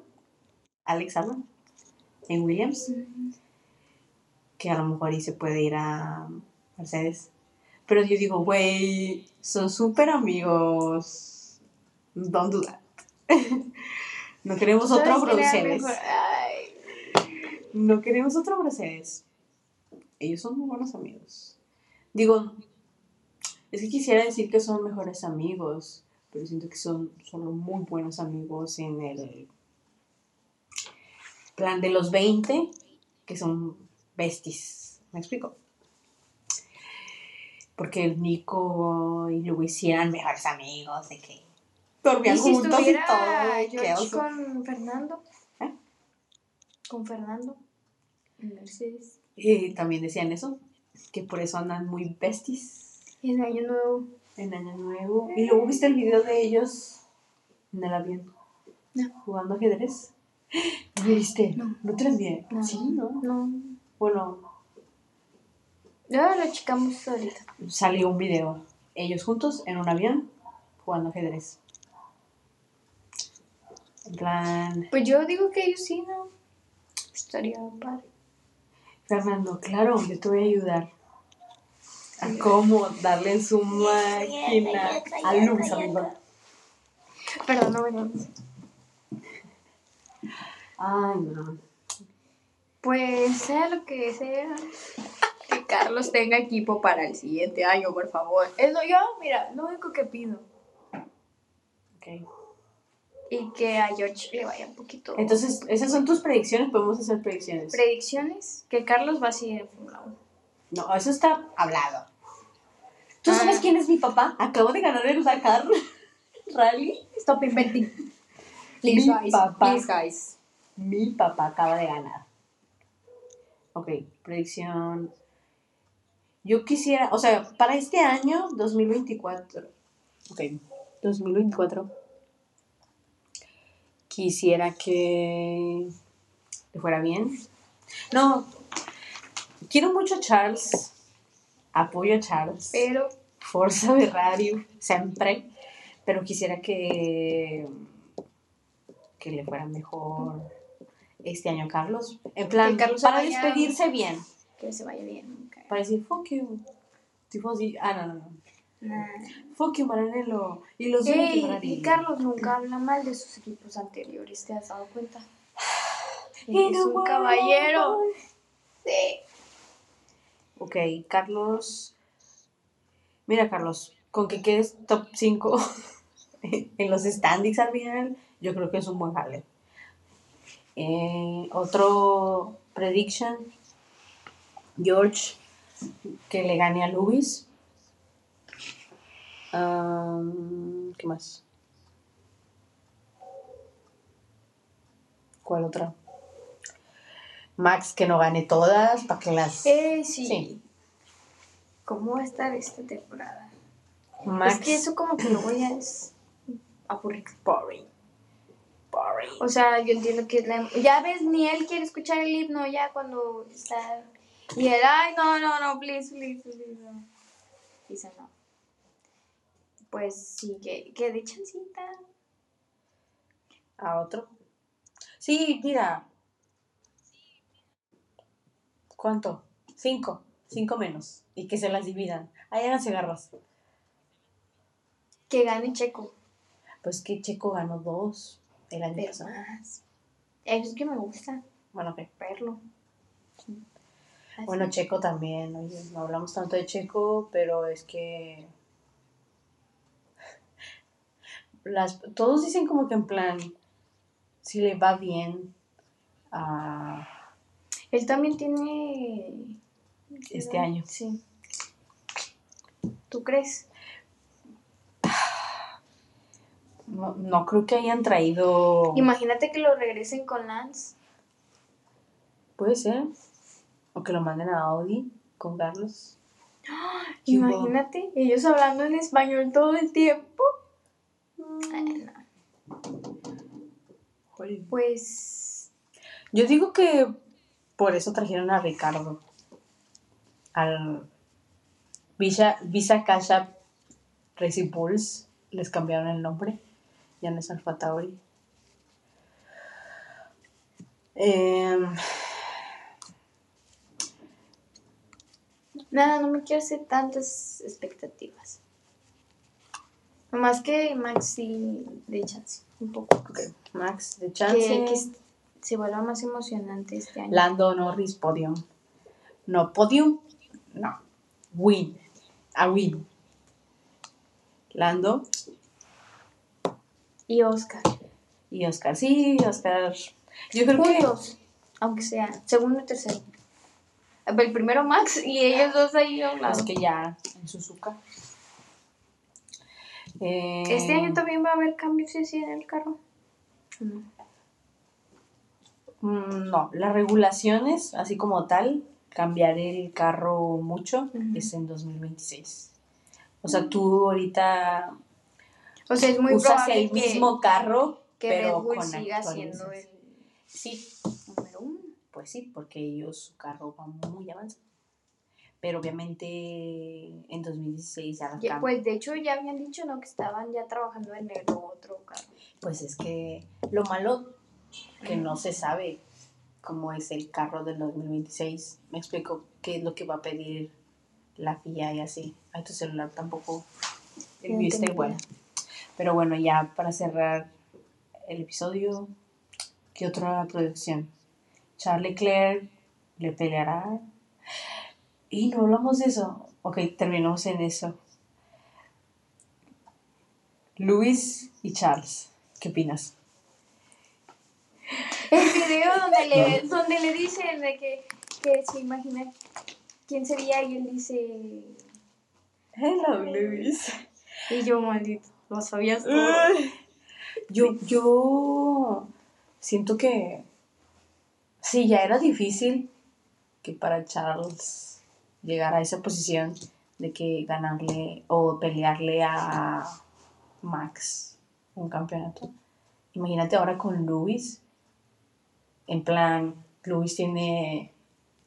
Alex 0.86 1.17
Albon, 1.17 1.45
en 2.30 2.43
Williams, 2.43 2.93
que 4.57 4.69
a 4.69 4.77
lo 4.77 4.86
mejor 4.86 5.09
ahí 5.09 5.19
se 5.19 5.34
puede 5.34 5.61
ir 5.61 5.75
a 5.75 6.30
Mercedes. 6.77 7.30
Pero 7.86 8.03
yo 8.03 8.17
digo, 8.17 8.45
güey, 8.45 9.27
son 9.41 9.69
súper 9.69 10.09
amigos. 10.09 11.59
Don't 12.13 12.53
do 12.53 12.61
that. 12.61 12.80
no 14.43 14.55
queremos 14.55 14.91
otro 14.91 15.19
¿Sabes 15.19 15.51
quién 15.51 15.65
era 15.65 15.77
Mercedes. 15.77 15.99
No 17.73 18.01
queremos 18.01 18.36
otro 18.36 18.63
Mercedes. 18.63 19.25
Ellos 20.19 20.41
son 20.41 20.57
muy 20.57 20.67
buenos 20.67 20.93
amigos. 20.95 21.57
Digo, 22.13 22.51
es 23.71 23.82
que 23.82 23.89
quisiera 23.89 24.23
decir 24.23 24.49
que 24.51 24.59
son 24.59 24.84
mejores 24.84 25.23
amigos, 25.23 26.03
pero 26.32 26.45
siento 26.45 26.69
que 26.69 26.75
son 26.75 27.11
solo 27.23 27.51
muy 27.51 27.86
buenos 27.86 28.19
amigos 28.19 28.77
en 28.80 29.01
el 29.01 29.47
plan 31.60 31.82
de 31.82 31.89
los 31.89 32.10
20, 32.10 32.72
que 33.26 33.36
son 33.38 33.78
besties. 34.16 35.01
¿Me 35.12 35.20
explico? 35.20 35.55
Porque 37.76 38.05
el 38.05 38.22
Nico 38.22 39.30
y 39.30 39.41
Luis 39.41 39.84
eran 39.84 40.12
mejores 40.12 40.45
amigos, 40.45 41.10
de 41.10 41.20
que 41.20 41.41
dormían 42.03 42.36
¿Y 42.38 42.39
si 42.39 42.53
juntos 42.53 42.80
y 42.82 42.93
todo. 42.93 43.84
George 43.84 44.10
con 44.12 44.64
Fernando? 44.66 45.22
¿Eh? 45.60 45.74
Con 46.89 47.05
Fernando. 47.05 47.57
Mercedes. 48.38 49.20
Y 49.36 49.74
también 49.74 50.01
decían 50.01 50.32
eso, 50.32 50.60
que 51.12 51.24
por 51.24 51.41
eso 51.41 51.57
andan 51.57 51.88
muy 51.88 52.16
besties. 52.20 53.18
En 53.22 53.41
Año 53.41 53.68
Nuevo. 53.68 54.07
en 54.38 54.53
Año 54.53 54.78
Nuevo. 54.78 55.30
Y 55.36 55.45
luego 55.47 55.66
viste 55.66 55.88
el 55.88 55.95
video 55.95 56.24
de 56.24 56.41
ellos 56.41 57.01
en 57.74 57.84
el 57.84 57.93
avión 57.93 58.34
No. 58.93 59.10
jugando 59.26 59.55
ajedrez. 59.55 60.14
¿No 61.02 61.10
lo 61.10 61.16
viste? 61.16 61.54
No. 61.56 61.76
¿No 61.84 61.95
te 61.95 62.04
lo 62.06 62.10
envié? 62.12 62.45
No. 62.52 62.64
Sí, 62.64 62.80
¿no? 62.91 63.10
No. 63.24 63.50
Bueno, 63.97 64.38
Ya 66.10 66.36
lo 66.36 66.52
checamos 66.52 67.08
ahorita. 67.08 67.36
salió 67.68 68.10
un 68.10 68.18
video. 68.18 68.62
Ellos 68.95 69.24
juntos 69.24 69.64
en 69.66 69.78
un 69.78 69.88
avión 69.88 70.30
jugando 70.86 71.10
ajedrez. 71.10 71.60
En 74.06 74.16
plan, 74.16 74.88
Pues 74.89 75.04
yo 75.08 75.26
digo 75.26 75.52
que 75.52 75.66
ellos 75.66 75.84
sí, 75.84 76.02
¿no? 76.08 76.30
Estaría 77.14 77.60
padre. 77.80 78.06
Fernando, 79.08 79.60
claro, 79.60 80.02
yo 80.02 80.20
te 80.20 80.30
voy 80.30 80.39
a 80.39 80.45
ayudar. 80.45 80.91
A 82.22 82.28
cómo 82.41 82.88
darle 83.02 83.34
en 83.34 83.43
su 83.43 83.62
máquina 83.62 84.89
a 85.24 85.34
Luz, 85.36 85.72
amigo. 85.72 86.12
Perdón, 87.45 87.74
no 87.74 87.84
venimos. 87.84 88.28
Ay, 90.80 91.19
no. 91.19 91.57
Pues 92.82 93.38
sea 93.38 93.67
lo 93.69 93.84
que 93.86 94.13
sea. 94.13 94.55
Que 95.49 95.65
Carlos 95.65 96.11
tenga 96.11 96.38
equipo 96.38 96.80
para 96.82 97.05
el 97.05 97.15
siguiente 97.15 97.65
año, 97.65 97.93
por 97.93 98.07
favor. 98.09 98.47
Es 98.57 98.71
lo 98.71 98.80
yo, 98.84 98.95
mira, 99.19 99.51
lo 99.55 99.65
único 99.67 99.91
que 99.91 100.05
pido. 100.05 100.39
Ok. 101.97 102.27
Y 103.32 103.51
que 103.51 103.77
a 103.77 103.88
George 103.95 104.30
le 104.36 104.45
vaya 104.45 104.65
un 104.67 104.75
poquito. 104.75 105.13
Entonces, 105.17 105.61
esas 105.67 105.91
son 105.91 106.05
tus 106.05 106.21
predicciones. 106.21 106.71
Podemos 106.71 106.99
hacer 106.99 107.21
predicciones. 107.21 107.71
Predicciones: 107.73 108.65
que 108.69 108.86
Carlos 108.86 109.21
va 109.21 109.27
a 109.27 109.32
seguir 109.34 109.61
en 109.61 109.67
Fórmula 109.69 110.01
1. 110.05 110.15
No, 110.71 110.95
eso 110.95 111.09
está 111.09 111.47
hablado. 111.57 112.05
¿Tú 113.21 113.32
Ah. 113.32 113.36
sabes 113.36 113.59
quién 113.59 113.75
es 113.75 113.89
mi 113.89 113.97
papá? 113.97 114.36
Acabo 114.39 114.71
de 114.71 114.82
ganar 114.82 115.05
el 115.05 115.23
Dakar 115.23 115.65
Rally. 116.55 116.97
Stop 117.17 117.43
inventing. 117.43 117.91
Mi 118.82 118.93
Please, 118.93 119.11
guys. 119.11 119.32
papá. 119.32 119.71
Please, 119.71 119.86
guys. 119.88 120.38
Mi 120.80 121.07
papá 121.11 121.47
acaba 121.47 121.75
de 121.75 121.88
ganar. 121.88 122.25
Ok, 123.73 123.89
predicción. 124.23 125.13
Yo 126.41 126.63
quisiera, 126.63 127.09
o 127.11 127.19
sea, 127.19 127.51
para 127.57 127.75
este 127.75 127.99
año 127.99 128.47
2024. 128.55 129.67
Ok, 130.32 130.41
2024. 131.03 131.91
Quisiera 134.07 134.73
que 134.73 135.89
le 136.73 136.80
fuera 136.80 137.01
bien. 137.01 137.38
No, 138.13 138.47
quiero 139.69 139.91
mucho 139.91 140.15
a 140.15 140.19
Charles. 140.21 140.93
Apoyo 141.73 142.15
a 142.15 142.19
Charles. 142.21 142.69
Pero. 142.71 143.09
Forza 143.39 143.95
Ferrari, 143.95 144.65
siempre. 144.80 145.49
Pero 146.05 146.23
quisiera 146.23 146.61
que. 146.61 147.67
que 149.19 149.32
le 149.32 149.43
fuera 149.43 149.65
mejor 149.65 150.59
este 151.24 151.49
año 151.49 151.67
Carlos. 151.67 152.20
En 152.36 152.49
plan, 152.49 152.76
Carlos 152.78 153.01
para 153.01 153.17
vaya- 153.17 153.30
despedirse 153.41 153.89
bien. 153.89 154.20
Que 154.59 154.72
se 154.72 154.86
vaya 154.86 155.03
bien. 155.03 155.47
ok. 155.47 155.67
Para 155.67 155.82
decir, 155.82 156.03
fuck 156.05 156.28
you. 156.30 156.59
Tipo 157.30 157.51
así. 157.51 157.76
Ah, 157.82 157.93
no, 157.93 158.07
no, 158.07 158.13
no. 158.15 158.32
Nah. 158.82 159.07
Fuck 159.55 159.78
you, 159.78 159.86
Maranello. 159.86 160.63
Y 160.78 160.89
los 160.89 161.05
Ey, 161.05 161.41
Ferrari. 161.41 161.74
y 161.74 161.82
Carlos 161.82 162.20
nunca 162.22 162.55
habla 162.57 162.78
mal 162.80 163.03
de 163.03 163.13
sus 163.13 163.38
equipos 163.38 163.76
anteriores, 163.78 164.45
¿te 164.45 164.53
has 164.53 164.70
dado 164.70 164.86
cuenta? 164.88 165.20
Y 166.47 166.57
es 166.72 166.78
un 166.86 167.03
caballero. 167.03 167.97
Sí. 168.86 169.20
Ok, 170.57 170.76
Carlos. 171.09 171.93
Mira, 173.28 173.49
Carlos, 173.49 173.93
con 174.11 174.28
que 174.28 174.41
quedes 174.41 174.76
top 174.88 175.07
5 175.13 175.59
en 176.41 176.89
los 176.89 177.03
standings 177.03 177.59
al 177.59 177.72
final, 177.72 178.17
yo 178.41 178.55
creo 178.55 178.72
que 178.72 178.78
es 178.78 178.88
un 178.88 178.97
buen 178.97 179.13
jale. 179.13 179.43
Eh, 180.82 181.49
otro 181.51 182.55
prediction: 182.73 183.36
George 184.82 185.36
que 186.30 186.43
le 186.43 186.55
gane 186.55 186.86
a 186.86 186.88
Lewis. 186.88 187.45
Am, 189.51 190.93
¿Qué 190.97 191.05
más? 191.05 191.43
¿Cuál 195.43 195.65
otra? 195.65 195.93
Max 197.57 197.91
que 197.91 198.07
no 198.07 198.17
gane 198.17 198.43
todas 198.43 199.03
para 199.03 199.19
que 199.19 199.32
las. 199.34 199.65
Eh, 199.65 200.01
sí. 200.05 200.27
Sí. 200.27 200.61
¿Cómo 201.84 202.13
va 202.13 202.21
a 202.21 202.23
estar 202.23 202.55
esta 202.55 202.84
temporada? 202.84 203.51
Max. 204.23 204.53
Es 204.53 204.59
que 204.61 204.75
eso 204.75 204.95
como 204.95 205.17
que 205.17 205.30
luego 205.30 205.51
ya 205.51 205.71
es 205.71 206.13
aburrido. 206.88 207.34
boring. 207.43 207.99
Boring. 208.91 209.31
O 209.41 209.47
sea, 209.47 209.79
yo 209.79 209.93
entiendo 209.93 210.27
que 210.27 210.39
es 210.39 210.47
la... 210.47 210.69
Ya 210.81 211.01
ves, 211.01 211.21
ni 211.21 211.47
él 211.47 211.65
quiere 211.67 211.83
escuchar 211.83 212.19
el 212.19 212.29
himno 212.29 212.65
ya 212.67 212.91
cuando 212.91 213.47
está... 213.51 214.03
Y 214.55 214.67
él, 214.67 214.81
ay, 214.83 215.13
no, 215.15 215.39
no, 215.39 215.59
no, 215.59 215.79
please, 215.79 216.13
please, 216.13 216.41
please, 216.41 216.75
no. 216.79 217.03
Dice 217.87 218.11
no. 218.17 218.29
Pues 219.89 220.27
sí, 220.27 220.57
que, 220.61 220.91
que 220.93 221.11
de 221.11 221.23
chancita. 221.23 221.81
A 223.77 224.01
otro. 224.01 224.27
Sí, 225.17 225.59
mira. 225.63 226.07
¿Cuánto? 228.95 229.43
Cinco. 229.75 230.23
Cinco 230.47 230.77
menos. 230.77 231.23
Y 231.35 231.47
que 231.47 231.57
se 231.57 231.69
las 231.69 231.85
dividan. 231.85 232.31
Ahí 232.49 232.65
háganse 232.65 232.91
garras. 232.91 233.29
Que 235.27 235.43
gane 235.43 235.73
Checo. 235.73 236.13
Pues 236.81 237.03
que 237.03 237.21
Checo 237.21 237.51
ganó 237.51 237.79
dos 237.79 238.41
el 238.70 239.05
pasado. 239.05 239.30
más. 239.30 239.84
Es 240.45 240.74
que 240.74 240.86
me 240.86 240.97
gusta 240.97 241.43
Bueno, 241.74 241.95
verlo. 242.20 242.59
Así. 243.38 243.63
Bueno, 244.45 244.70
Checo 244.70 244.99
también. 244.99 245.55
Oye, 245.55 245.76
no 245.91 246.01
hablamos 246.01 246.34
tanto 246.34 246.55
de 246.55 246.65
Checo, 246.65 247.30
pero 247.32 247.67
es 247.67 247.84
que. 247.84 248.45
Las, 251.63 252.01
todos 252.15 252.45
dicen 252.45 252.67
como 252.67 252.88
que 252.88 252.95
en 252.95 253.05
plan. 253.05 253.38
Si 254.41 254.61
le 254.61 254.76
va 254.76 254.97
bien 254.97 255.53
a 256.32 257.07
Él 257.91 258.05
también 258.05 258.38
tiene... 258.38 259.57
este 260.32 260.57
año. 260.57 260.84
Sí. 260.88 261.24
¿Tú 263.09 263.24
crees? 263.24 263.68
No, 266.89 267.15
no 267.15 267.45
creo 267.45 267.65
que 267.65 267.75
hayan 267.75 268.03
traído. 268.03 268.93
Imagínate 268.95 269.51
que 269.51 269.59
lo 269.59 269.75
regresen 269.75 270.25
con 270.25 270.47
Lance. 270.47 270.95
Puede 272.55 272.75
ser. 272.75 273.03
O 273.93 274.03
que 274.03 274.11
lo 274.11 274.21
manden 274.21 274.49
a 274.49 274.61
Audi 274.61 275.11
con 275.37 275.57
Carlos. 275.57 276.17
¿Qué 276.63 276.71
hubo? 277.39 277.47
Imagínate, 277.47 278.11
ellos 278.15 278.43
hablando 278.45 278.83
en 278.83 278.95
español 278.95 279.51
todo 279.53 279.75
el 279.75 279.91
tiempo. 279.91 280.43
Ay, 281.73 282.05
no. 282.05 282.19
Pues 284.69 285.71
Yo 286.31 286.45
digo 286.45 286.71
que 286.71 287.07
por 287.75 287.95
eso 287.95 288.13
trajeron 288.13 288.51
a 288.51 288.59
Ricardo. 288.59 289.19
Al 290.53 291.07
Visa, 292.17 292.57
Visa 292.63 293.03
Cash 293.03 293.31
App 293.31 293.57
Racing 294.37 294.71
Bulls. 294.71 295.27
Les 295.51 295.69
cambiaron 295.69 296.07
el 296.07 296.21
nombre. 296.21 296.59
Ya 297.22 297.32
no 297.32 297.39
es 297.39 297.51
Alfa 297.51 297.78
Tauri. 297.78 298.17
Em, 301.15 301.93
nada, 305.91 306.22
no 306.22 306.30
me 306.30 306.43
quiero 306.43 306.61
hacer 306.63 306.86
tantas 306.86 307.61
expectativas. 307.61 308.61
Nomás 310.32 310.61
que 310.61 310.95
Max 310.95 311.26
sí 311.26 311.86
de 312.07 312.24
chance, 312.24 312.63
un 312.80 312.91
poco. 312.91 313.24
Max 313.74 314.20
de 314.20 314.28
Que, 314.28 314.34
chance. 314.34 314.86
que 314.86 314.95
se 315.61 315.76
vuelva 315.76 316.01
más 316.01 316.24
emocionante 316.24 316.95
este 316.97 317.20
año. 317.22 317.32
Lando 317.34 317.76
Norris 317.76 318.15
podium. 318.15 318.53
No, 319.47 319.74
podium. 319.74 320.20
No. 320.74 320.99
Win. 321.55 321.97
A 322.53 322.70
win. 322.70 323.05
Lando 324.72 325.24
Y 327.30 327.43
Oscar. 327.43 327.84
y 328.49 328.65
Oscar. 328.65 328.95
Sí, 328.95 329.38
Oscar. 329.47 329.93
Yo 330.51 330.65
creo 330.65 330.82
que. 330.84 330.95
Juntos, 330.95 331.38
aunque 331.80 332.01
sea 332.01 332.27
segundo 332.45 332.80
y 332.82 332.86
tercero. 332.86 333.19
El 334.25 334.51
primero 334.51 334.84
Max 334.84 335.23
y 335.23 335.38
ellos 335.39 335.73
dos 335.73 335.93
ahí 335.95 336.21
a 336.23 336.32
un 336.34 336.41
lado. 336.41 336.57
Es 336.59 336.63
que 336.63 336.75
ya 336.75 337.15
en 337.39 337.47
Suzuka. 337.47 337.95
Eh, 340.19 340.63
Este 340.67 340.93
año 340.93 341.13
también 341.13 341.43
va 341.45 341.49
a 341.51 341.53
haber 341.53 341.75
cambios 341.75 342.15
así 342.15 342.38
en 342.38 342.49
el 342.51 342.65
carro. 342.65 342.97
No. 343.80 344.01
mm, 346.01 346.49
No, 346.49 346.69
las 346.73 346.93
regulaciones, 346.93 347.93
así 347.93 348.17
como 348.17 348.45
tal, 348.45 348.84
cambiar 349.09 349.57
el 349.57 349.91
carro 349.93 350.57
mucho 350.57 351.09
Ujú. 351.13 351.36
es 351.38 351.53
en 351.53 351.67
2026. 351.67 352.71
O 353.41 353.47
sea, 353.47 353.69
tú 353.69 354.05
ahorita 354.09 354.91
O 355.89 355.95
sea, 355.95 356.09
es 356.09 356.19
muy 356.19 356.35
usas 356.35 356.53
probable 356.53 356.81
el 356.83 356.91
que, 356.91 356.93
mismo 356.93 357.39
carro, 357.39 358.03
que 358.19 358.29
pero 358.29 358.57
Red 358.57 358.63
Bull 358.63 358.75
con 358.75 358.87
siga 358.87 359.23
siendo 359.23 359.71
el. 359.71 359.87
Sí, 360.45 360.87
número 361.27 361.59
uno. 361.59 361.79
Pues 362.11 362.29
sí, 362.29 362.51
porque 362.53 362.79
ellos 362.79 363.19
su 363.19 363.37
carro 363.37 363.75
va 363.77 363.87
muy 363.87 364.29
avanzado. 364.29 364.63
Pero 365.59 365.79
obviamente 365.79 366.25
en 367.27 367.41
2016 367.41 368.19
ya 368.41 368.59
pues 368.61 368.81
de 368.83 368.93
hecho 368.93 369.13
ya 369.15 369.33
habían 369.33 369.57
dicho 369.57 369.85
no 369.85 369.99
que 369.99 370.05
estaban 370.05 370.53
ya 370.53 370.65
trabajando 370.67 371.13
en 371.13 371.29
el 371.29 371.43
otro 371.49 371.97
carro. 372.05 372.29
Pues 372.61 372.81
es 372.81 372.95
que 372.95 373.43
lo 373.69 373.83
malo 373.83 374.35
que 375.03 375.17
no 375.17 375.35
se 375.35 375.51
sabe 375.51 375.99
cómo 376.61 376.93
es 376.93 377.11
el 377.11 377.29
carro 377.29 377.63
del 377.65 377.79
2026. 377.79 378.79
Me 378.91 378.99
explico 378.99 379.43
qué 379.61 379.77
es 379.77 379.83
lo 379.83 379.95
que 379.95 380.05
va 380.05 380.15
a 380.15 380.21
pedir 380.21 380.71
la 381.35 381.55
FIA 381.57 381.93
y 381.93 381.99
así. 382.01 382.35
Ay, 382.53 382.63
tu 382.63 382.73
celular 382.73 383.11
tampoco. 383.11 383.65
El 384.41 384.51
Entendí. 384.51 384.91
igual. 384.91 385.17
Pero 386.00 386.14
bueno, 386.14 386.38
ya 386.38 386.72
para 386.78 386.93
cerrar 386.93 387.52
el 388.30 388.43
episodio, 388.43 389.10
¿qué 389.93 390.08
otra 390.08 390.47
producción? 390.47 391.10
Charlie 391.76 392.12
Leclerc 392.12 392.70
le 393.18 393.34
peleará. 393.34 394.00
Y 395.30 395.50
no 395.50 395.60
hablamos 395.60 396.00
de 396.00 396.06
eso. 396.06 396.47
Ok, 396.62 396.78
terminamos 396.97 397.45
en 397.47 397.60
eso. 397.60 398.00
Luis 400.78 401.52
y 401.64 401.74
Charles, 401.74 402.32
¿qué 402.62 402.70
opinas? 402.70 403.18
El 405.32 405.50
video 405.52 405.91
donde 406.00 406.28
le, 406.30 406.62
donde 406.70 406.97
le 406.97 407.12
dicen 407.12 407.60
de 407.60 407.78
que, 407.78 408.08
que 408.41 408.64
se 408.72 408.80
imagina 408.80 409.34
quién 410.08 410.26
sería 410.26 410.64
y 410.64 410.78
él 410.78 410.88
dice 410.93 411.76
Hello, 412.72 413.26
Luis. 413.26 413.93
y 414.50 414.64
yo 414.64 414.80
maldito, 414.80 415.28
lo 415.50 415.62
sabías 415.62 416.04
todo. 416.04 416.32
Yo, 417.50 417.74
yo 417.86 419.08
siento 419.60 419.97
que 419.97 420.43
sí, 421.62 421.88
ya 421.88 422.04
era 422.04 422.20
difícil 422.20 422.89
que 423.62 423.74
para 423.74 424.06
Charles 424.06 425.02
llegar 425.43 425.74
a 425.74 425.82
esa 425.82 426.02
posición 426.02 426.54
de 426.97 427.12
que 427.12 427.45
ganarle 427.47 428.24
o 428.28 428.60
pelearle 428.60 429.24
a 429.24 429.86
Max 430.62 431.38
un 431.76 431.89
campeonato. 431.89 432.52
Imagínate 433.14 433.56
ahora 433.56 433.78
con 433.78 434.06
Luis. 434.06 434.62
En 435.88 436.04
plan, 436.04 436.56
Luis 436.84 437.16
tiene 437.16 437.91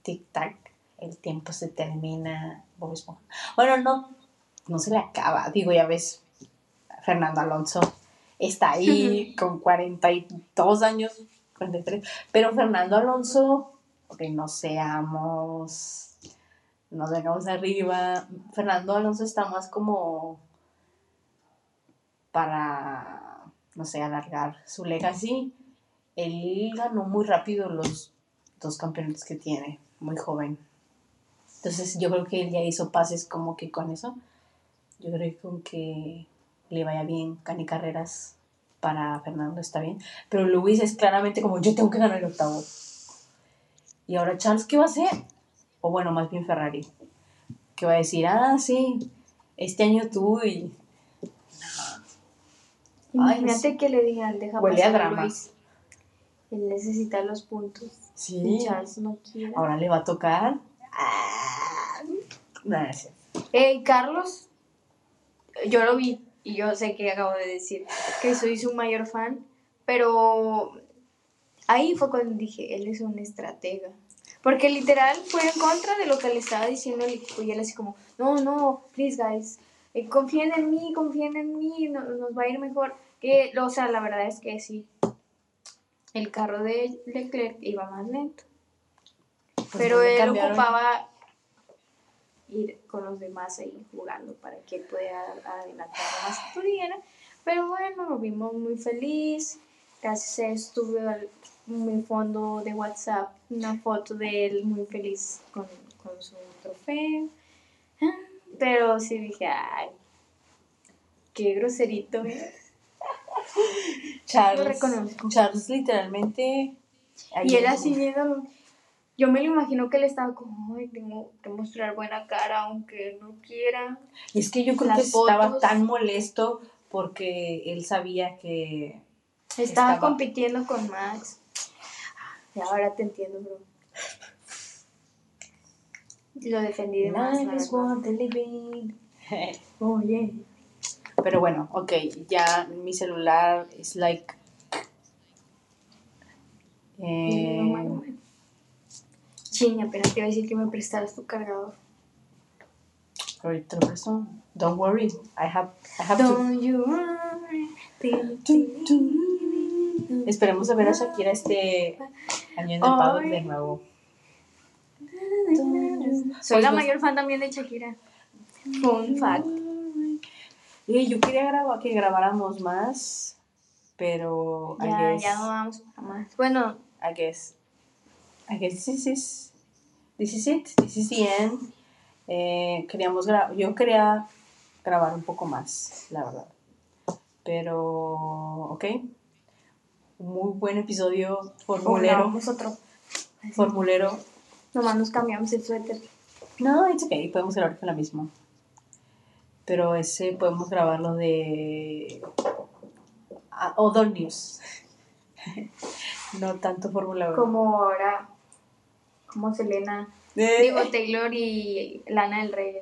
tic-tac, 0.04 0.56
el 0.98 1.16
tiempo 1.16 1.52
se 1.52 1.68
termina. 1.68 2.64
Bob 2.78 2.92
Esponja. 2.92 3.22
Bueno, 3.56 3.76
no, 3.78 4.10
no 4.68 4.78
se 4.78 4.90
le 4.90 4.98
acaba. 4.98 5.50
Digo, 5.50 5.72
ya 5.72 5.86
ves, 5.86 6.21
Fernando 7.04 7.40
Alonso 7.40 7.80
está 8.38 8.72
ahí 8.72 9.34
con 9.36 9.58
42 9.60 10.82
años, 10.82 11.12
43. 11.58 12.06
Pero 12.32 12.52
Fernando 12.52 12.96
Alonso, 12.96 13.72
ok, 14.08 14.22
no 14.30 14.48
seamos, 14.48 16.16
nos 16.90 17.10
vengamos 17.10 17.46
arriba. 17.46 18.26
Fernando 18.52 18.96
Alonso 18.96 19.24
está 19.24 19.46
más 19.46 19.68
como 19.68 20.40
para, 22.32 23.44
no 23.74 23.84
sé, 23.84 24.02
alargar 24.02 24.56
su 24.66 24.84
legacy. 24.84 25.54
Él 26.16 26.72
ganó 26.74 27.04
muy 27.04 27.24
rápido 27.24 27.68
los 27.68 28.12
dos 28.60 28.76
campeonatos 28.76 29.24
que 29.24 29.36
tiene, 29.36 29.78
muy 30.00 30.16
joven. 30.16 30.58
Entonces 31.56 31.96
yo 32.00 32.10
creo 32.10 32.24
que 32.24 32.42
él 32.42 32.50
ya 32.50 32.60
hizo 32.60 32.90
pases 32.90 33.24
como 33.24 33.56
que 33.56 33.70
con 33.70 33.90
eso. 33.90 34.16
Yo 34.98 35.12
creo 35.12 35.30
que 35.30 35.36
con 35.36 35.62
que 35.62 36.26
le 36.72 36.84
vaya 36.84 37.02
bien, 37.02 37.38
gane 37.44 37.66
carreras 37.66 38.36
para 38.80 39.20
Fernando 39.20 39.60
está 39.60 39.80
bien. 39.80 39.98
Pero 40.30 40.46
Luis 40.46 40.80
es 40.80 40.96
claramente 40.96 41.42
como 41.42 41.60
yo 41.60 41.74
tengo 41.74 41.90
que 41.90 41.98
ganar 41.98 42.18
el 42.18 42.24
octavo. 42.24 42.62
Y 44.06 44.16
ahora 44.16 44.38
Charles, 44.38 44.64
¿qué 44.64 44.78
va 44.78 44.84
a 44.84 44.86
hacer? 44.86 45.10
O 45.82 45.90
bueno, 45.90 46.12
más 46.12 46.30
bien 46.30 46.46
Ferrari. 46.46 46.86
Que 47.76 47.84
va 47.84 47.92
a 47.92 47.96
decir, 47.96 48.26
ah, 48.26 48.56
sí, 48.58 49.10
este 49.58 49.82
año 49.82 50.08
tú 50.10 50.40
y... 50.42 50.72
Imagínate 53.12 53.76
que 53.76 53.90
le 53.90 54.02
digan, 54.02 54.38
deja 54.38 54.58
Huele 54.58 54.82
a 54.82 54.86
pasar 54.86 54.92
drama. 54.92 55.22
Luis. 55.22 55.52
Él 56.50 56.68
necesita 56.70 57.22
los 57.22 57.42
puntos. 57.42 57.90
Sí. 58.14 58.42
Y 58.42 58.64
Charles 58.64 58.96
no 58.96 59.18
quiere. 59.30 59.52
Ahora 59.54 59.76
le 59.76 59.90
va 59.90 59.96
a 59.96 60.04
tocar. 60.04 60.58
Ah, 60.90 62.02
cierto. 62.92 63.18
Hey, 63.52 63.82
Carlos, 63.84 64.48
yo 65.66 65.84
lo 65.84 65.96
vi 65.96 66.20
y 66.44 66.54
yo 66.56 66.74
sé 66.74 66.94
que 66.96 67.10
acabo 67.10 67.32
de 67.38 67.46
decir 67.46 67.86
que 68.20 68.34
soy 68.34 68.56
su 68.58 68.74
mayor 68.74 69.06
fan, 69.06 69.44
pero 69.84 70.72
ahí 71.66 71.94
fue 71.96 72.10
cuando 72.10 72.34
dije, 72.34 72.74
él 72.74 72.86
es 72.88 73.00
un 73.00 73.18
estratega. 73.18 73.88
Porque 74.42 74.68
literal 74.70 75.16
fue 75.28 75.42
en 75.42 75.60
contra 75.60 75.96
de 75.98 76.06
lo 76.06 76.18
que 76.18 76.28
le 76.28 76.38
estaba 76.38 76.66
diciendo 76.66 77.04
el 77.04 77.14
equipo 77.14 77.42
y 77.42 77.52
él 77.52 77.60
así 77.60 77.74
como, 77.74 77.94
no, 78.18 78.36
no, 78.40 78.84
please 78.94 79.22
guys, 79.22 79.58
eh, 79.94 80.08
confíen 80.08 80.52
en 80.56 80.68
mí, 80.70 80.92
confíen 80.94 81.36
en 81.36 81.56
mí, 81.56 81.88
no- 81.88 82.00
nos 82.04 82.36
va 82.36 82.42
a 82.42 82.48
ir 82.48 82.58
mejor. 82.58 82.94
Que, 83.20 83.52
o 83.60 83.70
sea, 83.70 83.88
la 83.88 84.00
verdad 84.00 84.26
es 84.26 84.40
que 84.40 84.58
sí, 84.58 84.84
el 86.12 86.30
carro 86.32 86.64
de 86.64 87.00
Leclerc 87.06 87.56
iba 87.60 87.88
más 87.88 88.08
lento. 88.08 88.42
Pues 89.54 89.68
Pero 89.78 90.02
él 90.02 90.28
ocupaba 90.30 91.08
ir 92.52 92.78
con 92.86 93.04
los 93.04 93.18
demás 93.18 93.58
ahí 93.58 93.84
jugando 93.90 94.34
para 94.34 94.56
que 94.60 94.76
él 94.76 94.82
pudiera 94.82 95.32
adelantar 95.32 96.02
más 96.22 96.38
que 96.38 96.60
pudiera. 96.60 96.96
Pero 97.44 97.68
bueno, 97.68 98.08
lo 98.08 98.18
vimos 98.18 98.52
muy 98.52 98.76
feliz. 98.76 99.58
Gracias 100.02 100.38
a 100.38 100.48
eso 100.48 100.72
tuve 100.74 101.28
en 101.68 101.86
mi 101.86 102.02
fondo 102.02 102.62
de 102.64 102.74
WhatsApp 102.74 103.32
una 103.50 103.78
foto 103.78 104.14
de 104.14 104.46
él 104.46 104.64
muy 104.64 104.86
feliz 104.86 105.40
con, 105.52 105.66
con 106.02 106.20
su 106.22 106.36
trofeo. 106.62 107.28
Pero 108.58 109.00
sí 109.00 109.18
dije, 109.18 109.46
ay, 109.46 109.88
qué 111.32 111.54
groserito. 111.54 112.24
¿eh? 112.24 112.52
Charles, 114.26 114.60
Lo 114.60 114.72
reconozco. 114.72 115.28
Charles 115.28 115.68
literalmente. 115.68 116.74
Y 117.44 117.54
él 117.54 117.66
así 117.66 117.94
viendo, 117.94 118.44
yo 119.18 119.28
me 119.30 119.40
lo 119.42 119.52
imagino 119.52 119.90
que 119.90 119.98
él 119.98 120.04
estaba 120.04 120.34
como, 120.34 120.76
ay, 120.76 120.88
tengo 120.88 121.32
que 121.42 121.48
mostrar 121.50 121.94
buena 121.94 122.26
cara 122.26 122.62
aunque 122.62 123.18
no 123.20 123.36
quiera. 123.46 123.98
Y 124.32 124.40
es 124.40 124.50
que 124.50 124.64
yo 124.64 124.74
creo 124.76 124.88
Las 124.88 124.98
que 124.98 125.04
estaba 125.04 125.46
fotos. 125.48 125.60
tan 125.62 125.84
molesto 125.84 126.60
porque 126.90 127.62
él 127.72 127.84
sabía 127.84 128.36
que. 128.38 129.00
Estaba, 129.58 129.92
Estaba- 129.94 129.98
compitiendo 130.00 130.66
con 130.66 130.88
Max. 130.88 131.40
Y 132.54 132.60
ahora 132.60 132.94
te 132.94 133.02
entiendo, 133.02 133.40
bro. 133.40 133.58
Lo 136.34 136.60
defendí 136.60 137.02
de 137.02 138.12
living. 138.12 138.92
Oye. 139.78 140.32
Pero 141.22 141.38
bueno, 141.40 141.68
ok, 141.72 141.92
ya 142.28 142.68
mi 142.82 142.92
celular 142.92 143.68
es 143.78 143.94
like. 143.96 144.34
Eh, 146.98 147.60
Ching, 149.62 149.80
apenas 149.80 150.12
te 150.12 150.18
iba 150.18 150.26
a 150.26 150.28
decir 150.28 150.48
que 150.48 150.56
me 150.56 150.66
prestaras 150.66 151.14
tu 151.14 151.24
cargador. 151.24 151.74
ahorita 153.44 153.76
lo 153.76 153.86
presto. 153.86 154.26
Don't 154.54 154.76
worry, 154.76 155.06
I 155.38 155.46
have, 155.46 155.70
I 156.00 156.02
have 156.02 156.18
to. 156.18 156.24
Don't 156.24 156.60
you 156.60 156.84
worry. 156.84 157.68
Esperemos 160.26 160.68
a 160.68 160.74
ver 160.74 160.88
a 160.88 160.92
Shakira 160.92 161.30
este 161.30 161.96
año 162.56 162.70
en 162.70 162.70
el 162.74 162.80
paddock 162.80 163.22
de 163.22 163.40
nuevo. 163.42 163.82
Soy 166.40 166.60
la 166.60 166.72
mayor 166.72 166.98
fan 166.98 167.14
también 167.14 167.38
de 167.38 167.50
Shakira. 167.50 167.94
Fun 168.82 169.16
fact. 169.16 169.46
Y 170.88 171.06
yo 171.06 171.20
quería 171.20 171.46
grabar, 171.46 171.78
que 171.78 171.94
grabáramos 171.94 172.60
más, 172.60 173.36
pero 173.96 174.76
I 174.80 174.86
Ya, 174.86 175.12
guess, 175.12 175.22
ya 175.22 175.38
no 175.38 175.46
vamos 175.46 175.80
para 175.94 176.08
más. 176.08 176.36
Bueno, 176.36 176.78
I 177.00 177.14
guess, 177.14 177.54
I 178.50 178.58
guess 178.58 178.84
this 178.84 179.06
is, 179.06 179.51
this 180.22 180.34
is 180.34 180.46
it, 180.46 180.68
this 180.76 180.96
is 180.96 181.08
the 181.08 181.26
end. 181.26 181.58
Eh, 182.28 182.86
queríamos 182.88 183.26
yo 183.56 183.74
quería 183.74 184.28
grabar 184.84 185.14
un 185.14 185.22
poco 185.22 185.46
más, 185.46 186.06
la 186.10 186.24
verdad. 186.24 186.46
Pero, 187.42 187.80
ok. 188.70 188.84
Muy 190.20 190.52
buen 190.52 190.78
episodio 190.78 191.52
formulero. 191.66 192.18
grabamos 192.18 192.46
otro. 192.46 192.72
Formulero. 193.52 194.16
Nomás 194.74 194.94
nos 194.94 195.10
cambiamos 195.10 195.52
el 195.54 195.64
suéter. 195.64 196.00
No, 196.60 196.88
it's 196.88 197.02
okay, 197.02 197.28
podemos 197.28 197.56
grabar 197.56 197.80
con 197.80 197.88
la 197.88 197.92
misma. 197.92 198.28
Pero 199.64 199.96
ese 199.96 200.34
podemos 200.34 200.70
grabarlo 200.70 201.14
de 201.14 202.22
ah, 203.50 203.74
Other 203.76 204.08
News. 204.12 204.60
no 206.38 206.54
tanto 206.60 206.92
Fórmula 206.92 207.30
1. 207.30 207.36
Como 207.36 207.82
ahora, 207.82 208.28
como 209.32 209.54
Selena, 209.54 210.08
Eh, 210.36 210.62
digo 210.62 210.80
Taylor 210.90 211.32
y 211.34 212.02
Lana 212.08 212.42
del 212.42 212.52
Rey, 212.52 212.76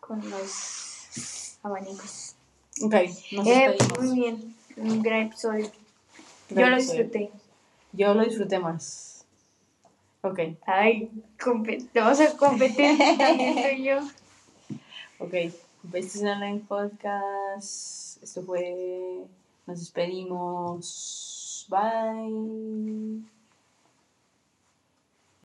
con 0.00 0.28
los 0.30 1.58
abanicos. 1.62 2.34
ok, 2.82 2.94
nos 3.32 3.46
Eh, 3.46 3.76
muy 3.98 4.14
bien, 4.20 4.54
un 4.76 5.02
gran 5.02 5.26
episodio. 5.26 5.70
Gran 6.48 6.64
Yo 6.64 6.70
lo 6.70 6.76
episodio. 6.76 7.02
disfruté. 7.04 7.30
Yo 7.92 8.14
lo 8.14 8.24
disfruté 8.24 8.58
más. 8.58 9.24
Ok, 10.22 10.38
Ay, 10.66 11.10
compe- 11.38 11.88
vamos 11.94 12.20
a 12.20 12.36
competir 12.36 12.98
también 13.18 13.54
tú 13.54 13.68
y 13.76 13.84
yo. 13.84 14.00
ok. 15.18 15.34
Besties 15.82 16.24
Online 16.24 16.60
Podcast. 16.68 18.22
Esto 18.22 18.42
fue. 18.42 19.24
Nos 19.66 19.78
despedimos. 19.80 21.66
Bye. 21.70 23.39